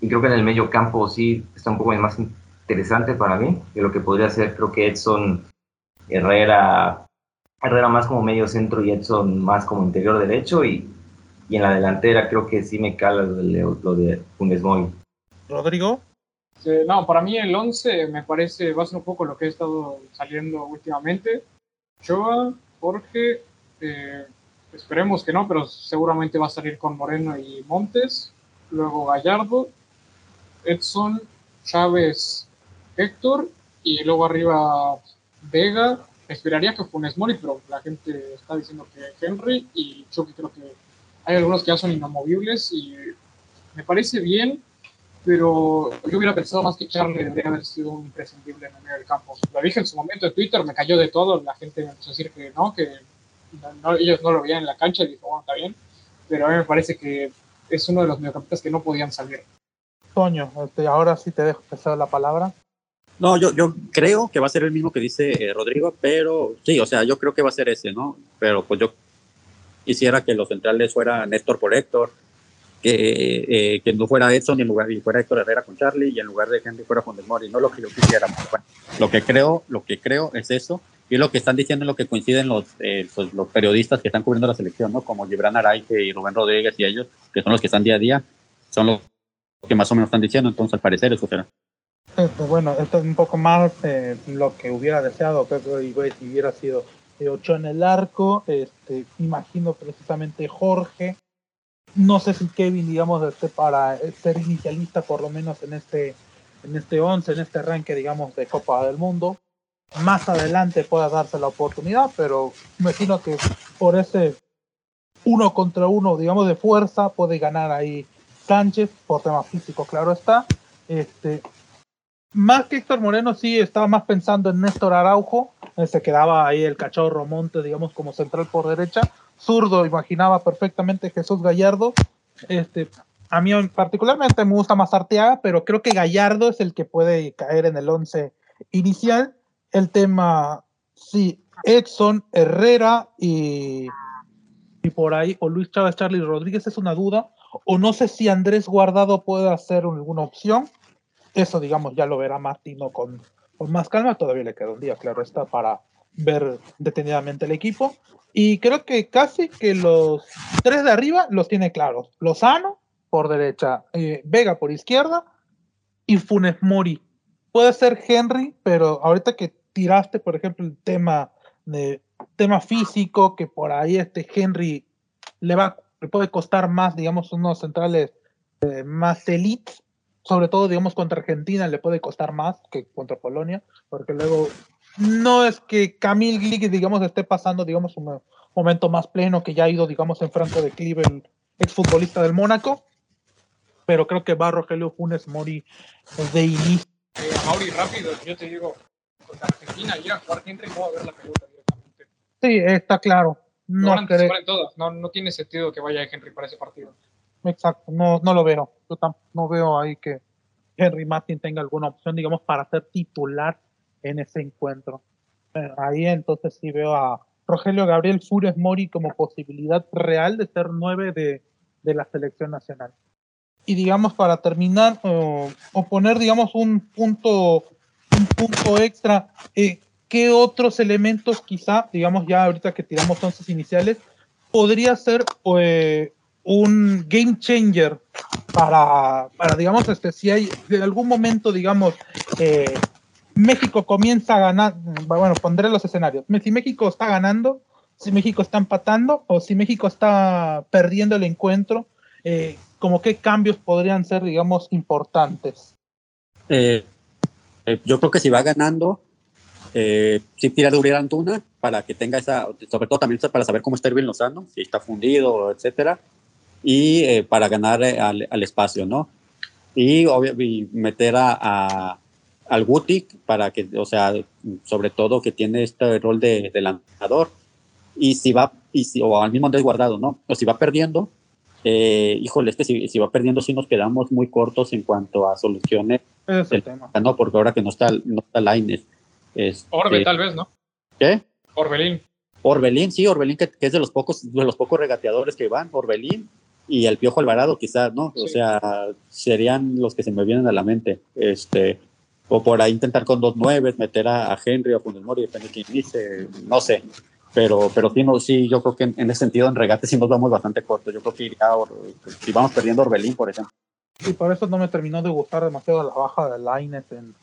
y 0.00 0.08
creo 0.08 0.20
que 0.20 0.26
en 0.28 0.34
el 0.34 0.42
medio 0.42 0.70
campo 0.70 1.08
sí 1.08 1.44
está 1.54 1.70
un 1.70 1.78
poco 1.78 1.92
más 1.94 2.18
interesante 2.18 3.14
para 3.14 3.36
mí 3.36 3.60
de 3.74 3.82
lo 3.82 3.92
que 3.92 4.00
podría 4.00 4.28
ser, 4.30 4.54
creo 4.54 4.72
que 4.72 4.88
Edson 4.88 5.44
Herrera, 6.08 7.06
Herrera 7.62 7.88
más 7.88 8.06
como 8.06 8.22
medio 8.22 8.48
centro 8.48 8.84
y 8.84 8.90
Edson 8.90 9.42
más 9.42 9.64
como 9.64 9.84
interior 9.84 10.18
derecho 10.18 10.64
y, 10.64 10.88
y 11.48 11.56
en 11.56 11.62
la 11.62 11.74
delantera 11.74 12.28
creo 12.28 12.46
que 12.46 12.62
sí 12.62 12.78
me 12.78 12.96
cala 12.96 13.22
lo 13.22 13.34
de, 13.36 13.76
lo 13.82 13.94
de 13.94 14.22
Funes 14.36 14.62
¿Rodrigo? 15.48 16.00
Este, 16.64 16.84
no, 16.86 17.06
para 17.06 17.20
mí 17.20 17.36
el 17.36 17.54
11 17.54 18.06
me 18.06 18.22
parece, 18.22 18.72
va 18.72 18.84
a 18.84 18.86
ser 18.86 18.96
un 18.96 19.04
poco 19.04 19.26
lo 19.26 19.36
que 19.36 19.44
ha 19.44 19.48
estado 19.48 20.00
saliendo 20.12 20.64
últimamente. 20.64 21.44
Choa, 22.00 22.54
Jorge, 22.80 23.42
eh, 23.82 24.26
esperemos 24.72 25.22
que 25.24 25.32
no, 25.34 25.46
pero 25.46 25.66
seguramente 25.66 26.38
va 26.38 26.46
a 26.46 26.50
salir 26.50 26.78
con 26.78 26.96
Moreno 26.96 27.36
y 27.36 27.62
Montes. 27.68 28.32
Luego 28.70 29.04
Gallardo, 29.06 29.68
Edson, 30.64 31.20
Chávez, 31.64 32.46
Héctor 32.96 33.48
y 33.82 34.02
luego 34.04 34.24
arriba 34.24 34.98
Vega. 35.42 36.00
Esperaría 36.26 36.74
que 36.74 36.84
Funes 36.84 37.18
Mori, 37.18 37.34
pero 37.34 37.60
la 37.68 37.80
gente 37.80 38.34
está 38.34 38.56
diciendo 38.56 38.86
que 38.94 39.26
Henry 39.26 39.68
y 39.74 40.06
Chucky 40.10 40.32
creo 40.32 40.50
que 40.52 40.72
hay 41.24 41.36
algunos 41.36 41.62
que 41.62 41.68
ya 41.68 41.76
son 41.76 41.92
inamovibles 41.92 42.72
y 42.72 42.96
me 43.74 43.82
parece 43.82 44.20
bien, 44.20 44.62
pero 45.24 45.90
yo 46.06 46.18
hubiera 46.18 46.34
pensado 46.34 46.62
más 46.62 46.76
que 46.76 46.88
Charlie 46.88 47.24
debería 47.24 47.50
haber 47.50 47.64
sido 47.64 47.90
un 47.90 48.06
imprescindible 48.06 48.68
en 48.68 49.00
el 49.00 49.04
campo. 49.04 49.36
Lo 49.52 49.60
dije 49.60 49.80
en 49.80 49.86
su 49.86 49.96
momento 49.96 50.26
en 50.26 50.34
Twitter, 50.34 50.64
me 50.64 50.74
cayó 50.74 50.96
de 50.96 51.08
todo, 51.08 51.42
la 51.42 51.54
gente 51.54 51.82
me 51.82 51.90
empezó 51.90 52.10
a 52.10 52.12
decir 52.12 52.30
que 52.30 52.50
no, 52.50 52.74
que 52.74 52.90
ellos 53.98 54.20
no 54.22 54.32
lo 54.32 54.42
veían 54.42 54.60
en 54.60 54.66
la 54.66 54.76
cancha 54.76 55.04
y 55.04 55.08
dijo, 55.08 55.26
bueno, 55.28 55.40
está 55.40 55.54
bien, 55.54 55.74
pero 56.28 56.46
a 56.46 56.50
mí 56.50 56.56
me 56.56 56.64
parece 56.64 56.96
que 56.96 57.32
es 57.68 57.88
uno 57.88 58.02
de 58.02 58.08
los 58.08 58.18
mediocampistas 58.18 58.62
que 58.62 58.70
no 58.70 58.82
podían 58.82 59.12
salir. 59.12 59.42
Toño, 60.14 60.50
este, 60.64 60.86
ahora 60.86 61.16
sí 61.16 61.30
te 61.30 61.42
dejo 61.42 61.62
pasar 61.68 61.98
la 61.98 62.06
palabra. 62.06 62.52
No, 63.18 63.36
yo, 63.36 63.52
yo 63.54 63.74
creo 63.92 64.28
que 64.28 64.40
va 64.40 64.46
a 64.46 64.50
ser 64.50 64.64
el 64.64 64.72
mismo 64.72 64.92
que 64.92 65.00
dice 65.00 65.32
eh, 65.32 65.52
Rodrigo, 65.52 65.94
pero 66.00 66.54
sí, 66.62 66.80
o 66.80 66.86
sea, 66.86 67.04
yo 67.04 67.18
creo 67.18 67.34
que 67.34 67.42
va 67.42 67.48
a 67.48 67.52
ser 67.52 67.68
ese, 67.68 67.92
¿no? 67.92 68.16
Pero 68.38 68.64
pues 68.64 68.80
yo 68.80 68.92
quisiera 69.84 70.24
que 70.24 70.34
los 70.34 70.48
centrales 70.48 70.92
fueran 70.92 71.30
Néstor 71.30 71.58
por 71.58 71.74
Héctor, 71.74 72.10
que, 72.82 73.46
eh, 73.48 73.80
que 73.82 73.92
no 73.92 74.06
fuera 74.06 74.34
Edson 74.34 74.58
y, 74.58 74.62
en 74.62 74.68
lugar, 74.68 74.90
y 74.90 75.00
fuera 75.00 75.20
Héctor 75.20 75.38
Herrera 75.38 75.62
con 75.62 75.76
Charlie 75.76 76.10
y 76.10 76.20
en 76.20 76.26
lugar 76.26 76.48
de 76.48 76.60
Henry 76.64 76.84
fuera 76.84 77.02
Juan 77.02 77.16
Mori, 77.26 77.48
no 77.48 77.60
lo 77.60 77.70
que 77.70 77.82
yo 77.82 77.88
quisiera. 77.88 78.26
Bueno, 78.50 78.64
lo 78.98 79.10
que 79.10 79.22
creo, 79.22 79.64
lo 79.68 79.84
que 79.84 80.00
creo 80.00 80.30
es 80.34 80.50
eso 80.50 80.80
y 81.08 81.16
lo 81.16 81.30
que 81.30 81.38
están 81.38 81.56
diciendo 81.56 81.84
es 81.84 81.86
lo 81.86 81.96
que 81.96 82.06
coinciden 82.06 82.48
los, 82.48 82.64
eh, 82.80 83.08
pues, 83.14 83.32
los 83.32 83.48
periodistas 83.48 84.00
que 84.00 84.08
están 84.08 84.22
cubriendo 84.22 84.48
la 84.48 84.54
selección, 84.54 84.92
¿no? 84.92 85.02
Como 85.02 85.26
Gibran 85.28 85.56
Araige 85.56 86.02
y 86.02 86.12
Rubén 86.12 86.34
Rodríguez 86.34 86.74
y 86.78 86.84
ellos, 86.84 87.06
que 87.32 87.42
son 87.42 87.52
los 87.52 87.60
que 87.60 87.68
están 87.68 87.84
día 87.84 87.94
a 87.94 87.98
día, 87.98 88.24
son 88.70 88.86
los 88.86 89.00
que 89.66 89.74
más 89.74 89.90
o 89.90 89.94
menos 89.94 90.08
están 90.08 90.20
diciendo, 90.20 90.50
entonces 90.50 90.74
al 90.74 90.80
parecer 90.80 91.12
eso 91.12 91.26
será. 91.26 91.46
Este, 92.16 92.42
bueno, 92.44 92.72
esto 92.78 92.98
es 92.98 93.04
un 93.04 93.14
poco 93.14 93.36
más 93.36 93.72
eh, 93.82 94.16
lo 94.28 94.56
que 94.56 94.70
hubiera 94.70 95.02
deseado 95.02 95.46
Pedro 95.46 95.82
y 95.82 95.92
si 95.92 96.28
hubiera 96.28 96.52
sido 96.52 96.84
eh, 97.18 97.28
Ochoa 97.28 97.56
en 97.56 97.66
el 97.66 97.82
arco, 97.82 98.44
este, 98.46 99.04
imagino 99.18 99.72
precisamente 99.72 100.46
Jorge, 100.46 101.16
no 101.96 102.20
sé 102.20 102.34
si 102.34 102.48
Kevin, 102.48 102.86
digamos, 102.86 103.22
este, 103.26 103.48
para 103.48 103.98
ser 103.98 104.38
inicialista 104.38 105.02
por 105.02 105.20
lo 105.20 105.30
menos 105.30 105.62
en 105.62 105.74
este 105.74 106.14
en 106.64 106.76
este 106.76 107.00
11, 107.00 107.32
en 107.32 107.40
este 107.40 107.58
arranque, 107.58 107.94
digamos, 107.94 108.34
de 108.34 108.46
Copa 108.46 108.86
del 108.86 108.96
Mundo. 108.96 109.36
Más 110.02 110.28
adelante 110.28 110.82
pueda 110.82 111.08
darse 111.08 111.38
la 111.38 111.48
oportunidad, 111.48 112.10
pero 112.16 112.52
imagino 112.80 113.20
que 113.20 113.36
por 113.78 113.96
ese 113.96 114.34
uno 115.24 115.54
contra 115.54 115.86
uno, 115.86 116.16
digamos, 116.16 116.48
de 116.48 116.56
fuerza, 116.56 117.10
puede 117.10 117.38
ganar 117.38 117.70
ahí 117.70 118.06
Sánchez, 118.46 118.90
por 119.06 119.22
tema 119.22 119.42
físico, 119.42 119.84
claro 119.84 120.12
está. 120.12 120.46
Este, 120.88 121.42
más 122.34 122.66
que 122.66 122.76
Héctor 122.76 123.00
Moreno, 123.00 123.34
sí 123.34 123.58
estaba 123.58 123.86
más 123.86 124.02
pensando 124.02 124.50
en 124.50 124.60
Néstor 124.60 124.92
Araujo, 124.92 125.52
se 125.86 126.02
quedaba 126.02 126.46
ahí 126.46 126.62
el 126.64 126.76
cachorro 126.76 127.26
Monte, 127.26 127.62
digamos, 127.62 127.92
como 127.92 128.12
central 128.12 128.46
por 128.50 128.66
derecha. 128.66 129.02
Zurdo, 129.40 129.86
imaginaba 129.86 130.42
perfectamente 130.42 131.10
Jesús 131.10 131.42
Gallardo. 131.42 131.94
Este, 132.48 132.88
a 133.30 133.40
mí 133.40 133.50
particularmente 133.68 134.44
me 134.44 134.54
gusta 134.54 134.74
más 134.74 134.92
Arteaga, 134.92 135.40
pero 135.42 135.64
creo 135.64 135.82
que 135.82 135.90
Gallardo 135.90 136.48
es 136.48 136.60
el 136.60 136.74
que 136.74 136.84
puede 136.84 137.32
caer 137.32 137.66
en 137.66 137.76
el 137.76 137.88
11 137.88 138.32
inicial. 138.72 139.36
El 139.72 139.90
tema, 139.90 140.64
sí, 140.94 141.44
Edson, 141.64 142.24
Herrera 142.32 143.08
y, 143.18 143.88
y 144.82 144.90
por 144.90 145.14
ahí, 145.14 145.36
o 145.40 145.48
Luis 145.48 145.70
Chávez, 145.70 145.96
Charlie 145.96 146.20
Rodríguez 146.20 146.66
es 146.66 146.78
una 146.78 146.94
duda, 146.94 147.28
o 147.64 147.78
no 147.78 147.92
sé 147.92 148.08
si 148.08 148.28
Andrés 148.28 148.66
Guardado 148.66 149.24
puede 149.24 149.50
hacer 149.50 149.84
alguna 149.84 150.22
opción. 150.22 150.68
Eso, 151.34 151.60
digamos, 151.60 151.94
ya 151.94 152.06
lo 152.06 152.16
verá 152.16 152.38
Martino 152.38 152.90
con, 152.90 153.22
con 153.56 153.72
más 153.72 153.88
calma. 153.88 154.16
Todavía 154.16 154.44
le 154.44 154.54
queda 154.54 154.70
un 154.70 154.80
día, 154.80 154.96
claro 154.96 155.22
está, 155.22 155.44
para 155.44 155.80
ver 156.12 156.58
detenidamente 156.78 157.44
el 157.44 157.52
equipo. 157.52 157.94
Y 158.32 158.58
creo 158.58 158.84
que 158.84 159.08
casi 159.08 159.48
que 159.48 159.74
los 159.74 160.24
tres 160.62 160.84
de 160.84 160.90
arriba 160.90 161.26
los 161.30 161.48
tiene 161.48 161.72
claros. 161.72 162.10
Lozano 162.18 162.80
por 163.10 163.28
derecha, 163.28 163.84
eh, 163.92 164.22
Vega 164.24 164.58
por 164.58 164.72
izquierda 164.72 165.24
y 166.06 166.16
Funes 166.16 166.56
Mori. 166.60 167.00
Puede 167.52 167.72
ser 167.72 168.02
Henry, 168.08 168.56
pero 168.64 169.00
ahorita 169.04 169.36
que 169.36 169.54
tiraste, 169.72 170.18
por 170.18 170.34
ejemplo, 170.34 170.66
el 170.66 170.76
tema 170.78 171.30
de 171.64 172.02
tema 172.36 172.60
físico, 172.60 173.36
que 173.36 173.46
por 173.46 173.70
ahí 173.70 173.96
este 173.96 174.26
Henry 174.34 174.84
le 175.40 175.54
va 175.54 175.76
le 176.00 176.08
puede 176.08 176.30
costar 176.30 176.68
más, 176.68 176.96
digamos, 176.96 177.32
unos 177.32 177.60
centrales 177.60 178.12
eh, 178.60 178.84
más 178.84 179.28
elite, 179.28 179.72
sobre 180.22 180.48
todo, 180.48 180.68
digamos, 180.68 180.94
contra 180.94 181.20
Argentina 181.20 181.68
le 181.68 181.78
puede 181.78 182.00
costar 182.00 182.32
más 182.32 182.56
que 182.70 182.86
contra 182.86 183.16
Polonia, 183.16 183.62
porque 183.88 184.14
luego 184.14 184.48
no 184.98 185.44
es 185.44 185.60
que 185.60 185.98
Camille 185.98 186.38
Glick, 186.38 186.70
digamos, 186.70 187.02
esté 187.02 187.24
pasando, 187.24 187.64
digamos, 187.64 187.96
un 187.96 188.22
momento 188.54 188.88
más 188.88 189.06
pleno 189.06 189.42
que 189.42 189.54
ya 189.54 189.64
ha 189.64 189.68
ido, 189.68 189.86
digamos, 189.86 190.22
en 190.22 190.30
franco 190.30 190.62
declive 190.62 191.02
el 191.06 191.28
exfutbolista 191.58 192.22
del 192.22 192.32
Mónaco, 192.32 192.84
pero 193.86 194.06
creo 194.06 194.24
que 194.24 194.34
va 194.34 194.50
Rogelio 194.50 194.90
Funes 194.90 195.28
Mori 195.28 195.64
de 196.32 196.44
inicio. 196.44 196.90
Eh, 197.16 197.30
Mauri, 197.46 197.70
rápido, 197.70 198.10
yo 198.24 198.36
te 198.36 198.48
digo, 198.48 198.74
contra 199.26 199.46
Argentina, 199.46 199.96
ir 199.98 200.12
a 200.12 200.18
jugar 200.20 200.42
Henry 200.46 200.68
no 200.68 200.80
va 200.80 200.86
a 200.86 200.90
ver 200.90 201.04
la 201.04 201.12
pelota 201.12 201.46
directamente. 201.46 202.04
Sí, 202.40 202.58
está 202.74 202.98
claro. 202.98 203.38
No, 203.66 203.96
no, 204.76 204.90
no, 204.90 205.08
tiene 205.10 205.32
sentido 205.32 205.72
que 205.72 205.80
vaya 205.80 206.04
Henry 206.10 206.32
para 206.32 206.46
ese 206.46 206.56
partido. 206.56 206.92
Exacto, 207.44 207.90
no, 207.92 208.20
no 208.22 208.34
lo 208.34 208.44
veo. 208.44 208.72
Yo 208.88 208.98
no 209.32 209.48
veo 209.48 209.78
ahí 209.78 209.96
que 209.96 210.20
Henry 210.76 211.04
Martin 211.04 211.38
tenga 211.38 211.62
alguna 211.62 211.88
opción, 211.88 212.16
digamos, 212.16 212.42
para 212.42 212.68
ser 212.68 212.86
titular 212.92 213.58
en 214.02 214.18
ese 214.18 214.40
encuentro. 214.40 215.02
Eh, 215.54 215.72
ahí 215.78 216.06
entonces 216.06 216.58
sí 216.60 216.72
veo 216.72 216.94
a 216.94 217.20
Rogelio 217.46 217.86
Gabriel 217.86 218.20
Fures 218.20 218.56
Mori 218.56 218.88
como 218.88 219.10
posibilidad 219.10 219.86
real 219.92 220.36
de 220.36 220.46
ser 220.46 220.70
nueve 220.70 221.12
de, 221.12 221.42
de 221.82 221.94
la 221.94 222.04
selección 222.04 222.50
nacional. 222.50 222.92
Y 223.66 223.74
digamos, 223.74 224.12
para 224.12 224.38
terminar, 224.38 225.00
o 225.02 225.88
poner, 225.88 226.18
digamos, 226.18 226.54
un 226.54 226.80
punto, 226.80 227.64
un 228.16 228.26
punto 228.36 228.78
extra, 228.78 229.28
eh, 229.54 229.80
¿qué 230.14 230.30
otros 230.30 230.78
elementos 230.78 231.40
quizá, 231.40 231.88
digamos 231.92 232.24
ya 232.28 232.44
ahorita 232.44 232.72
que 232.72 232.84
tiramos 232.84 233.20
once 233.24 233.50
iniciales, 233.50 233.96
podría 234.52 234.94
ser 234.94 235.24
eh, 235.56 236.12
un 236.44 237.04
game 237.08 237.36
changer 237.40 237.98
para, 238.52 239.26
para, 239.36 239.56
digamos, 239.56 239.88
este, 239.88 240.12
si 240.12 240.30
hay 240.30 240.48
en 240.68 240.82
algún 240.84 241.08
momento, 241.08 241.50
digamos, 241.50 241.94
eh, 242.38 242.72
México 243.34 243.84
comienza 243.86 244.36
a 244.36 244.38
ganar, 244.38 244.76
bueno, 245.08 245.34
pondré 245.34 245.68
los 245.68 245.84
escenarios, 245.84 246.24
si 246.44 246.52
México 246.52 246.86
está 246.86 247.08
ganando, 247.08 247.62
si 247.96 248.12
México 248.12 248.40
está 248.40 248.58
empatando 248.58 249.24
o 249.26 249.40
si 249.40 249.56
México 249.56 249.88
está 249.88 250.64
perdiendo 250.70 251.16
el 251.16 251.24
encuentro, 251.24 251.88
eh, 252.22 252.56
como 252.78 253.02
qué 253.02 253.16
cambios 253.16 253.56
podrían 253.56 254.04
ser, 254.04 254.22
digamos, 254.22 254.68
importantes. 254.70 255.74
yo 256.48 257.98
creo 257.98 258.10
que 258.12 258.20
si 258.20 258.30
va 258.30 258.42
ganando, 258.42 259.00
eh, 259.74 260.20
sí 260.36 260.50
tirar 260.50 260.72
de 260.72 260.78
Uriel 260.78 260.96
Antuna 260.96 261.42
para 261.60 261.82
que 261.82 261.94
tenga 261.94 262.18
esa, 262.18 262.48
sobre 262.70 262.86
todo 262.86 262.98
también 262.98 263.20
para 263.30 263.44
saber 263.44 263.60
cómo 263.60 263.76
está 263.76 263.88
Irving 263.88 264.04
Lozano, 264.04 264.46
si 264.54 264.62
está 264.62 264.80
fundido, 264.80 265.50
etcétera, 265.50 265.98
y 266.62 267.02
eh, 267.04 267.24
para 267.24 267.48
ganar 267.48 267.82
eh, 267.82 267.98
al, 268.00 268.26
al, 268.30 268.42
espacio, 268.42 268.86
¿no? 268.86 269.08
Y, 269.74 270.06
y 270.06 270.68
meter 270.72 271.16
a, 271.16 271.36
a, 271.40 271.98
al 272.48 272.64
Guti 272.64 273.06
para 273.26 273.50
que, 273.50 273.68
o 273.76 273.84
sea, 273.84 274.14
sobre 274.64 274.90
todo 274.90 275.20
que 275.20 275.32
tiene 275.32 275.64
este 275.64 275.98
rol 275.98 276.20
de, 276.20 276.50
de 276.54 276.60
lanzador, 276.60 277.30
y 277.96 278.14
si 278.14 278.32
va, 278.32 278.52
y 278.72 278.84
si, 278.84 279.02
o 279.02 279.20
al 279.20 279.32
mismo 279.32 279.46
Andrés 279.46 279.62
Guardado, 279.62 279.98
¿no? 279.98 280.18
O 280.26 280.34
si 280.34 280.44
va 280.44 280.58
perdiendo, 280.58 281.08
eh, 281.64 282.18
híjole, 282.20 282.50
es 282.50 282.56
que 282.56 282.64
si, 282.64 282.88
si, 282.88 282.98
va 282.98 283.10
perdiendo, 283.10 283.40
sí 283.40 283.54
nos 283.54 283.66
quedamos 283.66 284.12
muy 284.12 284.28
cortos 284.28 284.72
en 284.72 284.82
cuanto 284.82 285.28
a 285.28 285.36
soluciones. 285.36 286.02
Es 286.26 286.52
el 286.52 286.62
tema. 286.62 286.90
No, 287.02 287.16
porque 287.16 287.36
ahora 287.36 287.52
que 287.52 287.62
no 287.62 287.70
está, 287.70 287.90
no 288.04 288.20
está 288.20 288.40
Lainez. 288.40 288.84
Este, 289.34 289.68
Orbe, 289.70 290.04
tal 290.04 290.18
vez, 290.18 290.34
¿no? 290.34 290.48
¿Qué? 290.98 291.22
Orbelín. 291.54 292.00
Orbelín, 292.42 292.92
sí, 292.92 293.06
Orbelín, 293.06 293.36
que, 293.36 293.50
es 293.58 293.72
de 293.72 293.78
los 293.78 293.90
pocos, 293.90 294.32
de 294.32 294.44
los 294.44 294.56
pocos 294.56 294.78
regateadores 294.78 295.34
que 295.34 295.48
van, 295.48 295.70
Orbelín 295.72 296.28
y 296.68 296.86
el 296.86 296.98
Piojo 296.98 297.20
Alvarado, 297.20 297.58
quizás, 297.58 297.92
¿no? 297.94 298.12
O 298.16 298.28
sea, 298.28 298.60
serían 299.08 299.76
los 299.76 299.94
que 299.94 300.02
se 300.02 300.12
me 300.12 300.24
vienen 300.24 300.46
a 300.46 300.52
la 300.52 300.62
mente. 300.62 301.00
Este, 301.14 301.78
o 302.28 302.42
por 302.42 302.60
ahí 302.60 302.72
intentar 302.72 303.04
con 303.04 303.20
dos 303.20 303.36
nueves, 303.36 303.78
meter 303.78 304.08
a, 304.08 304.38
Henry 304.44 304.72
o 304.72 304.78
a 304.78 304.80
Funes 304.80 305.02
Mori, 305.02 305.22
depende 305.22 305.48
de 305.48 305.54
quién 305.54 305.66
dice, 305.68 306.28
no 306.46 306.60
sé. 306.60 306.82
Pero, 307.32 307.70
pero 307.74 307.90
sí, 307.90 308.02
no, 308.02 308.20
sí, 308.20 308.48
yo 308.48 308.62
creo 308.62 308.76
que 308.76 308.84
en, 308.84 309.10
ese 309.10 309.20
sentido 309.20 309.48
en 309.48 309.56
regate 309.56 309.86
sí 309.86 309.96
nos 309.96 310.08
vamos 310.08 310.30
bastante 310.30 310.62
cortos. 310.62 310.94
Yo 310.94 311.00
creo 311.00 311.14
que 311.14 311.24
iría, 311.24 311.48
si 312.20 312.32
vamos 312.32 312.52
perdiendo 312.52 312.82
Orbelín, 312.82 313.16
por 313.16 313.28
ejemplo. 313.28 313.52
Y 314.06 314.12
por 314.12 314.32
eso 314.32 314.46
no 314.46 314.58
me 314.58 314.68
terminó 314.68 315.02
de 315.02 315.08
gustar 315.08 315.44
demasiado 315.44 315.82
la 315.82 315.94
baja 315.94 316.30
de 316.30 316.38
Laines 316.38 316.84
en, 316.92 317.14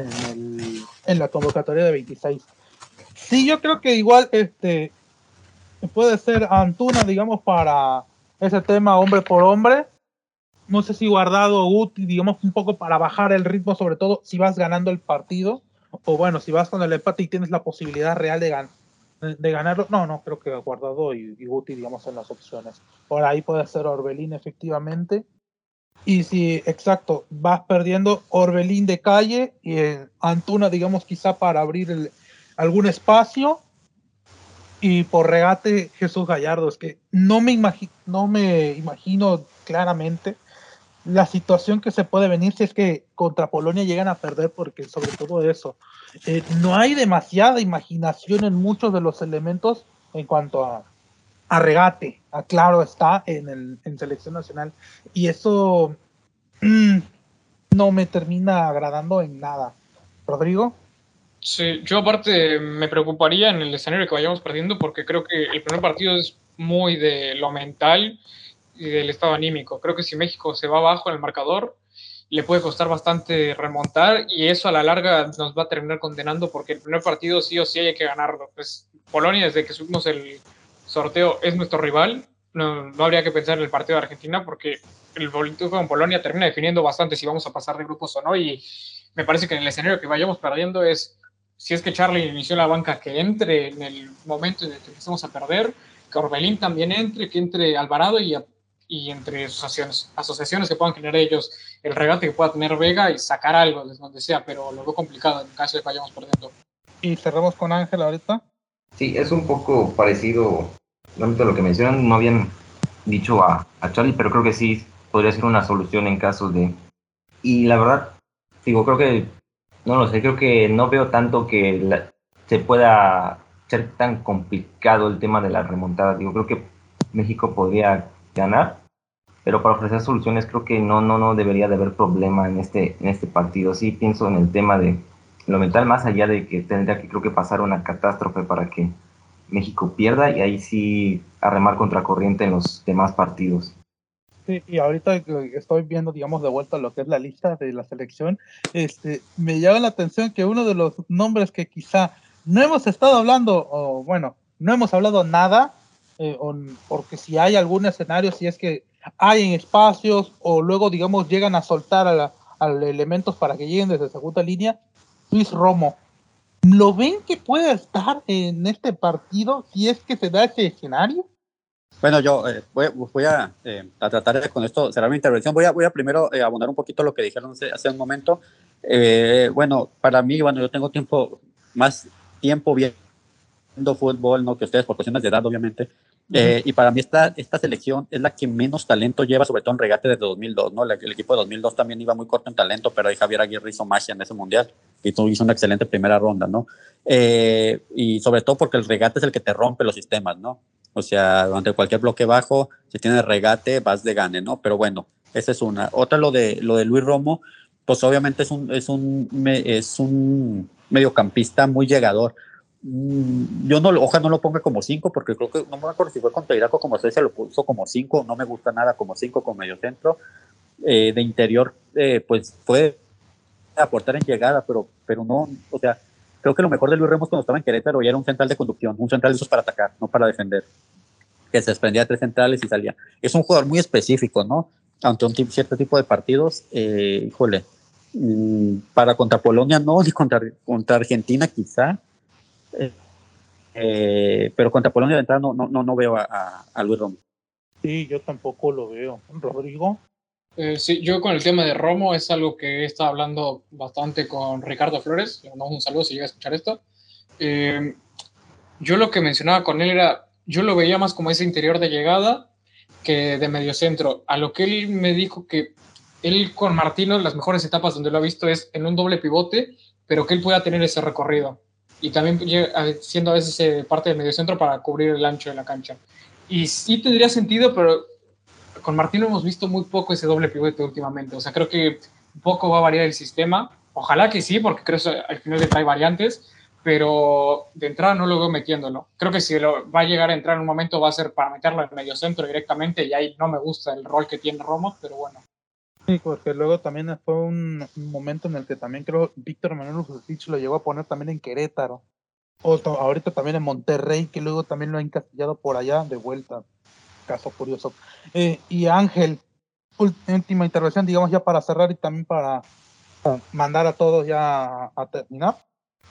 en, 0.00 0.60
el, 0.60 0.82
en 1.06 1.18
la 1.18 1.28
convocatoria 1.28 1.84
de 1.84 1.92
26. 1.92 2.42
Sí, 3.14 3.46
yo 3.46 3.60
creo 3.60 3.80
que 3.80 3.94
igual 3.94 4.28
este 4.32 4.92
puede 5.94 6.18
ser 6.18 6.46
Antuna, 6.50 7.04
digamos, 7.04 7.42
para 7.42 8.04
ese 8.40 8.60
tema 8.60 8.98
hombre 8.98 9.22
por 9.22 9.42
hombre. 9.42 9.86
No 10.68 10.82
sé 10.82 10.94
si 10.94 11.06
guardado 11.06 11.64
Guti, 11.64 12.06
digamos, 12.06 12.42
un 12.42 12.52
poco 12.52 12.76
para 12.76 12.98
bajar 12.98 13.32
el 13.32 13.44
ritmo, 13.44 13.74
sobre 13.74 13.96
todo 13.96 14.20
si 14.24 14.38
vas 14.38 14.56
ganando 14.56 14.90
el 14.90 14.98
partido. 14.98 15.62
O 16.04 16.16
bueno, 16.16 16.40
si 16.40 16.52
vas 16.52 16.68
con 16.68 16.82
el 16.82 16.92
empate 16.92 17.22
y 17.22 17.28
tienes 17.28 17.50
la 17.50 17.62
posibilidad 17.62 18.16
real 18.16 18.40
de, 18.40 18.50
gan 18.50 18.68
de 19.20 19.50
ganarlo. 19.50 19.86
No, 19.88 20.06
no, 20.06 20.22
creo 20.22 20.38
que 20.38 20.54
guardado 20.56 21.14
y, 21.14 21.36
y, 21.38 21.46
Guti, 21.46 21.74
digamos, 21.74 22.02
son 22.02 22.16
las 22.16 22.30
opciones. 22.30 22.82
Por 23.08 23.24
ahí 23.24 23.42
puede 23.42 23.66
ser 23.66 23.86
Orbelín, 23.86 24.32
efectivamente. 24.32 25.24
Y 26.06 26.22
si, 26.22 26.62
exacto, 26.66 27.26
vas 27.30 27.62
perdiendo 27.68 28.22
Orbelín 28.30 28.86
de 28.86 29.00
calle 29.00 29.52
y 29.62 29.76
Antuna, 30.20 30.70
digamos, 30.70 31.04
quizá 31.04 31.36
para 31.36 31.60
abrir 31.60 31.90
el, 31.90 32.12
algún 32.56 32.86
espacio 32.86 33.60
y 34.80 35.02
por 35.02 35.28
regate 35.28 35.90
Jesús 35.98 36.26
Gallardo. 36.26 36.68
Es 36.68 36.78
que 36.78 36.98
no 37.10 37.40
me, 37.40 37.50
imagino, 37.52 37.92
no 38.06 38.28
me 38.28 38.72
imagino 38.72 39.42
claramente 39.64 40.36
la 41.04 41.26
situación 41.26 41.80
que 41.80 41.90
se 41.90 42.04
puede 42.04 42.28
venir 42.28 42.52
si 42.52 42.64
es 42.64 42.72
que 42.72 43.04
contra 43.14 43.48
Polonia 43.48 43.84
llegan 43.84 44.08
a 44.08 44.16
perder, 44.16 44.50
porque 44.50 44.84
sobre 44.84 45.12
todo 45.12 45.48
eso, 45.48 45.76
eh, 46.26 46.42
no 46.60 46.76
hay 46.76 46.94
demasiada 46.94 47.60
imaginación 47.60 48.44
en 48.44 48.54
muchos 48.54 48.92
de 48.92 49.00
los 49.00 49.22
elementos 49.22 49.84
en 50.14 50.26
cuanto 50.26 50.64
a, 50.64 50.84
a 51.48 51.58
regate, 51.60 52.20
claro 52.42 52.82
está 52.82 53.22
en, 53.26 53.48
el, 53.48 53.78
en 53.84 53.98
selección 53.98 54.34
nacional, 54.34 54.72
y 55.14 55.28
eso 55.28 55.96
mm, 56.60 56.98
no 57.76 57.90
me 57.92 58.06
termina 58.06 58.68
agradando 58.68 59.22
en 59.22 59.40
nada. 59.40 59.74
Rodrigo. 60.26 60.74
Sí, 61.40 61.80
yo 61.84 61.98
aparte 61.98 62.58
me 62.58 62.88
preocuparía 62.88 63.50
en 63.50 63.62
el 63.62 63.72
escenario 63.72 64.06
que 64.08 64.14
vayamos 64.14 64.40
perdiendo 64.40 64.78
porque 64.78 65.04
creo 65.04 65.22
que 65.22 65.44
el 65.44 65.62
primer 65.62 65.80
partido 65.80 66.16
es 66.16 66.36
muy 66.56 66.96
de 66.96 67.36
lo 67.36 67.52
mental 67.52 68.18
y 68.74 68.88
del 68.88 69.10
estado 69.10 69.34
anímico. 69.34 69.80
Creo 69.80 69.94
que 69.94 70.02
si 70.02 70.16
México 70.16 70.54
se 70.54 70.66
va 70.66 70.78
abajo 70.78 71.08
en 71.08 71.14
el 71.14 71.20
marcador, 71.20 71.76
le 72.30 72.42
puede 72.42 72.62
costar 72.62 72.88
bastante 72.88 73.54
remontar 73.54 74.26
y 74.28 74.48
eso 74.48 74.68
a 74.68 74.72
la 74.72 74.82
larga 74.82 75.30
nos 75.38 75.56
va 75.56 75.64
a 75.64 75.68
terminar 75.68 76.00
condenando 76.00 76.50
porque 76.50 76.72
el 76.72 76.80
primer 76.80 77.02
partido 77.02 77.40
sí 77.40 77.58
o 77.58 77.64
sí 77.64 77.78
hay 77.78 77.94
que 77.94 78.04
ganarlo. 78.04 78.50
Pues 78.54 78.88
Polonia, 79.12 79.44
desde 79.44 79.64
que 79.64 79.72
subimos 79.72 80.06
el 80.06 80.40
sorteo, 80.96 81.38
es 81.42 81.54
nuestro 81.54 81.78
rival. 81.78 82.24
No, 82.54 82.90
no 82.90 83.04
habría 83.04 83.22
que 83.22 83.30
pensar 83.30 83.58
en 83.58 83.64
el 83.64 83.70
partido 83.70 83.98
de 83.98 84.04
Argentina 84.04 84.42
porque 84.44 84.78
el 85.14 85.28
boleto 85.28 85.68
con 85.68 85.86
Polonia 85.86 86.22
termina 86.22 86.46
definiendo 86.46 86.82
bastante 86.82 87.16
si 87.16 87.26
vamos 87.26 87.46
a 87.46 87.52
pasar 87.52 87.76
de 87.76 87.84
grupos 87.84 88.16
o 88.16 88.22
no 88.22 88.34
y 88.34 88.64
me 89.14 89.24
parece 89.24 89.46
que 89.46 89.54
en 89.54 89.62
el 89.62 89.68
escenario 89.68 90.00
que 90.00 90.06
vayamos 90.06 90.38
perdiendo 90.38 90.82
es 90.82 91.18
si 91.58 91.74
es 91.74 91.82
que 91.82 91.92
Charlie 91.92 92.26
inició 92.26 92.56
la 92.56 92.66
banca, 92.66 92.98
que 92.98 93.20
entre 93.20 93.68
en 93.68 93.82
el 93.82 94.10
momento 94.24 94.64
en 94.64 94.72
el 94.72 94.78
que 94.78 94.88
empecemos 94.88 95.22
a 95.24 95.28
perder, 95.28 95.74
que 96.10 96.18
Orbelín 96.18 96.58
también 96.58 96.92
entre, 96.92 97.28
que 97.28 97.38
entre 97.38 97.76
Alvarado 97.76 98.18
y, 98.18 98.34
y 98.88 99.10
entre 99.10 99.46
asociaciones, 99.46 100.10
asociaciones 100.16 100.68
que 100.68 100.76
puedan 100.76 100.94
generar 100.94 101.16
ellos 101.16 101.50
el 101.82 101.94
regate 101.94 102.26
que 102.26 102.32
pueda 102.32 102.52
tener 102.52 102.76
Vega 102.76 103.10
y 103.10 103.18
sacar 103.18 103.54
algo 103.54 103.84
desde 103.84 104.02
donde 104.02 104.20
sea, 104.20 104.44
pero 104.44 104.72
lo 104.72 104.82
veo 104.82 104.94
complicado 104.94 105.42
en 105.42 105.48
caso 105.48 105.76
de 105.76 105.82
que 105.82 105.86
vayamos 105.86 106.10
perdiendo. 106.12 106.52
Y 107.02 107.16
cerramos 107.16 107.54
con 107.54 107.72
Ángel 107.72 108.02
ahorita. 108.02 108.42
Sí, 108.96 109.16
es 109.16 109.30
un 109.30 109.46
poco 109.46 109.92
parecido 109.94 110.70
lo 111.18 111.54
que 111.54 111.62
mencionan, 111.62 112.08
no 112.08 112.14
habían 112.14 112.48
dicho 113.04 113.42
a, 113.42 113.66
a 113.80 113.92
Charlie, 113.92 114.12
pero 114.12 114.30
creo 114.30 114.42
que 114.42 114.52
sí 114.52 114.84
podría 115.10 115.32
ser 115.32 115.44
una 115.44 115.64
solución 115.64 116.06
en 116.06 116.18
casos 116.18 116.52
de... 116.52 116.74
Y 117.42 117.66
la 117.66 117.78
verdad, 117.78 118.10
digo, 118.64 118.84
creo 118.84 118.98
que 118.98 119.26
no 119.84 119.96
lo 119.96 120.08
sé, 120.08 120.20
creo 120.20 120.36
que 120.36 120.68
no 120.68 120.88
veo 120.88 121.08
tanto 121.08 121.46
que 121.46 122.02
se 122.46 122.58
pueda 122.58 123.38
ser 123.68 123.90
tan 123.96 124.22
complicado 124.22 125.08
el 125.08 125.18
tema 125.18 125.40
de 125.40 125.50
la 125.50 125.62
remontada. 125.62 126.16
Digo, 126.16 126.32
creo 126.32 126.46
que 126.46 126.64
México 127.12 127.54
podría 127.54 128.08
ganar, 128.34 128.80
pero 129.44 129.62
para 129.62 129.76
ofrecer 129.76 130.00
soluciones 130.00 130.46
creo 130.46 130.64
que 130.64 130.80
no, 130.80 131.00
no, 131.00 131.18
no 131.18 131.34
debería 131.34 131.68
de 131.68 131.76
haber 131.76 131.94
problema 131.94 132.48
en 132.48 132.58
este, 132.58 132.96
en 133.00 133.08
este 133.08 133.26
partido. 133.26 133.74
Sí 133.74 133.92
pienso 133.92 134.26
en 134.28 134.36
el 134.36 134.50
tema 134.50 134.78
de 134.78 134.98
lo 135.46 135.58
mental, 135.58 135.86
más 135.86 136.04
allá 136.04 136.26
de 136.26 136.46
que 136.48 136.62
tendría 136.62 137.00
que 137.00 137.08
creo 137.08 137.22
que 137.22 137.30
pasar 137.30 137.60
una 137.60 137.84
catástrofe 137.84 138.42
para 138.42 138.68
que 138.68 138.90
México 139.48 139.94
pierda 139.94 140.30
y 140.30 140.40
ahí 140.40 140.58
sí 140.58 141.22
arremar 141.40 141.76
contracorriente 141.76 142.44
en 142.44 142.52
los 142.52 142.84
demás 142.84 143.12
partidos. 143.12 143.74
Sí, 144.46 144.62
y 144.68 144.78
ahorita 144.78 145.16
estoy 145.54 145.82
viendo, 145.82 146.12
digamos, 146.12 146.40
de 146.40 146.48
vuelta 146.48 146.78
lo 146.78 146.94
que 146.94 147.00
es 147.00 147.08
la 147.08 147.18
lista 147.18 147.56
de 147.56 147.72
la 147.72 147.82
selección, 147.82 148.38
este, 148.72 149.20
me 149.36 149.58
llama 149.58 149.80
la 149.80 149.88
atención 149.88 150.32
que 150.32 150.44
uno 150.44 150.64
de 150.64 150.74
los 150.74 150.94
nombres 151.08 151.50
que 151.50 151.66
quizá 151.66 152.12
no 152.44 152.62
hemos 152.62 152.86
estado 152.86 153.16
hablando, 153.16 153.68
o 153.68 154.04
bueno, 154.04 154.36
no 154.60 154.72
hemos 154.72 154.94
hablado 154.94 155.24
nada, 155.24 155.74
eh, 156.18 156.38
porque 156.86 157.16
si 157.16 157.38
hay 157.38 157.56
algún 157.56 157.86
escenario, 157.86 158.30
si 158.30 158.46
es 158.46 158.56
que 158.56 158.84
hay 159.18 159.42
en 159.42 159.52
espacios 159.52 160.32
o 160.40 160.62
luego, 160.62 160.90
digamos, 160.90 161.28
llegan 161.28 161.56
a 161.56 161.62
soltar 161.62 162.06
a, 162.06 162.32
a 162.60 162.68
elementos 162.68 163.34
para 163.34 163.56
que 163.56 163.66
lleguen 163.66 163.88
desde 163.88 164.08
segunda 164.08 164.44
línea, 164.44 164.78
Luis 165.30 165.50
Romo. 165.50 165.96
¿Lo 166.72 166.92
ven 166.92 167.18
que 167.24 167.36
puede 167.36 167.70
estar 167.70 168.22
en 168.26 168.66
este 168.66 168.92
partido 168.92 169.64
si 169.72 169.88
es 169.88 170.00
que 170.00 170.16
se 170.16 170.30
da 170.30 170.44
ese 170.44 170.66
escenario? 170.66 171.28
Bueno, 172.00 172.18
yo 172.20 172.46
eh, 172.48 172.62
voy, 172.74 172.88
voy 172.88 173.24
a, 173.24 173.52
eh, 173.64 173.88
a, 174.00 174.10
tratar 174.10 174.40
de 174.40 174.48
con 174.48 174.64
esto 174.64 174.92
cerrar 174.92 175.08
mi 175.08 175.16
intervención. 175.16 175.54
Voy 175.54 175.64
a, 175.64 175.70
voy 175.70 175.84
a 175.84 175.90
primero 175.90 176.32
eh, 176.32 176.42
abonar 176.42 176.68
un 176.68 176.74
poquito 176.74 177.04
lo 177.04 177.14
que 177.14 177.22
dijeron 177.22 177.52
hace, 177.52 177.70
hace 177.70 177.88
un 177.88 177.96
momento. 177.96 178.40
Eh, 178.82 179.48
bueno, 179.54 179.90
para 180.00 180.20
mí, 180.22 180.40
bueno, 180.40 180.60
yo 180.60 180.68
tengo 180.68 180.90
tiempo, 180.90 181.40
más 181.74 182.08
tiempo 182.40 182.74
viendo 182.74 183.94
fútbol, 183.94 184.44
¿no? 184.44 184.58
Que 184.58 184.64
ustedes, 184.64 184.84
por 184.84 184.96
cuestiones 184.96 185.22
de 185.22 185.28
edad, 185.28 185.46
obviamente. 185.46 185.88
Eh, 186.32 186.62
y 186.64 186.72
para 186.72 186.90
mí 186.90 186.98
esta, 186.98 187.32
esta 187.36 187.58
selección 187.58 188.08
es 188.10 188.20
la 188.20 188.34
que 188.34 188.48
menos 188.48 188.84
talento 188.84 189.22
lleva, 189.22 189.44
sobre 189.44 189.62
todo 189.62 189.74
en 189.74 189.78
regate 189.78 190.08
desde 190.08 190.20
2002, 190.20 190.72
¿no? 190.72 190.82
El, 190.82 190.90
el 190.90 191.12
equipo 191.12 191.34
de 191.34 191.38
2002 191.38 191.76
también 191.76 192.00
iba 192.00 192.14
muy 192.14 192.26
corto 192.26 192.50
en 192.50 192.56
talento, 192.56 192.90
pero 192.90 193.08
ahí 193.08 193.14
Javier 193.14 193.42
Aguirre 193.42 193.70
hizo 193.70 193.84
magia 193.84 194.12
en 194.12 194.22
ese 194.22 194.34
mundial 194.34 194.68
y 195.06 195.30
hizo 195.30 195.44
una 195.44 195.52
excelente 195.52 195.86
primera 195.86 196.18
ronda, 196.18 196.46
¿no? 196.46 196.66
Eh, 197.04 197.80
y 197.94 198.18
sobre 198.20 198.42
todo 198.42 198.56
porque 198.56 198.76
el 198.76 198.84
regate 198.84 199.20
es 199.20 199.24
el 199.24 199.32
que 199.32 199.40
te 199.40 199.52
rompe 199.52 199.84
los 199.84 199.94
sistemas, 199.94 200.36
¿no? 200.38 200.60
O 200.94 201.02
sea, 201.02 201.46
durante 201.46 201.72
cualquier 201.72 202.00
bloque 202.00 202.24
bajo, 202.24 202.70
si 202.88 202.98
tienes 202.98 203.24
regate, 203.24 203.80
vas 203.80 204.02
de 204.02 204.14
gane, 204.14 204.40
¿no? 204.40 204.60
Pero 204.60 204.76
bueno, 204.76 205.06
esa 205.32 205.52
es 205.52 205.62
una. 205.62 205.88
Otra, 205.92 206.18
lo 206.18 206.30
de, 206.30 206.58
lo 206.60 206.76
de 206.76 206.84
Luis 206.84 207.04
Romo, 207.04 207.40
pues 207.84 208.02
obviamente 208.02 208.42
es 208.42 208.50
un, 208.50 208.72
es 208.72 208.88
un, 208.88 209.28
es 209.46 210.00
un 210.00 210.68
mediocampista 210.90 211.66
muy 211.66 211.86
llegador. 211.86 212.34
Mm, 212.82 213.68
yo 213.68 213.80
no, 213.80 213.90
ojalá 214.00 214.22
no 214.22 214.28
lo 214.30 214.40
ponga 214.40 214.60
como 214.60 214.82
5, 214.82 215.12
porque 215.12 215.36
creo 215.36 215.50
que 215.50 215.64
no 215.70 215.76
me 215.76 215.88
acuerdo 215.88 216.12
si 216.12 216.20
fue 216.20 216.32
contra 216.32 216.56
Irak 216.56 216.74
o 216.74 216.80
como 216.80 216.98
6, 216.98 217.14
se 217.14 217.22
lo 217.22 217.30
puso 217.30 217.62
como 217.62 217.86
5. 217.86 218.24
No 218.26 218.34
me 218.34 218.44
gusta 218.44 218.72
nada 218.72 218.94
como 218.94 219.14
5 219.14 219.44
con 219.44 219.56
medio 219.56 219.76
centro. 219.76 220.18
Eh, 220.84 221.12
de 221.14 221.22
interior, 221.22 221.74
eh, 221.94 222.20
pues 222.20 222.54
puede 222.64 222.98
aportar 223.84 224.16
en 224.16 224.22
llegada, 224.22 224.64
pero, 224.64 224.88
pero 225.04 225.24
no, 225.24 225.48
o 225.70 225.78
sea, 225.78 225.98
creo 226.40 226.54
que 226.54 226.62
lo 226.62 226.70
mejor 226.70 226.90
de 226.90 226.96
Luis 226.96 227.10
Ramos 227.10 227.28
cuando 227.28 227.40
estaba 227.40 227.58
en 227.58 227.64
Querétaro 227.64 228.00
ya 228.02 228.10
era 228.10 228.18
un 228.18 228.24
central 228.24 228.48
de 228.48 228.56
conducción, 228.56 228.94
un 228.98 229.10
central 229.10 229.32
de 229.32 229.36
esos 229.36 229.48
para 229.48 229.62
atacar, 229.62 229.92
no 230.00 230.06
para 230.06 230.26
defender, 230.26 230.64
que 231.50 231.60
se 231.60 231.70
desprendía 231.70 232.02
de 232.02 232.06
tres 232.06 232.20
centrales 232.20 232.62
y 232.62 232.68
salía. 232.68 232.94
Es 233.20 233.34
un 233.34 233.42
jugador 233.42 233.66
muy 233.66 233.78
específico, 233.78 234.44
¿no? 234.44 234.68
Ante 235.02 235.26
un 235.26 235.34
cierto 235.34 235.76
tipo 235.76 235.96
de 235.96 236.04
partidos, 236.04 236.64
eh, 236.70 237.24
híjole, 237.26 237.64
mm, 238.14 238.76
para 238.94 239.14
contra 239.14 239.38
Polonia 239.38 239.78
no, 239.78 240.02
ni 240.02 240.12
contra, 240.12 240.40
contra 240.64 240.96
Argentina 240.96 241.46
quizá, 241.48 241.98
eh, 242.78 242.92
eh, 243.74 244.52
pero 244.56 244.70
contra 244.70 244.92
Polonia 244.92 245.16
de 245.16 245.20
entrada 245.20 245.40
no, 245.40 245.52
no, 245.52 245.82
no, 245.82 245.96
veo 245.96 246.16
a, 246.16 246.82
Luis 246.82 246.98
Romo. 246.98 247.16
Sí, 247.82 248.06
yo 248.06 248.20
tampoco 248.20 248.72
lo 248.72 248.88
veo. 248.88 249.20
Rodrigo. 249.40 249.98
Eh, 250.56 250.78
sí, 250.78 251.02
yo 251.02 251.20
con 251.20 251.32
el 251.32 251.42
tema 251.42 251.64
de 251.64 251.74
Romo 251.74 252.14
es 252.14 252.30
algo 252.30 252.56
que 252.56 252.82
he 252.82 252.84
estado 252.86 253.10
hablando 253.10 253.64
bastante 253.70 254.26
con 254.26 254.62
Ricardo 254.62 255.00
Flores. 255.00 255.40
Le 255.42 255.50
mandamos 255.50 255.74
un 255.74 255.80
saludo 255.80 256.04
si 256.04 256.14
llega 256.14 256.24
a 256.24 256.26
escuchar 256.26 256.54
esto. 256.54 256.80
Eh, 257.38 257.94
yo 258.80 258.96
lo 258.96 259.10
que 259.10 259.20
mencionaba 259.20 259.62
con 259.62 259.82
él 259.82 259.90
era, 259.90 260.28
yo 260.46 260.62
lo 260.62 260.74
veía 260.74 260.98
más 260.98 261.12
como 261.12 261.30
ese 261.30 261.44
interior 261.44 261.78
de 261.78 261.90
llegada 261.90 262.50
que 263.02 263.38
de 263.38 263.48
medio 263.48 263.74
centro. 263.74 264.24
A 264.26 264.38
lo 264.38 264.52
que 264.52 264.64
él 264.64 264.88
me 264.88 265.12
dijo 265.12 265.46
que 265.46 265.74
él 266.22 266.52
con 266.54 266.74
Martino, 266.74 267.18
las 267.18 267.34
mejores 267.34 267.64
etapas 267.64 267.94
donde 267.94 268.10
lo 268.10 268.18
ha 268.18 268.22
visto 268.22 268.48
es 268.48 268.70
en 268.72 268.86
un 268.86 268.96
doble 268.96 269.18
pivote, 269.18 269.76
pero 270.06 270.26
que 270.26 270.34
él 270.34 270.42
pueda 270.42 270.62
tener 270.62 270.82
ese 270.82 271.00
recorrido. 271.00 271.60
Y 272.00 272.10
también 272.10 272.40
siendo 273.00 273.30
a 273.30 273.34
veces 273.34 273.58
eh, 273.60 273.84
parte 273.88 274.10
del 274.10 274.18
medio 274.18 274.32
centro 274.32 274.58
para 274.58 274.78
cubrir 274.80 275.10
el 275.10 275.24
ancho 275.24 275.50
de 275.50 275.56
la 275.56 275.64
cancha. 275.64 275.96
Y 276.48 276.66
sí 276.66 276.98
tendría 276.98 277.28
sentido, 277.28 277.74
pero 277.74 278.06
con 278.86 278.94
Martino 278.94 279.26
hemos 279.26 279.42
visto 279.42 279.66
muy 279.66 279.82
poco 279.82 280.12
ese 280.12 280.28
doble 280.28 280.48
pivote 280.48 280.84
últimamente. 280.84 281.34
O 281.34 281.40
sea, 281.40 281.52
creo 281.52 281.68
que 281.68 281.98
poco 282.40 282.70
va 282.70 282.78
a 282.78 282.82
variar 282.82 283.04
el 283.04 283.14
sistema. 283.14 283.72
Ojalá 283.94 284.30
que 284.30 284.40
sí, 284.40 284.60
porque 284.60 284.84
creo 284.84 285.00
que 285.02 285.22
al 285.28 285.38
final 285.40 285.68
trae 285.68 285.82
variantes, 285.82 286.52
pero 286.84 287.64
de 287.74 287.88
entrada 287.88 288.14
no 288.14 288.26
lo 288.26 288.38
veo 288.38 288.48
metiéndolo. 288.48 289.08
Creo 289.16 289.32
que 289.32 289.40
si 289.40 289.58
lo 289.58 289.90
va 289.90 290.02
a 290.02 290.04
llegar 290.04 290.30
a 290.30 290.34
entrar 290.34 290.54
en 290.54 290.60
un 290.60 290.66
momento 290.66 291.00
va 291.00 291.08
a 291.08 291.12
ser 291.12 291.34
para 291.34 291.50
meterlo 291.50 291.82
en 291.82 291.88
medio 291.96 292.14
centro 292.14 292.46
directamente 292.46 293.04
y 293.04 293.12
ahí 293.12 293.34
no 293.40 293.48
me 293.48 293.58
gusta 293.58 293.92
el 293.92 294.04
rol 294.04 294.28
que 294.28 294.38
tiene 294.38 294.62
Romo, 294.62 294.96
pero 295.02 295.16
bueno. 295.16 295.40
Sí, 296.06 296.20
porque 296.22 296.54
luego 296.54 296.78
también 296.78 297.18
fue 297.24 297.34
un, 297.34 297.88
momento 297.96 298.46
en 298.46 298.54
el 298.54 298.66
que 298.66 298.76
también 298.76 299.02
creo 299.02 299.32
Víctor 299.34 299.74
Manuel 299.74 300.06
Ujicic 300.08 300.46
lo 300.46 300.58
llegó 300.58 300.76
a 300.76 300.84
poner 300.84 301.06
también 301.06 301.30
en 301.30 301.40
Querétaro. 301.40 302.02
O 302.62 302.80
ahorita 302.84 303.32
también 303.32 303.56
en 303.56 303.64
Monterrey, 303.64 304.26
que 304.26 304.40
luego 304.40 304.62
también 304.62 304.92
lo 304.92 304.98
ha 304.98 305.02
encastillado 305.02 305.56
por 305.56 305.76
allá 305.76 306.04
de 306.04 306.14
vuelta. 306.14 306.62
Caso 307.26 307.50
curioso. 307.50 307.92
Eh, 308.32 308.60
y 308.68 308.86
Ángel, 308.86 309.38
última 309.98 310.64
intervención, 310.64 311.06
digamos, 311.06 311.30
ya 311.30 311.40
para 311.40 311.60
cerrar 311.60 311.90
y 311.90 311.96
también 311.96 312.24
para, 312.24 312.62
mandar 313.52 313.86
a 313.86 313.92
todos 313.92 314.26
ya 314.26 314.90
a, 314.94 315.06
terminar. 315.06 315.56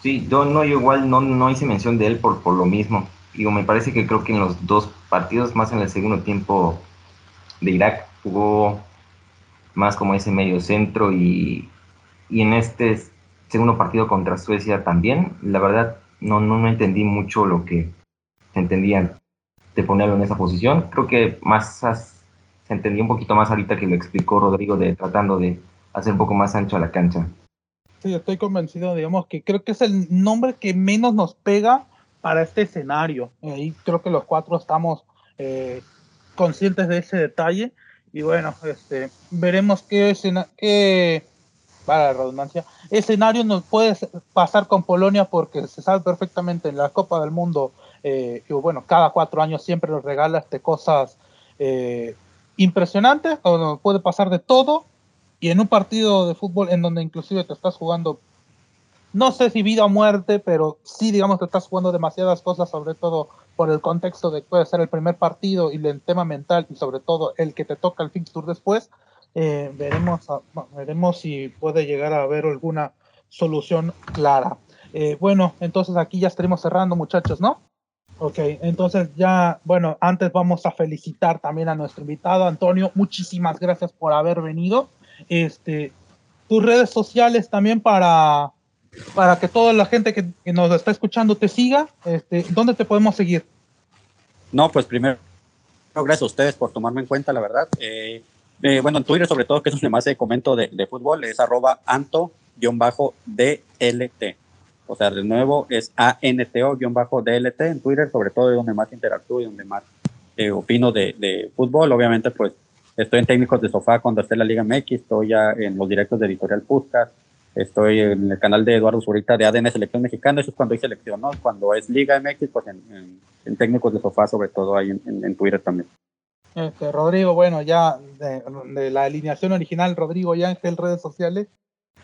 Sí, 0.02 0.28
yo 0.30 0.46
no, 0.46 0.64
yo 0.64 0.80
igual 0.80 1.10
no, 1.10 1.22
no 1.22 1.50
hice 1.50 1.66
mención 1.66 1.98
de 1.98 2.08
él 2.08 2.20
por, 2.20 2.42
por 2.42 2.56
lo 2.56 2.66
mismo. 2.66 3.08
Digo, 3.34 3.52
me 3.52 3.64
parece 3.64 3.94
que 3.94 4.06
creo 4.06 4.24
que 4.24 4.34
en 4.34 4.40
los 4.40 4.66
dos 4.66 4.90
partidos, 5.10 5.56
más 5.56 5.72
en 5.72 5.80
el 5.80 5.90
segundo 5.90 6.20
tiempo 6.22 6.80
de 7.62 7.72
Irak, 7.72 8.06
jugó 8.24 8.80
más 9.74 9.96
como 9.96 10.14
ese 10.14 10.32
medio 10.32 10.60
centro 10.62 11.12
y, 11.12 11.70
y 12.30 12.42
en 12.42 12.54
este 12.54 13.02
segundo 13.50 13.78
partido 13.78 14.08
contra 14.08 14.38
Suecia 14.38 14.84
también. 14.84 15.34
La 15.42 15.60
verdad, 15.60 15.98
no, 16.20 16.40
no, 16.40 16.58
no 16.58 16.68
entendí 16.68 17.04
mucho 17.04 17.46
lo 17.46 17.66
que 17.66 17.90
se 18.54 18.60
entendía 18.60 19.18
de 19.76 19.84
ponerlo 19.84 20.16
en 20.16 20.24
esa 20.24 20.38
posición. 20.38 20.90
Creo 20.92 21.08
que 21.08 21.38
más 21.42 21.80
se 21.80 22.74
entendió 22.74 23.04
un 23.04 23.10
poquito 23.10 23.36
más 23.36 23.50
ahorita 23.50 23.78
que 23.78 23.88
lo 23.88 23.96
explicó 23.96 24.40
Rodrigo 24.40 24.78
de 24.78 24.96
tratando 24.96 25.38
de 25.38 25.60
hacer 25.94 26.14
un 26.14 26.18
poco 26.18 26.34
más 26.34 26.56
ancho 26.56 26.78
a 26.78 26.80
la 26.80 26.92
cancha. 26.92 27.28
Sí, 28.02 28.14
estoy 28.14 28.38
convencido, 28.38 28.96
digamos, 28.96 29.28
que 29.28 29.44
creo 29.44 29.64
que 29.64 29.72
es 29.72 29.82
el 29.82 30.08
nombre 30.10 30.56
que 30.60 30.74
menos 30.74 31.14
nos 31.14 31.34
pega 31.36 31.86
para 32.22 32.42
este 32.42 32.64
escenario. 32.64 33.32
Y 33.42 33.72
creo 33.72 34.02
que 34.02 34.10
los 34.10 34.24
cuatro 34.24 34.58
estamos 34.58 35.04
eh, 35.38 35.82
conscientes 36.36 36.88
de 36.88 37.00
ese 37.00 37.18
detalle 37.18 37.74
y 38.16 38.22
bueno, 38.22 38.54
este, 38.64 39.10
veremos 39.30 39.84
qué, 39.84 40.12
escena, 40.12 40.48
qué 40.56 41.26
para 41.86 42.06
la 42.06 42.14
redundancia, 42.14 42.66
escenario 42.90 43.44
nos 43.44 43.64
puede 43.64 43.96
pasar 44.34 44.68
con 44.68 44.84
Polonia 44.84 45.26
porque 45.26 45.68
se 45.68 45.82
sabe 45.82 46.02
perfectamente 46.02 46.70
en 46.70 46.78
la 46.78 46.90
Copa 46.90 47.20
del 47.20 47.32
Mundo, 47.32 47.74
eh, 48.08 48.44
bueno, 48.50 48.84
cada 48.86 49.10
cuatro 49.10 49.42
años 49.42 49.64
siempre 49.64 49.92
nos 49.92 50.04
regala 50.04 50.38
este, 50.38 50.60
cosas 50.60 51.18
eh, 51.58 52.16
impresionantes, 52.56 53.40
o 53.42 53.78
puede 53.78 54.00
pasar 54.00 54.30
de 54.30 54.38
todo, 54.38 54.86
y 55.40 55.50
en 55.50 55.60
un 55.60 55.68
partido 55.68 56.28
de 56.28 56.36
fútbol 56.36 56.70
en 56.70 56.84
donde 56.84 57.02
inclusive 57.02 57.44
te 57.46 57.54
estás 57.54 57.78
jugando, 57.78 58.20
no 59.12 59.32
sé 59.32 59.50
si 59.50 59.64
vida 59.64 59.86
o 59.86 59.90
muerte, 59.90 60.38
pero 60.38 60.78
sí, 60.84 61.12
digamos, 61.12 61.40
te 61.40 61.46
estás 61.46 61.68
jugando 61.68 61.92
demasiadas 61.92 62.44
cosas, 62.44 62.70
sobre 62.70 62.94
todo 62.94 63.30
por 63.56 63.72
el 63.72 63.82
contexto 63.82 64.30
de 64.30 64.44
que 64.44 64.50
puede 64.50 64.68
ser 64.68 64.82
el 64.82 64.88
primer 64.88 65.18
partido 65.18 65.72
y 65.72 65.78
el 65.78 66.00
tema 66.00 66.26
mental 66.26 66.68
y 66.70 66.76
sobre 66.76 67.00
todo 67.00 67.34
el 67.38 67.56
que 67.56 67.66
te 67.66 67.76
toca 67.76 68.04
el 68.04 68.12
fixture 68.12 68.46
después, 68.46 68.92
eh, 69.34 69.72
veremos, 69.74 70.28
veremos 70.76 71.18
si 71.18 71.50
puede 71.50 71.88
llegar 71.88 72.14
a 72.14 72.22
haber 72.22 72.46
alguna 72.46 72.94
solución 73.30 73.96
clara. 74.14 74.58
Eh, 74.94 75.18
bueno, 75.20 75.56
entonces 75.60 75.98
aquí 75.98 76.20
ya 76.20 76.28
estaremos 76.28 76.62
cerrando, 76.62 76.96
muchachos, 76.96 77.42
¿no? 77.42 77.62
Ok, 78.18 78.38
entonces 78.38 79.10
ya, 79.16 79.60
bueno, 79.66 79.98
antes 80.00 80.32
vamos 80.32 80.66
a 80.66 80.72
felicitar 80.72 81.40
también 81.40 81.68
a 81.68 81.76
nuestro 81.76 82.02
invitado, 82.02 82.48
Antonio. 82.48 82.92
Muchísimas 82.96 83.60
gracias 83.60 83.92
por 83.92 84.14
haber 84.14 84.42
venido. 84.42 84.88
Este, 85.28 85.92
tus 86.48 86.64
redes 86.64 86.90
sociales 86.90 87.50
también 87.50 87.82
para, 87.82 88.52
para 89.14 89.38
que 89.38 89.50
toda 89.50 89.74
la 89.74 89.86
gente 89.86 90.14
que, 90.14 90.54
nos 90.54 90.72
está 90.72 90.92
escuchando 90.92 91.36
te 91.36 91.50
siga. 91.50 91.90
Este, 92.06 92.46
¿Dónde 92.52 92.74
te 92.74 92.86
podemos 92.86 93.16
seguir? 93.16 93.46
No, 94.52 94.72
pues 94.72 94.86
primero, 94.86 95.18
gracias 95.94 96.22
a 96.22 96.26
ustedes 96.26 96.56
por 96.56 96.72
tomarme 96.72 97.02
en 97.02 97.08
cuenta, 97.08 97.34
la 97.34 97.42
verdad. 97.42 97.68
Eh, 97.80 98.24
eh, 98.62 98.80
bueno, 98.80 99.00
en 99.00 99.04
Twitter 99.04 99.28
sobre 99.28 99.44
todo, 99.44 99.62
que 99.62 99.70
es 99.70 99.76
donde 99.76 99.90
más 99.90 100.06
comento 100.18 100.56
de, 100.56 100.70
de 100.72 100.88
fútbol, 100.88 101.26
es 101.26 101.38
arroba 101.42 101.82
anto-dlt. 101.86 102.96
O 104.88 104.96
sea, 104.96 105.10
de 105.10 105.24
nuevo 105.24 105.66
es 105.70 105.92
ANTO-DLT 105.96 107.62
en 107.62 107.82
Twitter, 107.82 108.10
sobre 108.12 108.30
todo 108.30 108.52
donde 108.52 108.74
más 108.74 108.92
interactúo 108.94 109.42
y 109.42 109.46
donde 109.46 109.66
más 109.66 109.84
eh, 110.38 110.52
opino 110.52 110.92
de, 110.92 111.16
de, 111.18 111.52
fútbol. 111.56 111.92
Obviamente, 111.92 112.30
pues 112.32 112.54
estoy 112.98 113.20
en 113.20 113.26
técnicos 113.26 113.62
de 113.62 113.70
sofá 113.70 114.00
cuando 114.00 114.22
esté 114.22 114.36
en 114.36 114.40
la 114.40 114.46
Liga 114.46 114.64
MX, 114.64 114.92
estoy 114.92 115.30
ya 115.30 115.52
en 115.52 115.78
los 115.78 115.88
directos 115.90 116.20
de 116.20 116.28
Editorial 116.28 116.62
Puskas, 116.62 117.10
estoy 117.56 118.02
en 118.02 118.32
el 118.32 118.40
canal 118.40 118.66
de 118.66 118.76
Eduardo 118.76 119.02
Zurita 119.02 119.38
de 119.38 119.46
ADN 119.46 119.72
Selección 119.72 120.02
Mexicana, 120.02 120.42
eso 120.42 120.52
es 120.52 120.56
cuando 120.56 120.74
hay 120.74 120.80
selección, 120.80 121.22
¿no? 121.22 121.32
Cuando 121.42 121.74
es 121.74 121.90
Liga 121.90 122.20
MX, 122.20 122.50
pues 122.52 122.68
en, 122.68 123.20
en, 123.46 123.58
técnicos 123.58 123.94
de 123.94 124.02
sofá, 124.02 124.28
sobre 124.28 124.50
todo 124.50 124.76
ahí 124.76 124.90
en, 124.90 125.36
Twitter 125.36 125.62
también. 125.62 125.88
Este, 126.54 126.92
Rodrigo, 126.92 127.34
bueno, 127.34 127.62
ya 127.62 127.98
de, 128.20 128.92
la 128.92 129.04
alineación 129.04 129.54
original, 129.54 129.96
Rodrigo 129.96 130.36
y 130.36 130.44
Ángel, 130.44 130.78
redes 130.78 131.02
sociales. 131.02 131.48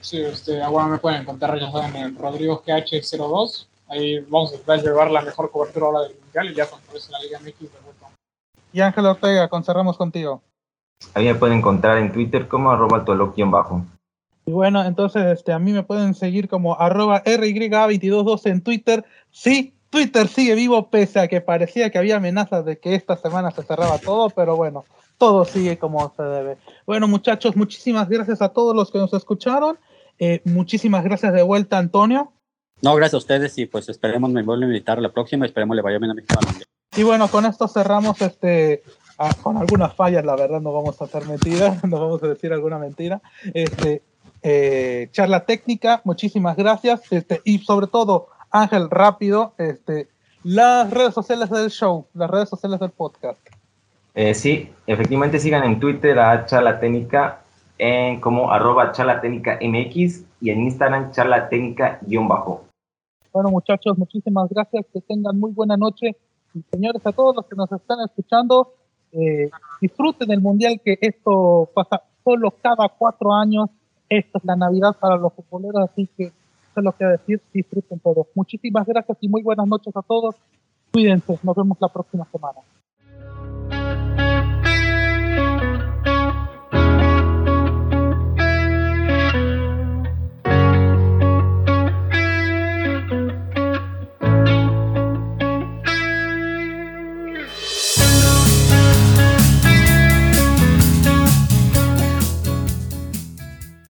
Sí, 0.01 0.19
este, 0.19 0.61
ahora 0.61 0.87
me 0.87 0.97
pueden 0.97 1.21
encontrar 1.21 1.59
ya 1.59 1.71
saben 1.71 1.95
en 1.95 2.17
Rodrigo 2.17 2.63
GH02. 2.65 3.67
Ahí 3.87 4.19
vamos 4.29 4.53
a 4.53 4.57
tratar 4.57 4.81
de 4.81 4.89
llevar 4.89 5.11
la 5.11 5.21
mejor 5.21 5.51
cobertura 5.51 5.85
ahora 5.85 6.01
del 6.01 6.15
Mundial 6.19 6.51
y 6.51 6.55
ya 6.55 6.65
cuando 6.65 6.87
en 6.91 7.11
la 7.11 7.19
Liga 7.19 7.39
MX 7.39 7.59
de 7.59 7.79
vuelta. 7.83 8.07
Y 8.73 8.81
Ángel 8.81 9.05
Ortega, 9.05 9.47
concerramos 9.47 9.97
contigo. 9.97 10.41
Ahí 11.13 11.25
me 11.25 11.35
pueden 11.35 11.59
encontrar 11.59 11.97
en 11.97 12.11
Twitter 12.11 12.47
como 12.47 12.71
arroba 12.71 13.03
bajo. 13.05 13.85
Y 14.45 14.51
bueno, 14.51 14.83
entonces 14.83 15.23
este, 15.25 15.51
a 15.51 15.59
mí 15.59 15.71
me 15.71 15.83
pueden 15.83 16.15
seguir 16.15 16.47
como 16.49 16.79
arroba 16.79 17.23
RY222 17.23 18.45
en 18.49 18.61
Twitter. 18.61 19.05
Sí, 19.29 19.73
Twitter 19.89 20.27
sigue 20.27 20.55
vivo 20.55 20.89
pese 20.89 21.19
a 21.19 21.27
que 21.27 21.41
parecía 21.41 21.91
que 21.91 21.97
había 21.97 22.15
amenazas 22.15 22.65
de 22.65 22.79
que 22.79 22.95
esta 22.95 23.17
semana 23.17 23.51
se 23.51 23.63
cerraba 23.63 23.99
todo, 23.99 24.29
pero 24.29 24.55
bueno, 24.55 24.85
todo 25.21 25.45
sigue 25.45 25.77
como 25.77 26.11
se 26.17 26.23
debe. 26.23 26.57
Bueno, 26.87 27.07
muchachos, 27.07 27.55
muchísimas 27.55 28.09
gracias 28.09 28.41
a 28.41 28.49
todos 28.49 28.75
los 28.75 28.89
que 28.89 28.97
nos 28.97 29.13
escucharon. 29.13 29.77
Eh, 30.17 30.41
muchísimas 30.45 31.03
gracias 31.03 31.31
de 31.31 31.43
vuelta, 31.43 31.77
Antonio. 31.77 32.33
No, 32.81 32.95
gracias 32.95 33.13
a 33.13 33.17
ustedes 33.17 33.55
y 33.59 33.67
pues 33.67 33.87
esperemos 33.87 34.31
me 34.31 34.41
vuelvan 34.41 34.63
a 34.63 34.73
invitar 34.73 34.97
a 34.97 35.01
la 35.01 35.11
próxima. 35.11 35.45
Esperemos 35.45 35.75
le 35.75 35.83
vaya 35.83 35.99
bien 35.99 36.09
a 36.09 36.15
mi 36.15 36.23
Y 36.97 37.03
bueno, 37.03 37.27
con 37.27 37.45
esto 37.45 37.67
cerramos 37.67 38.19
este 38.23 38.81
con 39.43 39.57
algunas 39.57 39.93
fallas, 39.93 40.25
la 40.25 40.35
verdad, 40.35 40.59
no 40.59 40.73
vamos 40.73 40.99
a 40.99 41.05
hacer 41.05 41.27
mentiras, 41.27 41.83
no 41.87 41.99
vamos 41.99 42.23
a 42.23 42.27
decir 42.27 42.51
alguna 42.51 42.79
mentira. 42.79 43.21
Este, 43.53 44.01
eh, 44.41 45.09
charla 45.11 45.45
técnica, 45.45 46.01
muchísimas 46.03 46.57
gracias. 46.57 47.01
Este, 47.11 47.41
y 47.43 47.59
sobre 47.59 47.85
todo, 47.85 48.29
Ángel, 48.49 48.89
rápido, 48.89 49.53
este, 49.59 50.09
las 50.41 50.89
redes 50.89 51.13
sociales 51.13 51.51
del 51.51 51.69
show, 51.69 52.07
las 52.15 52.27
redes 52.27 52.49
sociales 52.49 52.79
del 52.79 52.89
podcast. 52.89 53.37
Eh, 54.13 54.33
sí, 54.33 54.69
efectivamente 54.87 55.39
sigan 55.39 55.63
en 55.63 55.79
Twitter 55.79 56.19
a 56.19 56.45
Charla 56.45 56.79
Técnica 56.79 57.41
en 57.77 58.21
como 58.21 58.51
arroba 58.51 58.91
Charla 58.91 59.21
Técnica 59.21 59.57
MX 59.61 60.25
y 60.41 60.51
en 60.51 60.61
Instagram 60.61 61.11
Charla 61.11 61.49
Técnica-bajo. 61.49 62.65
Bueno 63.33 63.49
muchachos, 63.49 63.97
muchísimas 63.97 64.49
gracias, 64.49 64.85
que 64.93 65.01
tengan 65.01 65.39
muy 65.39 65.51
buena 65.51 65.77
noche 65.77 66.15
y 66.53 66.61
señores 66.71 67.01
a 67.05 67.11
todos 67.11 67.35
los 67.35 67.45
que 67.45 67.55
nos 67.55 67.71
están 67.71 67.99
escuchando, 68.05 68.73
eh, 69.13 69.49
disfruten 69.79 70.29
el 70.31 70.41
mundial 70.41 70.79
que 70.83 70.97
esto 71.01 71.69
pasa 71.73 72.03
solo 72.23 72.51
cada 72.61 72.89
cuatro 72.89 73.33
años, 73.33 73.69
esta 74.09 74.37
es 74.37 74.45
la 74.45 74.55
Navidad 74.57 74.95
para 74.99 75.15
los 75.15 75.33
futboleros, 75.33 75.89
así 75.89 76.07
que 76.17 76.25
es 76.25 76.83
lo 76.83 76.91
que 76.91 77.05
decir, 77.05 77.41
disfruten 77.53 77.99
todos. 77.99 78.27
Muchísimas 78.35 78.85
gracias 78.85 79.17
y 79.21 79.27
muy 79.27 79.41
buenas 79.41 79.67
noches 79.67 79.95
a 79.95 80.01
todos. 80.01 80.35
Cuídense, 80.91 81.39
nos 81.41 81.55
vemos 81.55 81.77
la 81.79 81.87
próxima 81.87 82.25
semana. 82.31 82.59